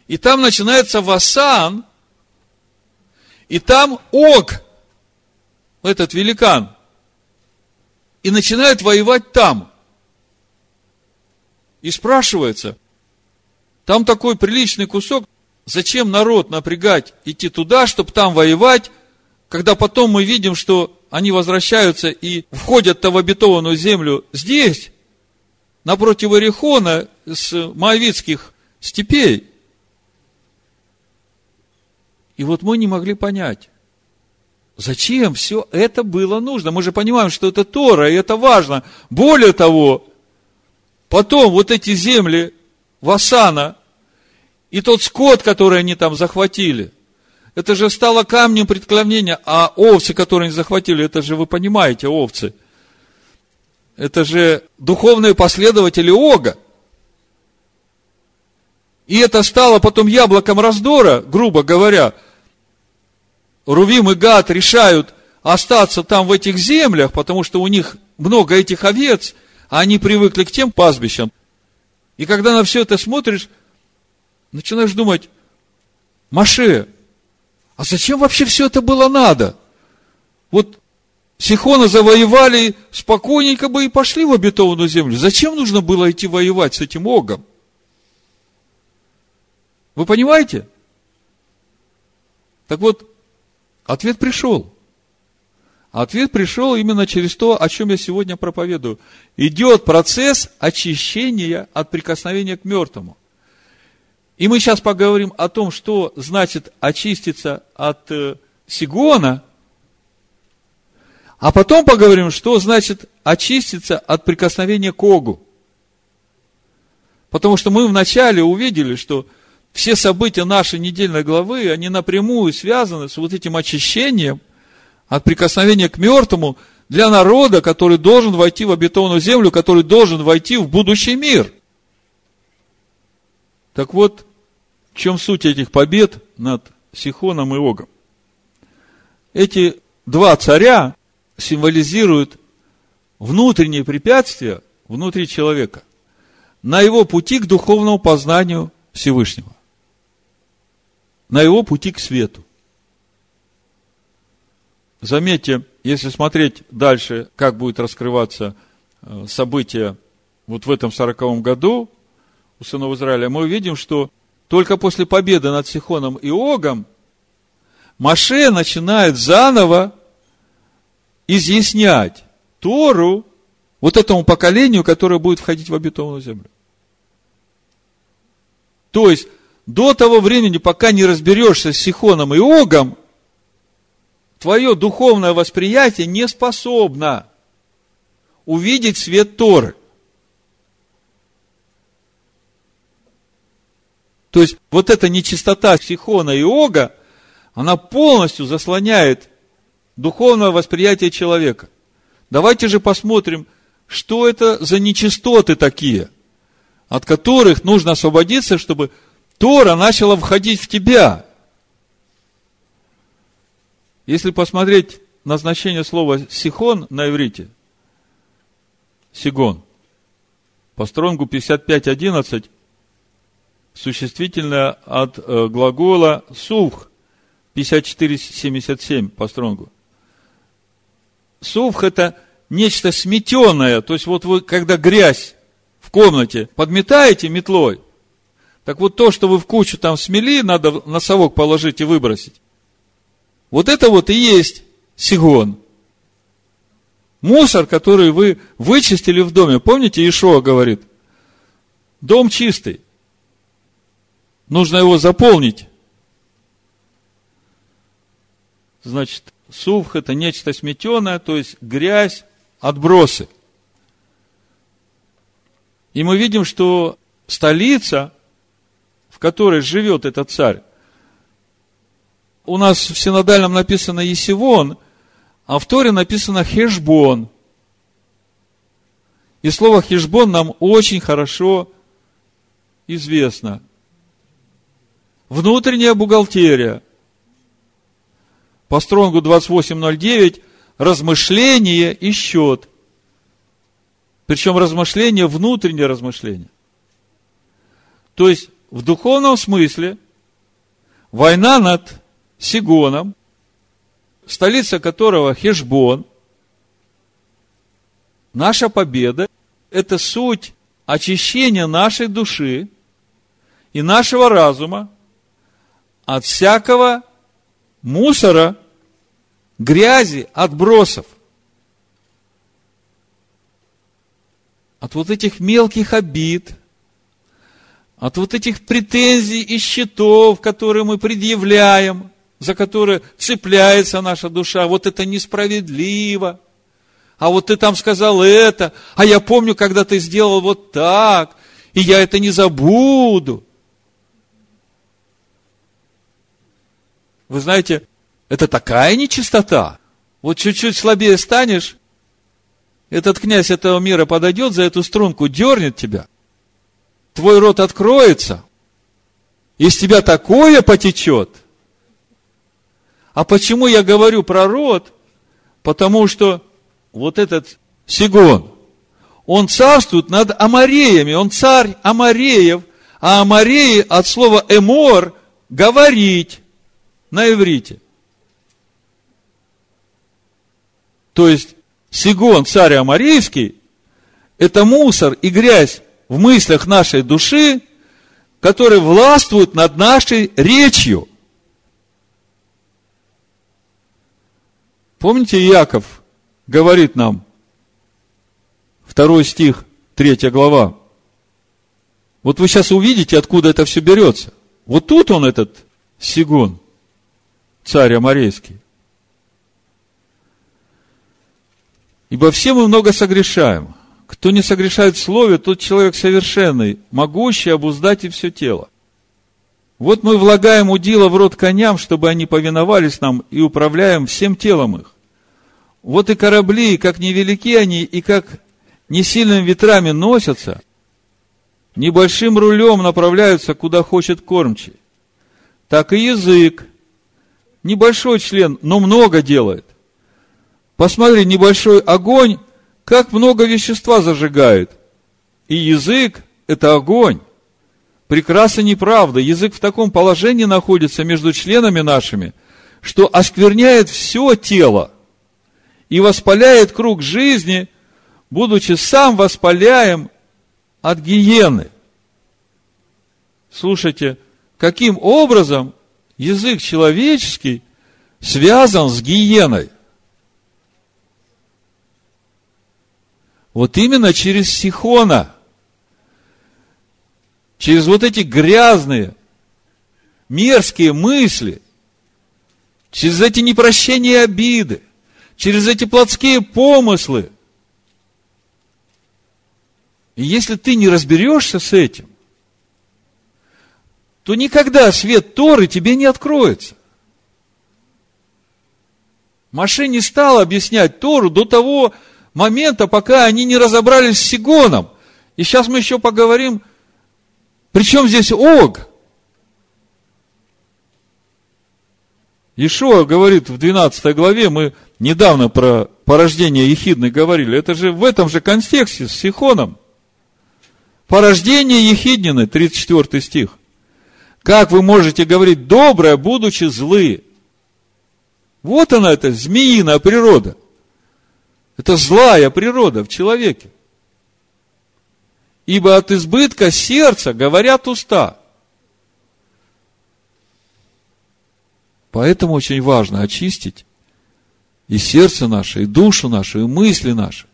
и 0.07 0.17
там 0.17 0.41
начинается 0.41 1.01
Васан, 1.01 1.85
и 3.49 3.59
там 3.59 3.99
Ог, 4.11 4.61
этот 5.83 6.13
великан, 6.13 6.75
и 8.23 8.31
начинает 8.31 8.81
воевать 8.81 9.31
там– 9.31 9.71
и 11.81 11.91
спрашивается, 11.91 12.77
там 13.85 14.03
такой 14.03 14.35
приличный 14.35 14.87
кусок, 14.87 15.23
зачем 15.65 16.11
народ 16.11 16.49
напрягать, 16.49 17.13
идти 17.25 17.49
туда, 17.49 17.87
чтобы 17.87 18.11
там 18.11 18.33
воевать, 18.33 18.91
когда 19.47 19.75
потом 19.75 20.11
мы 20.11 20.25
видим, 20.25 20.55
что 20.55 20.99
они 21.09 21.31
возвращаются 21.31 22.09
и 22.09 22.43
входят-то 22.51 23.11
в 23.11 23.17
обетованную 23.17 23.77
землю 23.77 24.25
здесь, 24.33 24.91
напротив 25.87 26.33
Орехона, 26.33 27.07
с 27.25 27.53
Моавицких 27.73 28.53
степей. 28.81 29.49
И 32.35 32.43
вот 32.43 32.61
мы 32.61 32.77
не 32.77 32.87
могли 32.87 33.13
понять, 33.13 33.69
зачем 34.75 35.33
все 35.33 35.65
это 35.71 36.03
было 36.03 36.41
нужно. 36.41 36.71
Мы 36.71 36.83
же 36.83 36.91
понимаем, 36.91 37.29
что 37.29 37.47
это 37.47 37.63
Тора, 37.63 38.11
и 38.11 38.15
это 38.15 38.35
важно. 38.35 38.83
Более 39.09 39.53
того, 39.53 40.05
потом 41.07 41.53
вот 41.53 41.71
эти 41.71 41.95
земли 41.95 42.53
Васана 42.99 43.77
и 44.71 44.81
тот 44.81 45.01
скот, 45.01 45.41
который 45.41 45.79
они 45.79 45.95
там 45.95 46.17
захватили, 46.17 46.91
это 47.55 47.75
же 47.75 47.89
стало 47.89 48.23
камнем 48.23 48.67
преткновения, 48.67 49.39
а 49.45 49.71
овцы, 49.77 50.13
которые 50.13 50.47
они 50.47 50.53
захватили, 50.53 51.05
это 51.05 51.21
же, 51.21 51.37
вы 51.37 51.45
понимаете, 51.45 52.09
овцы, 52.09 52.53
это 53.97 54.23
же 54.23 54.63
духовные 54.77 55.33
последователи 55.35 56.11
Ога. 56.11 56.55
И 59.07 59.17
это 59.17 59.41
стало 59.41 59.79
потом 59.79 60.07
яблоком 60.07 60.59
раздора, 60.59 61.21
грубо 61.21 61.63
говоря. 61.63 62.13
Рувим 63.65 64.09
и 64.11 64.15
Гад 64.15 64.49
решают 64.51 65.13
остаться 65.41 66.03
там 66.03 66.27
в 66.27 66.31
этих 66.31 66.57
землях, 66.57 67.11
потому 67.11 67.43
что 67.43 67.61
у 67.61 67.67
них 67.67 67.97
много 68.17 68.55
этих 68.55 68.83
овец, 68.83 69.33
а 69.69 69.79
они 69.79 69.97
привыкли 69.97 70.43
к 70.43 70.51
тем 70.51 70.71
пастбищам. 70.71 71.31
И 72.17 72.25
когда 72.25 72.53
на 72.53 72.63
все 72.63 72.81
это 72.81 72.97
смотришь, 72.97 73.49
начинаешь 74.51 74.93
думать, 74.93 75.29
Маше, 76.29 76.87
а 77.75 77.83
зачем 77.83 78.19
вообще 78.19 78.45
все 78.45 78.67
это 78.67 78.81
было 78.81 79.07
надо? 79.07 79.55
Вот 80.51 80.79
Сихона 81.37 81.87
завоевали, 81.87 82.75
спокойненько 82.91 83.69
бы 83.69 83.85
и 83.85 83.89
пошли 83.89 84.25
в 84.25 84.33
обетованную 84.33 84.89
землю. 84.89 85.17
Зачем 85.17 85.55
нужно 85.55 85.81
было 85.81 86.09
идти 86.09 86.27
воевать 86.27 86.73
с 86.73 86.81
этим 86.81 87.07
Огом? 87.07 87.45
Вы 89.93 90.05
понимаете? 90.05 90.67
Так 92.67 92.79
вот, 92.79 93.09
ответ 93.85 94.17
пришел. 94.17 94.73
Ответ 95.91 96.31
пришел 96.31 96.75
именно 96.75 97.07
через 97.07 97.35
то, 97.35 97.61
о 97.61 97.69
чем 97.69 97.89
я 97.89 97.97
сегодня 97.97 98.35
проповедую. 98.35 98.99
Идет 99.37 99.85
процесс 99.85 100.49
очищения 100.59 101.69
от 101.73 101.89
прикосновения 101.91 102.57
к 102.57 102.65
мертвому. 102.65 103.17
И 104.37 104.47
мы 104.47 104.59
сейчас 104.59 104.81
поговорим 104.81 105.33
о 105.37 105.49
том, 105.49 105.71
что 105.71 106.13
значит 106.15 106.71
очиститься 106.79 107.63
от 107.73 108.11
э, 108.11 108.35
Сигона, 108.67 109.43
а 111.39 111.51
потом 111.51 111.85
поговорим, 111.85 112.31
что 112.31 112.59
значит 112.59 113.09
очиститься 113.23 113.97
от 113.99 114.25
прикосновения 114.25 114.91
к 114.91 115.03
Огу. 115.03 115.39
Потому 117.29 117.57
что 117.57 117.69
мы 117.69 117.87
вначале 117.87 118.41
увидели, 118.41 118.95
что 118.95 119.27
все 119.71 119.95
события 119.95 120.45
нашей 120.45 120.79
недельной 120.79 121.23
главы, 121.23 121.69
они 121.69 121.89
напрямую 121.89 122.53
связаны 122.53 123.09
с 123.09 123.17
вот 123.17 123.33
этим 123.33 123.55
очищением 123.55 124.41
от 125.07 125.23
прикосновения 125.23 125.89
к 125.89 125.97
мертвому 125.97 126.57
для 126.89 127.09
народа, 127.09 127.61
который 127.61 127.97
должен 127.97 128.33
войти 128.33 128.65
в 128.65 128.71
обетованную 128.71 129.21
землю, 129.21 129.51
который 129.51 129.83
должен 129.83 130.23
войти 130.23 130.57
в 130.57 130.67
будущий 130.67 131.15
мир. 131.15 131.53
Так 133.73 133.93
вот, 133.93 134.25
в 134.93 134.97
чем 134.97 135.19
суть 135.19 135.45
этих 135.45 135.69
побед 135.69 136.23
над 136.37 136.65
Сихоном 136.93 137.53
и 137.53 137.59
Огом? 137.59 137.87
Эти 139.33 139.75
два 140.07 140.35
царя 140.37 140.95
символизируют 141.37 142.39
внутренние 143.19 143.83
препятствия 143.83 144.61
внутри 144.87 145.27
человека 145.27 145.83
на 146.61 146.81
его 146.81 147.05
пути 147.05 147.39
к 147.39 147.45
духовному 147.45 147.99
познанию 147.99 148.71
Всевышнего, 148.91 149.55
на 151.29 151.41
его 151.41 151.63
пути 151.63 151.91
к 151.91 151.99
свету. 151.99 152.43
Заметьте, 155.01 155.63
если 155.83 156.09
смотреть 156.09 156.63
дальше, 156.71 157.29
как 157.35 157.57
будет 157.57 157.79
раскрываться 157.79 158.55
э, 159.01 159.25
события 159.27 159.95
вот 160.47 160.65
в 160.65 160.71
этом 160.71 160.91
сороковом 160.91 161.43
году 161.43 161.89
у 162.59 162.63
сынов 162.63 162.95
Израиля, 162.95 163.29
мы 163.29 163.41
увидим, 163.41 163.75
что 163.75 164.09
только 164.47 164.77
после 164.77 165.05
победы 165.05 165.51
над 165.51 165.67
Сихоном 165.67 166.15
и 166.15 166.29
Огом 166.29 166.85
Маше 167.99 168.49
начинает 168.49 169.17
заново 169.17 169.93
изъяснять 171.27 172.23
Тору 172.59 173.25
вот 173.81 173.97
этому 173.97 174.23
поколению, 174.23 174.83
которое 174.83 175.19
будет 175.19 175.39
входить 175.39 175.69
в 175.69 175.75
обетованную 175.75 176.21
землю. 176.21 176.49
То 178.91 179.09
есть, 179.11 179.27
до 179.65 179.93
того 179.93 180.21
времени, 180.21 180.57
пока 180.57 180.91
не 180.91 181.05
разберешься 181.05 181.73
с 181.73 181.77
Сихоном 181.77 182.33
и 182.33 182.39
Огом, 182.39 182.97
твое 184.39 184.75
духовное 184.75 185.33
восприятие 185.33 186.07
не 186.07 186.27
способно 186.27 187.27
увидеть 188.45 188.97
свет 188.97 189.37
Торы. 189.37 189.75
То 194.31 194.41
есть, 194.41 194.57
вот 194.71 194.89
эта 194.89 195.09
нечистота 195.09 195.77
Сихона 195.77 196.31
и 196.31 196.43
Ога, 196.43 196.95
она 197.53 197.75
полностью 197.75 198.45
заслоняет 198.45 199.29
духовное 199.97 200.51
восприятие 200.51 201.11
человека. 201.11 201.67
Давайте 202.29 202.67
же 202.67 202.79
посмотрим, 202.79 203.47
что 203.87 204.27
это 204.27 204.63
за 204.63 204.79
нечистоты 204.79 205.55
такие, 205.55 206.09
от 206.87 207.05
которых 207.05 207.63
нужно 207.63 207.91
освободиться, 207.91 208.57
чтобы 208.57 208.91
Тора 209.37 209.75
начала 209.75 210.15
входить 210.15 210.61
в 210.61 210.67
тебя. 210.67 211.25
Если 214.05 214.31
посмотреть 214.31 215.01
на 215.25 215.37
значение 215.37 215.83
слова 215.83 216.19
«сихон» 216.29 216.87
на 216.89 217.09
иврите, 217.09 217.49
«сигон», 219.11 219.63
по 220.75 220.85
стронгу 220.85 221.25
55.11, 221.25 222.45
существительное 223.73 224.71
от 224.85 225.17
э, 225.17 225.47
глагола 225.47 226.23
«сувх» 226.33 226.89
54.77 227.55 229.09
по 229.09 229.27
стронгу. 229.27 229.71
Сувх– 231.41 231.83
это 231.85 232.17
нечто 232.49 232.91
сметенное, 232.91 233.81
то 233.81 233.93
есть 233.93 234.07
вот 234.07 234.25
вы, 234.25 234.41
когда 234.41 234.77
грязь 234.77 235.35
в 235.79 235.91
комнате 235.91 236.49
подметаете 236.55 237.29
метлой, 237.29 237.79
так 238.63 238.79
вот 238.79 238.95
то, 238.95 239.11
что 239.11 239.27
вы 239.27 239.39
в 239.39 239.45
кучу 239.45 239.77
там 239.77 239.97
смели, 239.97 240.41
надо 240.41 240.81
на 240.85 240.99
совок 240.99 241.35
положить 241.35 241.79
и 241.79 241.85
выбросить. 241.85 242.41
Вот 243.49 243.69
это 243.69 243.89
вот 243.89 244.09
и 244.09 244.13
есть 244.13 244.63
сигон. 244.95 245.57
Мусор, 247.21 247.65
который 247.65 248.11
вы 248.11 248.39
вычистили 248.57 249.21
в 249.21 249.31
доме. 249.31 249.59
Помните, 249.59 250.07
Ишуа 250.07 250.41
говорит, 250.41 250.81
дом 252.01 252.29
чистый. 252.29 252.81
Нужно 254.49 254.77
его 254.77 254.97
заполнить. 254.97 255.67
Значит, 258.83 259.33
сувх– 259.49 259.95
это 259.97 260.13
нечто 260.13 260.53
сметенное, 260.53 261.19
то 261.19 261.37
есть 261.37 261.57
грязь, 261.61 262.25
отбросы. 262.59 263.27
И 265.93 266.03
мы 266.03 266.17
видим, 266.17 266.45
что 266.45 266.97
столица, 267.27 268.13
в 269.09 269.19
которой 269.19 269.61
живет 269.61 270.05
этот 270.05 270.29
царь, 270.29 270.61
у 272.45 272.57
нас 272.57 272.89
в 272.89 272.97
синодальном 272.97 273.53
написано 273.53 273.99
Есивон, 273.99 274.77
а 275.45 275.59
в 275.59 275.65
Торе 275.65 275.91
написано 275.91 276.43
Хешбон. 276.43 277.29
И 279.41 279.49
слово 279.49 279.81
Хешбон 279.81 280.31
нам 280.31 280.53
очень 280.59 280.99
хорошо 280.99 281.71
известно. 282.87 283.61
Внутренняя 285.29 285.93
бухгалтерия. 285.93 286.81
По 288.67 288.79
стронгу 288.79 289.19
28.09 289.21 290.41
размышление 290.77 291.93
и 291.93 292.11
счет. 292.11 292.67
Причем 294.25 294.57
размышление, 294.57 295.27
внутреннее 295.27 295.87
размышление. 295.87 296.49
То 298.15 298.29
есть, 298.29 298.49
в 298.71 298.83
духовном 298.83 299.37
смысле, 299.37 299.97
война 301.11 301.59
над 301.59 302.01
Сигоном, 302.37 303.15
столица 304.25 304.79
которого 304.79 305.33
Хешбон, 305.33 306.05
наша 308.33 308.69
победа– 308.69 309.27
это 309.71 309.97
суть 309.97 310.53
очищения 310.85 311.67
нашей 311.67 312.07
души 312.07 312.67
и 313.73 313.81
нашего 313.81 314.29
разума 314.29 314.89
от 316.05 316.25
всякого 316.25 317.03
мусора, 317.87 318.57
грязи, 319.57 320.27
отбросов. 320.33 321.05
От 324.81 324.93
вот 324.93 325.09
этих 325.09 325.39
мелких 325.39 325.93
обид, 325.93 326.51
от 327.97 328.17
вот 328.17 328.33
этих 328.33 328.65
претензий 328.65 329.41
и 329.41 329.57
счетов, 329.57 330.41
которые 330.41 330.83
мы 330.83 330.97
предъявляем, 330.97 332.11
за 332.39 332.53
которые 332.53 333.01
цепляется 333.17 334.01
наша 334.01 334.29
душа, 334.29 334.67
вот 334.67 334.85
это 334.85 335.05
несправедливо. 335.05 336.41
а 337.17 337.29
вот 337.29 337.47
ты 337.47 337.55
там 337.55 337.75
сказал 337.75 338.21
это, 338.21 338.73
а 338.95 339.05
я 339.05 339.19
помню, 339.19 339.55
когда 339.55 339.85
ты 339.85 339.97
сделал 339.97 340.41
вот 340.41 340.73
так, 340.73 341.37
и 341.73 341.79
я 341.79 342.01
это 342.01 342.19
не 342.19 342.31
забуду. 342.31 343.46
Вы 347.29 347.39
знаете, 347.39 347.87
это 348.29 348.47
такая 348.47 348.95
нечистота. 348.95 349.79
Вот 350.21 350.37
чуть-чуть 350.37 350.77
слабее 350.77 351.17
станешь, 351.17 351.77
этот 352.89 353.19
князь 353.19 353.51
этого 353.51 353.79
мира 353.79 354.05
подойдет 354.05 354.53
за 354.53 354.63
эту 354.63 354.83
струнку, 354.83 355.27
дернет 355.27 355.75
тебя. 355.75 356.07
Твой 357.13 357.39
рот 357.39 357.59
откроется. 357.59 358.43
Из 359.57 359.77
тебя 359.77 360.01
такое 360.01 360.61
потечет. 360.61 361.29
А 363.13 363.23
почему 363.23 363.67
я 363.67 363.83
говорю 363.83 364.23
про 364.23 364.47
рот? 364.47 364.93
Потому 365.63 366.07
что 366.07 366.43
вот 366.93 367.17
этот 367.17 367.57
Сигон, 367.85 368.51
он 369.25 369.49
царствует 369.49 370.09
над 370.09 370.39
Амареями, 370.39 371.13
он 371.13 371.31
царь 371.31 371.75
Амареев, 371.81 372.61
а 373.01 373.21
Амареи 373.21 373.85
от 373.87 374.07
слова 374.07 374.45
эмор– 374.47 375.13
говорить 375.49 376.39
на 377.17 377.31
иврите. 377.31 377.79
То 381.13 381.27
есть, 381.27 381.55
Сигон, 381.89 382.45
царь 382.45 382.75
Амарейский, 382.75 383.55
это 384.37 384.65
мусор 384.65 385.13
и 385.13 385.29
грязь 385.29 385.81
в 386.09 386.19
мыслях 386.19 386.67
нашей 386.67 387.01
души, 387.01 387.61
которые 388.39 388.81
властвуют 388.81 389.55
над 389.55 389.77
нашей 389.77 390.31
речью. 390.35 391.07
Помните, 394.99 395.43
Яков 395.43 396.03
говорит 396.45 396.95
нам, 396.95 397.25
второй 398.85 399.23
стих, 399.23 399.65
третья 399.95 400.29
глава. 400.29 400.77
Вот 402.21 402.39
вы 402.39 402.47
сейчас 402.47 402.71
увидите, 402.71 403.17
откуда 403.17 403.49
это 403.49 403.65
все 403.65 403.79
берется. 403.79 404.31
Вот 404.67 404.85
тут 404.85 405.09
он, 405.09 405.25
этот 405.25 405.57
Сигон, 405.97 406.59
царь 407.67 407.93
Амарейский. 407.93 408.57
Ибо 412.09 412.31
все 412.31 412.53
мы 412.53 412.67
много 412.67 412.93
согрешаем. 412.93 413.75
Кто 414.07 414.31
не 414.31 414.41
согрешает 414.41 414.95
в 414.95 415.03
слове, 415.03 415.37
тот 415.37 415.59
человек 415.59 415.93
совершенный, 415.93 416.79
могущий 416.91 417.49
обуздать 417.49 418.05
и 418.05 418.09
все 418.09 418.31
тело. 418.31 418.69
Вот 419.79 420.01
мы 420.03 420.17
влагаем 420.17 420.69
удила 420.69 421.09
в 421.09 421.17
рот 421.17 421.35
коням, 421.35 421.77
чтобы 421.77 422.09
они 422.09 422.25
повиновались 422.25 423.01
нам, 423.01 423.25
и 423.31 423.41
управляем 423.41 424.07
всем 424.07 424.37
телом 424.37 424.77
их. 424.77 424.95
Вот 425.83 426.09
и 426.09 426.15
корабли, 426.15 426.77
как 426.77 426.99
невелики 426.99 427.53
они, 427.55 427.83
и 427.83 428.01
как 428.01 428.41
не 428.87 429.03
сильными 429.03 429.45
ветрами 429.45 429.91
носятся, 429.91 430.61
небольшим 431.75 432.37
рулем 432.37 432.81
направляются, 432.81 433.53
куда 433.53 433.83
хочет 433.83 434.21
кормчий. 434.21 434.73
Так 435.67 435.91
и 435.91 435.99
язык. 435.99 436.65
Небольшой 437.67 438.19
член, 438.19 438.57
но 438.61 438.79
много 438.79 439.21
делает. 439.21 439.65
Посмотри, 440.77 441.25
небольшой 441.25 441.81
огонь, 441.81 442.37
как 442.85 443.11
много 443.11 443.43
вещества 443.43 444.01
зажигает. 444.01 444.71
И 445.49 445.55
язык– 445.55 446.23
это 446.47 446.75
огонь. 446.75 447.19
Прекрасно 448.07 448.61
неправда. 448.61 449.19
Язык 449.19 449.53
в 449.53 449.59
таком 449.59 449.91
положении 449.91 450.45
находится 450.45 451.03
между 451.03 451.33
членами 451.33 451.81
нашими, 451.81 452.33
что 452.79 453.09
оскверняет 453.11 453.89
все 453.89 454.35
тело 454.35 454.91
и 455.89 455.99
воспаляет 455.99 456.71
круг 456.71 457.01
жизни, 457.01 457.67
будучи 458.29 458.77
сам 458.77 459.17
воспаляем 459.17 460.09
от 460.81 460.99
гиены. 460.99 461.67
Слушайте, 463.51 464.17
каким 464.57 464.97
образом 465.01 465.73
язык 466.17 466.61
человеческий 466.61 467.61
связан 468.19 468.89
с 468.89 469.01
гиеной? 469.01 469.69
Вот 473.53 473.77
именно 473.77 474.13
через 474.13 474.51
Сихона, 474.51 475.33
через 477.57 477.87
вот 477.87 478.03
эти 478.03 478.19
грязные, 478.19 479.15
мерзкие 480.29 480.93
мысли, 480.93 481.61
через 482.91 483.21
эти 483.21 483.39
непрощения 483.39 484.21
обиды, 484.21 484.83
через 485.35 485.67
эти 485.67 485.85
плотские 485.85 486.41
помыслы. 486.41 487.31
И 490.15 490.23
если 490.23 490.55
ты 490.55 490.75
не 490.75 490.89
разберешься 490.89 491.59
с 491.59 491.73
этим, 491.73 492.09
то 494.27 494.35
никогда 494.35 494.91
свет 494.91 495.35
Торы 495.35 495.67
тебе 495.67 495.95
не 495.95 496.03
откроется. 496.03 496.75
Маше 499.53 499.87
не 499.87 500.01
стал 500.01 500.41
объяснять 500.41 500.99
Тору 500.99 501.29
до 501.29 501.45
того, 501.45 501.93
момента, 502.33 502.87
пока 502.87 503.23
они 503.23 503.45
не 503.45 503.55
разобрались 503.55 504.19
с 504.19 504.25
Сигоном. 504.25 504.89
И 505.37 505.43
сейчас 505.43 505.69
мы 505.69 505.77
еще 505.77 505.97
поговорим, 505.97 506.61
при 507.71 507.83
чем 507.83 508.05
здесь 508.09 508.33
Ог? 508.33 508.89
Ишуа 512.57 513.05
говорит 513.05 513.47
в 513.47 513.57
12 513.57 514.13
главе, 514.13 514.49
мы 514.49 514.73
недавно 514.99 515.47
про 515.47 515.85
порождение 516.03 516.69
Ехидны 516.69 517.11
говорили, 517.11 517.57
это 517.57 517.75
же 517.75 517.93
в 517.93 518.03
этом 518.03 518.27
же 518.27 518.41
контексте 518.41 519.07
с 519.07 519.13
Сихоном. 519.13 519.77
Порождение 521.07 521.89
Ехиднины, 521.91 522.45
34 522.45 523.21
стих. 523.21 523.56
Как 524.47 524.71
вы 524.71 524.81
можете 524.81 525.25
говорить 525.25 525.67
доброе, 525.67 526.15
будучи 526.15 526.63
злы? 526.69 527.21
Вот 528.63 528.93
она, 528.93 529.11
эта 529.11 529.29
змеиная 529.29 529.99
природа– 529.99 530.55
это 531.77 531.97
злая 531.97 532.49
природа 532.49 533.03
в 533.03 533.09
человеке. 533.09 533.69
Ибо 535.65 535.97
от 535.97 536.11
избытка 536.11 536.71
сердца 536.71 537.33
говорят 537.33 537.89
уста. 537.89 538.39
Поэтому 542.11 542.53
очень 542.53 542.81
важно 542.81 543.23
очистить 543.23 543.85
и 544.87 544.97
сердце 544.97 545.49
наше, 545.49 545.83
и 545.83 545.85
душу 545.85 546.29
нашу, 546.29 546.61
и 546.61 546.67
мысли 546.67 547.11
наши. 547.11 547.46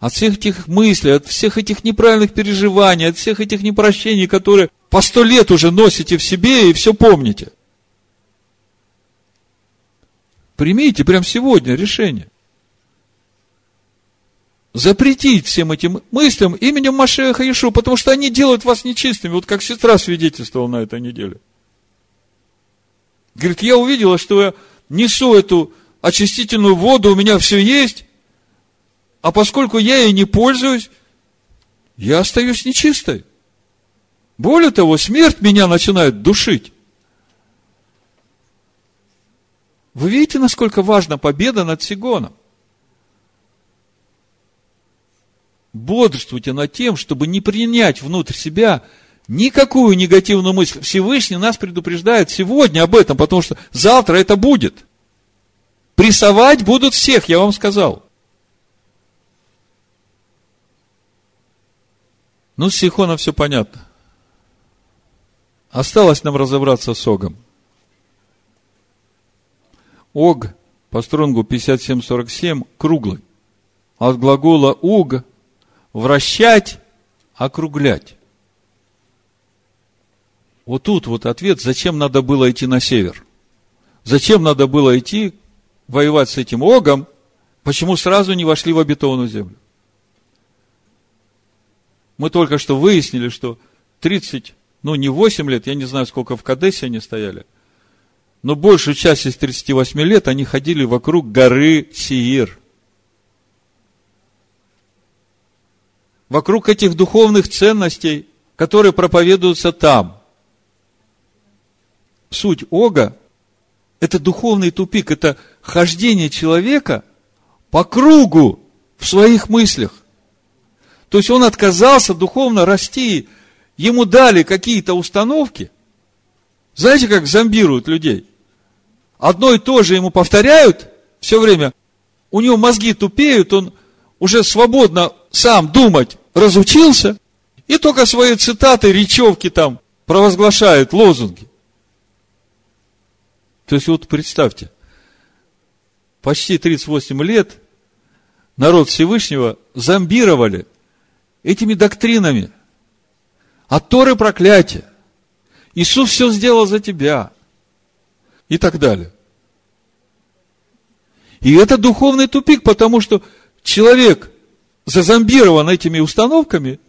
От 0.00 0.12
всех 0.12 0.34
этих 0.34 0.68
мыслей, 0.68 1.12
от 1.12 1.26
всех 1.26 1.58
этих 1.58 1.82
неправильных 1.82 2.32
переживаний, 2.32 3.08
от 3.08 3.16
всех 3.16 3.40
этих 3.40 3.62
непрощений, 3.62 4.26
которые 4.28 4.70
по 4.90 5.00
сто 5.00 5.24
лет 5.24 5.50
уже 5.50 5.70
носите 5.70 6.16
в 6.16 6.22
себе 6.22 6.70
и 6.70 6.72
все 6.72 6.94
помните. 6.94 7.52
Примите 10.56 11.04
прямо 11.04 11.24
сегодня 11.24 11.74
решение 11.74 12.28
запретить 14.78 15.46
всем 15.46 15.72
этим 15.72 16.02
мыслям 16.10 16.54
именем 16.54 16.94
Машеха 16.94 17.48
Ишу, 17.50 17.72
потому 17.72 17.96
что 17.96 18.12
они 18.12 18.30
делают 18.30 18.64
вас 18.64 18.84
нечистыми, 18.84 19.32
вот 19.32 19.46
как 19.46 19.62
сестра 19.62 19.98
свидетельствовала 19.98 20.68
на 20.68 20.76
этой 20.76 21.00
неделе. 21.00 21.38
Говорит, 23.34 23.62
я 23.62 23.76
увидела, 23.76 24.18
что 24.18 24.42
я 24.42 24.54
несу 24.88 25.34
эту 25.34 25.72
очистительную 26.00 26.74
воду, 26.74 27.12
у 27.12 27.16
меня 27.16 27.38
все 27.38 27.58
есть, 27.58 28.04
а 29.20 29.32
поскольку 29.32 29.78
я 29.78 29.96
ей 29.98 30.12
не 30.12 30.24
пользуюсь, 30.24 30.90
я 31.96 32.20
остаюсь 32.20 32.64
нечистой. 32.64 33.24
Более 34.36 34.70
того, 34.70 34.96
смерть 34.96 35.40
меня 35.40 35.66
начинает 35.66 36.22
душить. 36.22 36.72
Вы 39.94 40.10
видите, 40.10 40.38
насколько 40.38 40.82
важна 40.82 41.16
победа 41.16 41.64
над 41.64 41.82
Сигоном? 41.82 42.34
бодрствуйте 45.78 46.52
над 46.52 46.72
тем, 46.72 46.96
чтобы 46.96 47.26
не 47.26 47.40
принять 47.40 48.02
внутрь 48.02 48.34
себя 48.34 48.82
никакую 49.26 49.96
негативную 49.96 50.54
мысль. 50.54 50.80
Всевышний 50.80 51.36
нас 51.36 51.56
предупреждает 51.56 52.30
сегодня 52.30 52.82
об 52.82 52.94
этом, 52.96 53.16
потому 53.16 53.42
что 53.42 53.56
завтра 53.72 54.16
это 54.16 54.36
будет. 54.36 54.84
Прессовать 55.94 56.64
будут 56.64 56.94
всех, 56.94 57.28
я 57.28 57.38
вам 57.38 57.52
сказал. 57.52 58.07
Ну, 62.58 62.68
с 62.68 62.76
Сихоном 62.76 63.16
все 63.16 63.32
понятно. 63.32 63.80
Осталось 65.70 66.22
нам 66.24 66.36
разобраться 66.36 66.92
с 66.92 67.06
Огом. 67.06 67.36
Ог 70.12 70.48
по 70.90 71.00
стронгу 71.00 71.42
57-47 71.42 72.66
круглый. 72.76 73.20
От 73.98 74.18
глагола 74.18 74.74
уг 74.74 75.24
вращать, 75.94 76.78
округлять. 77.34 78.16
Вот 80.66 80.82
тут 80.82 81.06
вот 81.06 81.24
ответ, 81.24 81.62
зачем 81.62 81.96
надо 81.96 82.20
было 82.20 82.50
идти 82.50 82.66
на 82.66 82.80
север. 82.80 83.24
Зачем 84.04 84.42
надо 84.42 84.66
было 84.66 84.98
идти 84.98 85.32
воевать 85.86 86.28
с 86.28 86.36
этим 86.36 86.62
Огом, 86.62 87.06
Почему 87.68 87.98
сразу 87.98 88.32
не 88.32 88.46
вошли 88.46 88.72
в 88.72 88.78
обетованную 88.78 89.28
землю? 89.28 89.54
Мы 92.18 92.30
только 92.30 92.58
что 92.58 92.78
выяснили, 92.78 93.28
что 93.28 93.58
30, 94.00 94.54
ну 94.82 94.96
не 94.96 95.08
8 95.08 95.48
лет, 95.48 95.66
я 95.68 95.74
не 95.74 95.84
знаю, 95.84 96.04
сколько 96.06 96.36
в 96.36 96.42
Кадесе 96.42 96.86
они 96.86 97.00
стояли, 97.00 97.46
но 98.42 98.56
большую 98.56 98.94
часть 98.94 99.26
из 99.26 99.36
38 99.36 100.00
лет 100.00 100.28
они 100.28 100.44
ходили 100.44 100.84
вокруг 100.84 101.30
горы 101.30 101.88
Сиир. 101.92 102.58
Вокруг 106.28 106.68
этих 106.68 106.94
духовных 106.94 107.48
ценностей, 107.48 108.28
которые 108.56 108.92
проповедуются 108.92 109.72
там. 109.72 110.20
Суть 112.30 112.64
Ога– 112.68 113.16
это 114.00 114.18
духовный 114.18 114.70
тупик, 114.70 115.10
это 115.10 115.38
хождение 115.62 116.28
человека 116.28 117.02
по 117.70 117.84
кругу 117.84 118.60
в 118.98 119.06
своих 119.06 119.48
мыслях. 119.48 119.97
То 121.08 121.18
есть 121.18 121.30
он 121.30 121.44
отказался 121.44 122.14
духовно 122.14 122.66
расти, 122.66 123.28
ему 123.76 124.04
дали 124.04 124.42
какие-то 124.42 124.94
установки. 124.94 125.70
Знаете, 126.74 127.08
как 127.08 127.26
зомбируют 127.26 127.88
людей? 127.88 128.26
Одно 129.18 129.52
и 129.52 129.58
то 129.58 129.82
же 129.82 129.94
ему 129.94 130.10
повторяют 130.10 130.88
все 131.20 131.40
время. 131.40 131.72
У 132.30 132.40
него 132.40 132.56
мозги 132.56 132.92
тупеют, 132.92 133.52
он 133.52 133.72
уже 134.18 134.44
свободно 134.44 135.12
сам 135.30 135.72
думать 135.72 136.18
разучился, 136.34 137.18
и 137.66 137.78
только 137.78 138.06
свои 138.06 138.34
цитаты, 138.36 138.92
речевки 138.92 139.50
там 139.50 139.80
провозглашает, 140.06 140.92
лозунги. 140.92 141.48
То 143.66 143.74
есть 143.74 143.88
вот 143.88 144.08
представьте, 144.08 144.70
почти 146.22 146.56
38 146.56 147.22
лет 147.22 147.56
народ 148.56 148.88
Всевышнего 148.88 149.58
зомбировали 149.74 150.66
этими 151.42 151.74
доктринами. 151.74 152.50
От 153.68 153.88
Торы 153.88 154.16
проклятие. 154.16 154.84
Иисус 155.74 156.10
все 156.10 156.30
сделал 156.30 156.66
за 156.66 156.80
тебя. 156.80 157.30
И 158.48 158.58
так 158.58 158.78
далее. 158.78 159.12
И 161.40 161.54
это 161.54 161.76
духовный 161.76 162.26
тупик, 162.26 162.62
потому 162.62 163.00
что 163.00 163.22
человек 163.62 164.30
зазомбирован 164.86 165.68
этими 165.68 166.00
установками, 166.00 166.80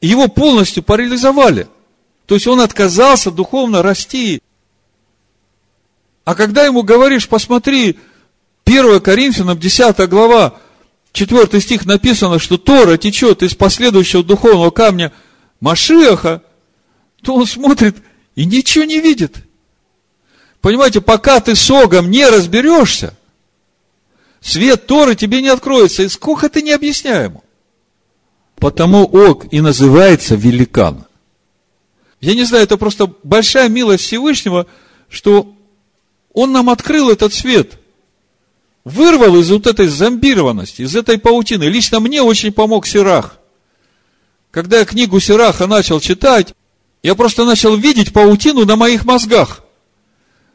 его 0.00 0.28
полностью 0.28 0.82
парализовали. 0.82 1.68
То 2.26 2.34
есть 2.34 2.46
он 2.46 2.60
отказался 2.60 3.30
духовно 3.30 3.82
расти. 3.82 4.42
А 6.24 6.34
когда 6.34 6.64
ему 6.66 6.82
говоришь, 6.82 7.28
посмотри, 7.28 7.98
1 8.64 9.00
Коринфянам 9.00 9.58
10 9.58 10.08
глава, 10.08 10.60
4 11.12 11.60
стих 11.60 11.86
написано, 11.86 12.38
что 12.38 12.58
Тора 12.58 12.96
течет 12.96 13.42
из 13.42 13.54
последующего 13.54 14.22
духовного 14.22 14.70
камня 14.70 15.12
Машиаха, 15.60 16.42
то 17.22 17.34
он 17.34 17.46
смотрит 17.46 17.96
и 18.34 18.44
ничего 18.44 18.84
не 18.84 19.00
видит. 19.00 19.36
Понимаете, 20.60 21.00
пока 21.00 21.40
ты 21.40 21.54
с 21.54 21.70
Огом 21.70 22.10
не 22.10 22.26
разберешься, 22.26 23.16
свет 24.40 24.86
Торы 24.86 25.14
тебе 25.14 25.42
не 25.42 25.48
откроется. 25.48 26.02
И 26.02 26.08
сколько 26.08 26.48
ты 26.48 26.62
не 26.62 26.72
объясняй 26.72 27.24
ему. 27.24 27.42
Потому 28.56 29.04
Ог 29.04 29.46
и 29.52 29.60
называется 29.60 30.34
великан. 30.34 31.04
Я 32.20 32.34
не 32.34 32.44
знаю, 32.44 32.64
это 32.64 32.76
просто 32.76 33.12
большая 33.22 33.68
милость 33.68 34.04
Всевышнего, 34.04 34.66
что 35.08 35.54
Он 36.32 36.52
нам 36.52 36.70
открыл 36.70 37.10
этот 37.10 37.32
свет– 37.32 37.78
вырвал 38.88 39.36
из 39.36 39.50
вот 39.50 39.66
этой 39.66 39.86
зомбированности, 39.86 40.82
из 40.82 40.96
этой 40.96 41.18
паутины. 41.18 41.64
Лично 41.64 42.00
мне 42.00 42.22
очень 42.22 42.52
помог 42.52 42.86
Сирах. 42.86 43.38
Когда 44.50 44.78
я 44.78 44.84
книгу 44.84 45.20
Сираха 45.20 45.66
начал 45.66 46.00
читать, 46.00 46.54
я 47.02 47.14
просто 47.14 47.44
начал 47.44 47.76
видеть 47.76 48.12
паутину 48.12 48.64
на 48.64 48.76
моих 48.76 49.04
мозгах, 49.04 49.62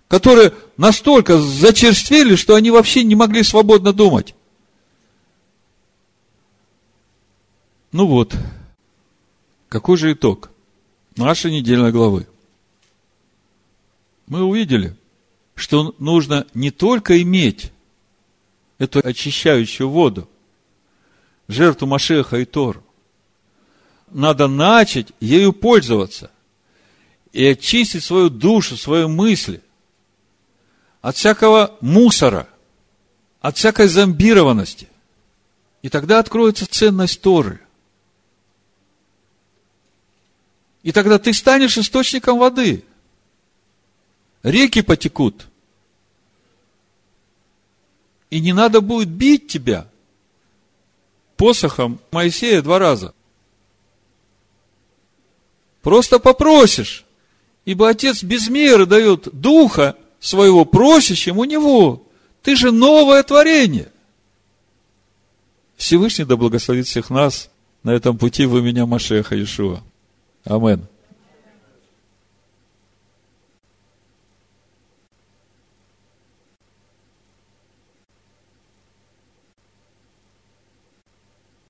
которые 0.08 0.54
настолько 0.78 1.38
зачерствели, 1.38 2.36
что 2.36 2.56
они 2.56 2.72
вообще 2.72 3.04
не 3.04 3.16
могли 3.16 3.44
свободно 3.44 3.94
думать. 3.94 4.34
Ну 7.92 8.08
вот, 8.08 8.36
какой 9.70 9.98
же 9.98 10.14
итог 10.14 10.50
нашей 11.16 11.52
недельной 11.52 11.92
главы? 11.92 12.26
Мы 14.26 14.42
увидели, 14.42 14.96
что 15.54 15.94
нужно 16.00 16.48
не 16.56 16.72
только 16.72 17.22
иметь 17.22 17.73
эту 18.84 19.00
очищающую 19.00 19.90
воду, 19.90 20.30
жертву 21.48 21.88
Машеха 21.88 22.38
и 22.38 22.46
Тору. 22.46 22.84
Надо 24.12 24.48
начать 24.48 25.08
ею 25.20 25.54
пользоваться 25.54 26.30
и 27.32 27.46
очистить 27.46 28.04
свою 28.04 28.30
душу, 28.30 28.78
свои 28.78 29.08
мысли 29.08 29.62
от 31.02 31.16
всякого 31.16 31.76
мусора, 31.82 32.48
от 33.42 33.58
всякой 33.58 33.88
зомбированности. 33.88 34.88
И 35.82 35.90
тогда 35.90 36.20
откроется 36.20 36.68
ценность 36.68 37.22
Торы. 37.22 37.60
И 40.84 40.92
тогда 40.92 41.18
ты 41.18 41.34
станешь 41.34 41.78
источником 41.78 42.38
воды. 42.38 42.84
Реки 44.44 44.82
потекут– 44.82 45.48
и 48.34 48.40
не 48.40 48.52
надо 48.52 48.82
будет 48.82 49.10
бить 49.10 49.48
тебя 49.48 49.88
посохом 51.38 52.00
Моисея 52.12 52.64
два 52.64 52.80
раза. 52.80 53.14
Просто 55.84 56.18
попросишь, 56.18 57.06
ибо 57.64 57.90
Отец 57.90 58.24
без 58.24 58.50
меры 58.50 58.88
дает 58.88 59.28
Духа 59.40 59.96
своего 60.20 60.66
просящим 60.66 61.38
у 61.38 61.44
Него. 61.44 62.08
Ты 62.42 62.56
же 62.56 62.72
новое 62.72 63.22
творение. 63.22 63.92
Всевышний 65.76 66.26
да 66.26 66.36
благословит 66.36 66.88
всех 66.88 67.12
нас 67.12 67.52
на 67.84 67.92
этом 67.92 68.18
пути 68.18 68.48
в 68.48 68.58
имя 68.58 68.88
Машеха 68.88 69.36
Иешуа. 69.36 69.84
Амин. 70.44 70.88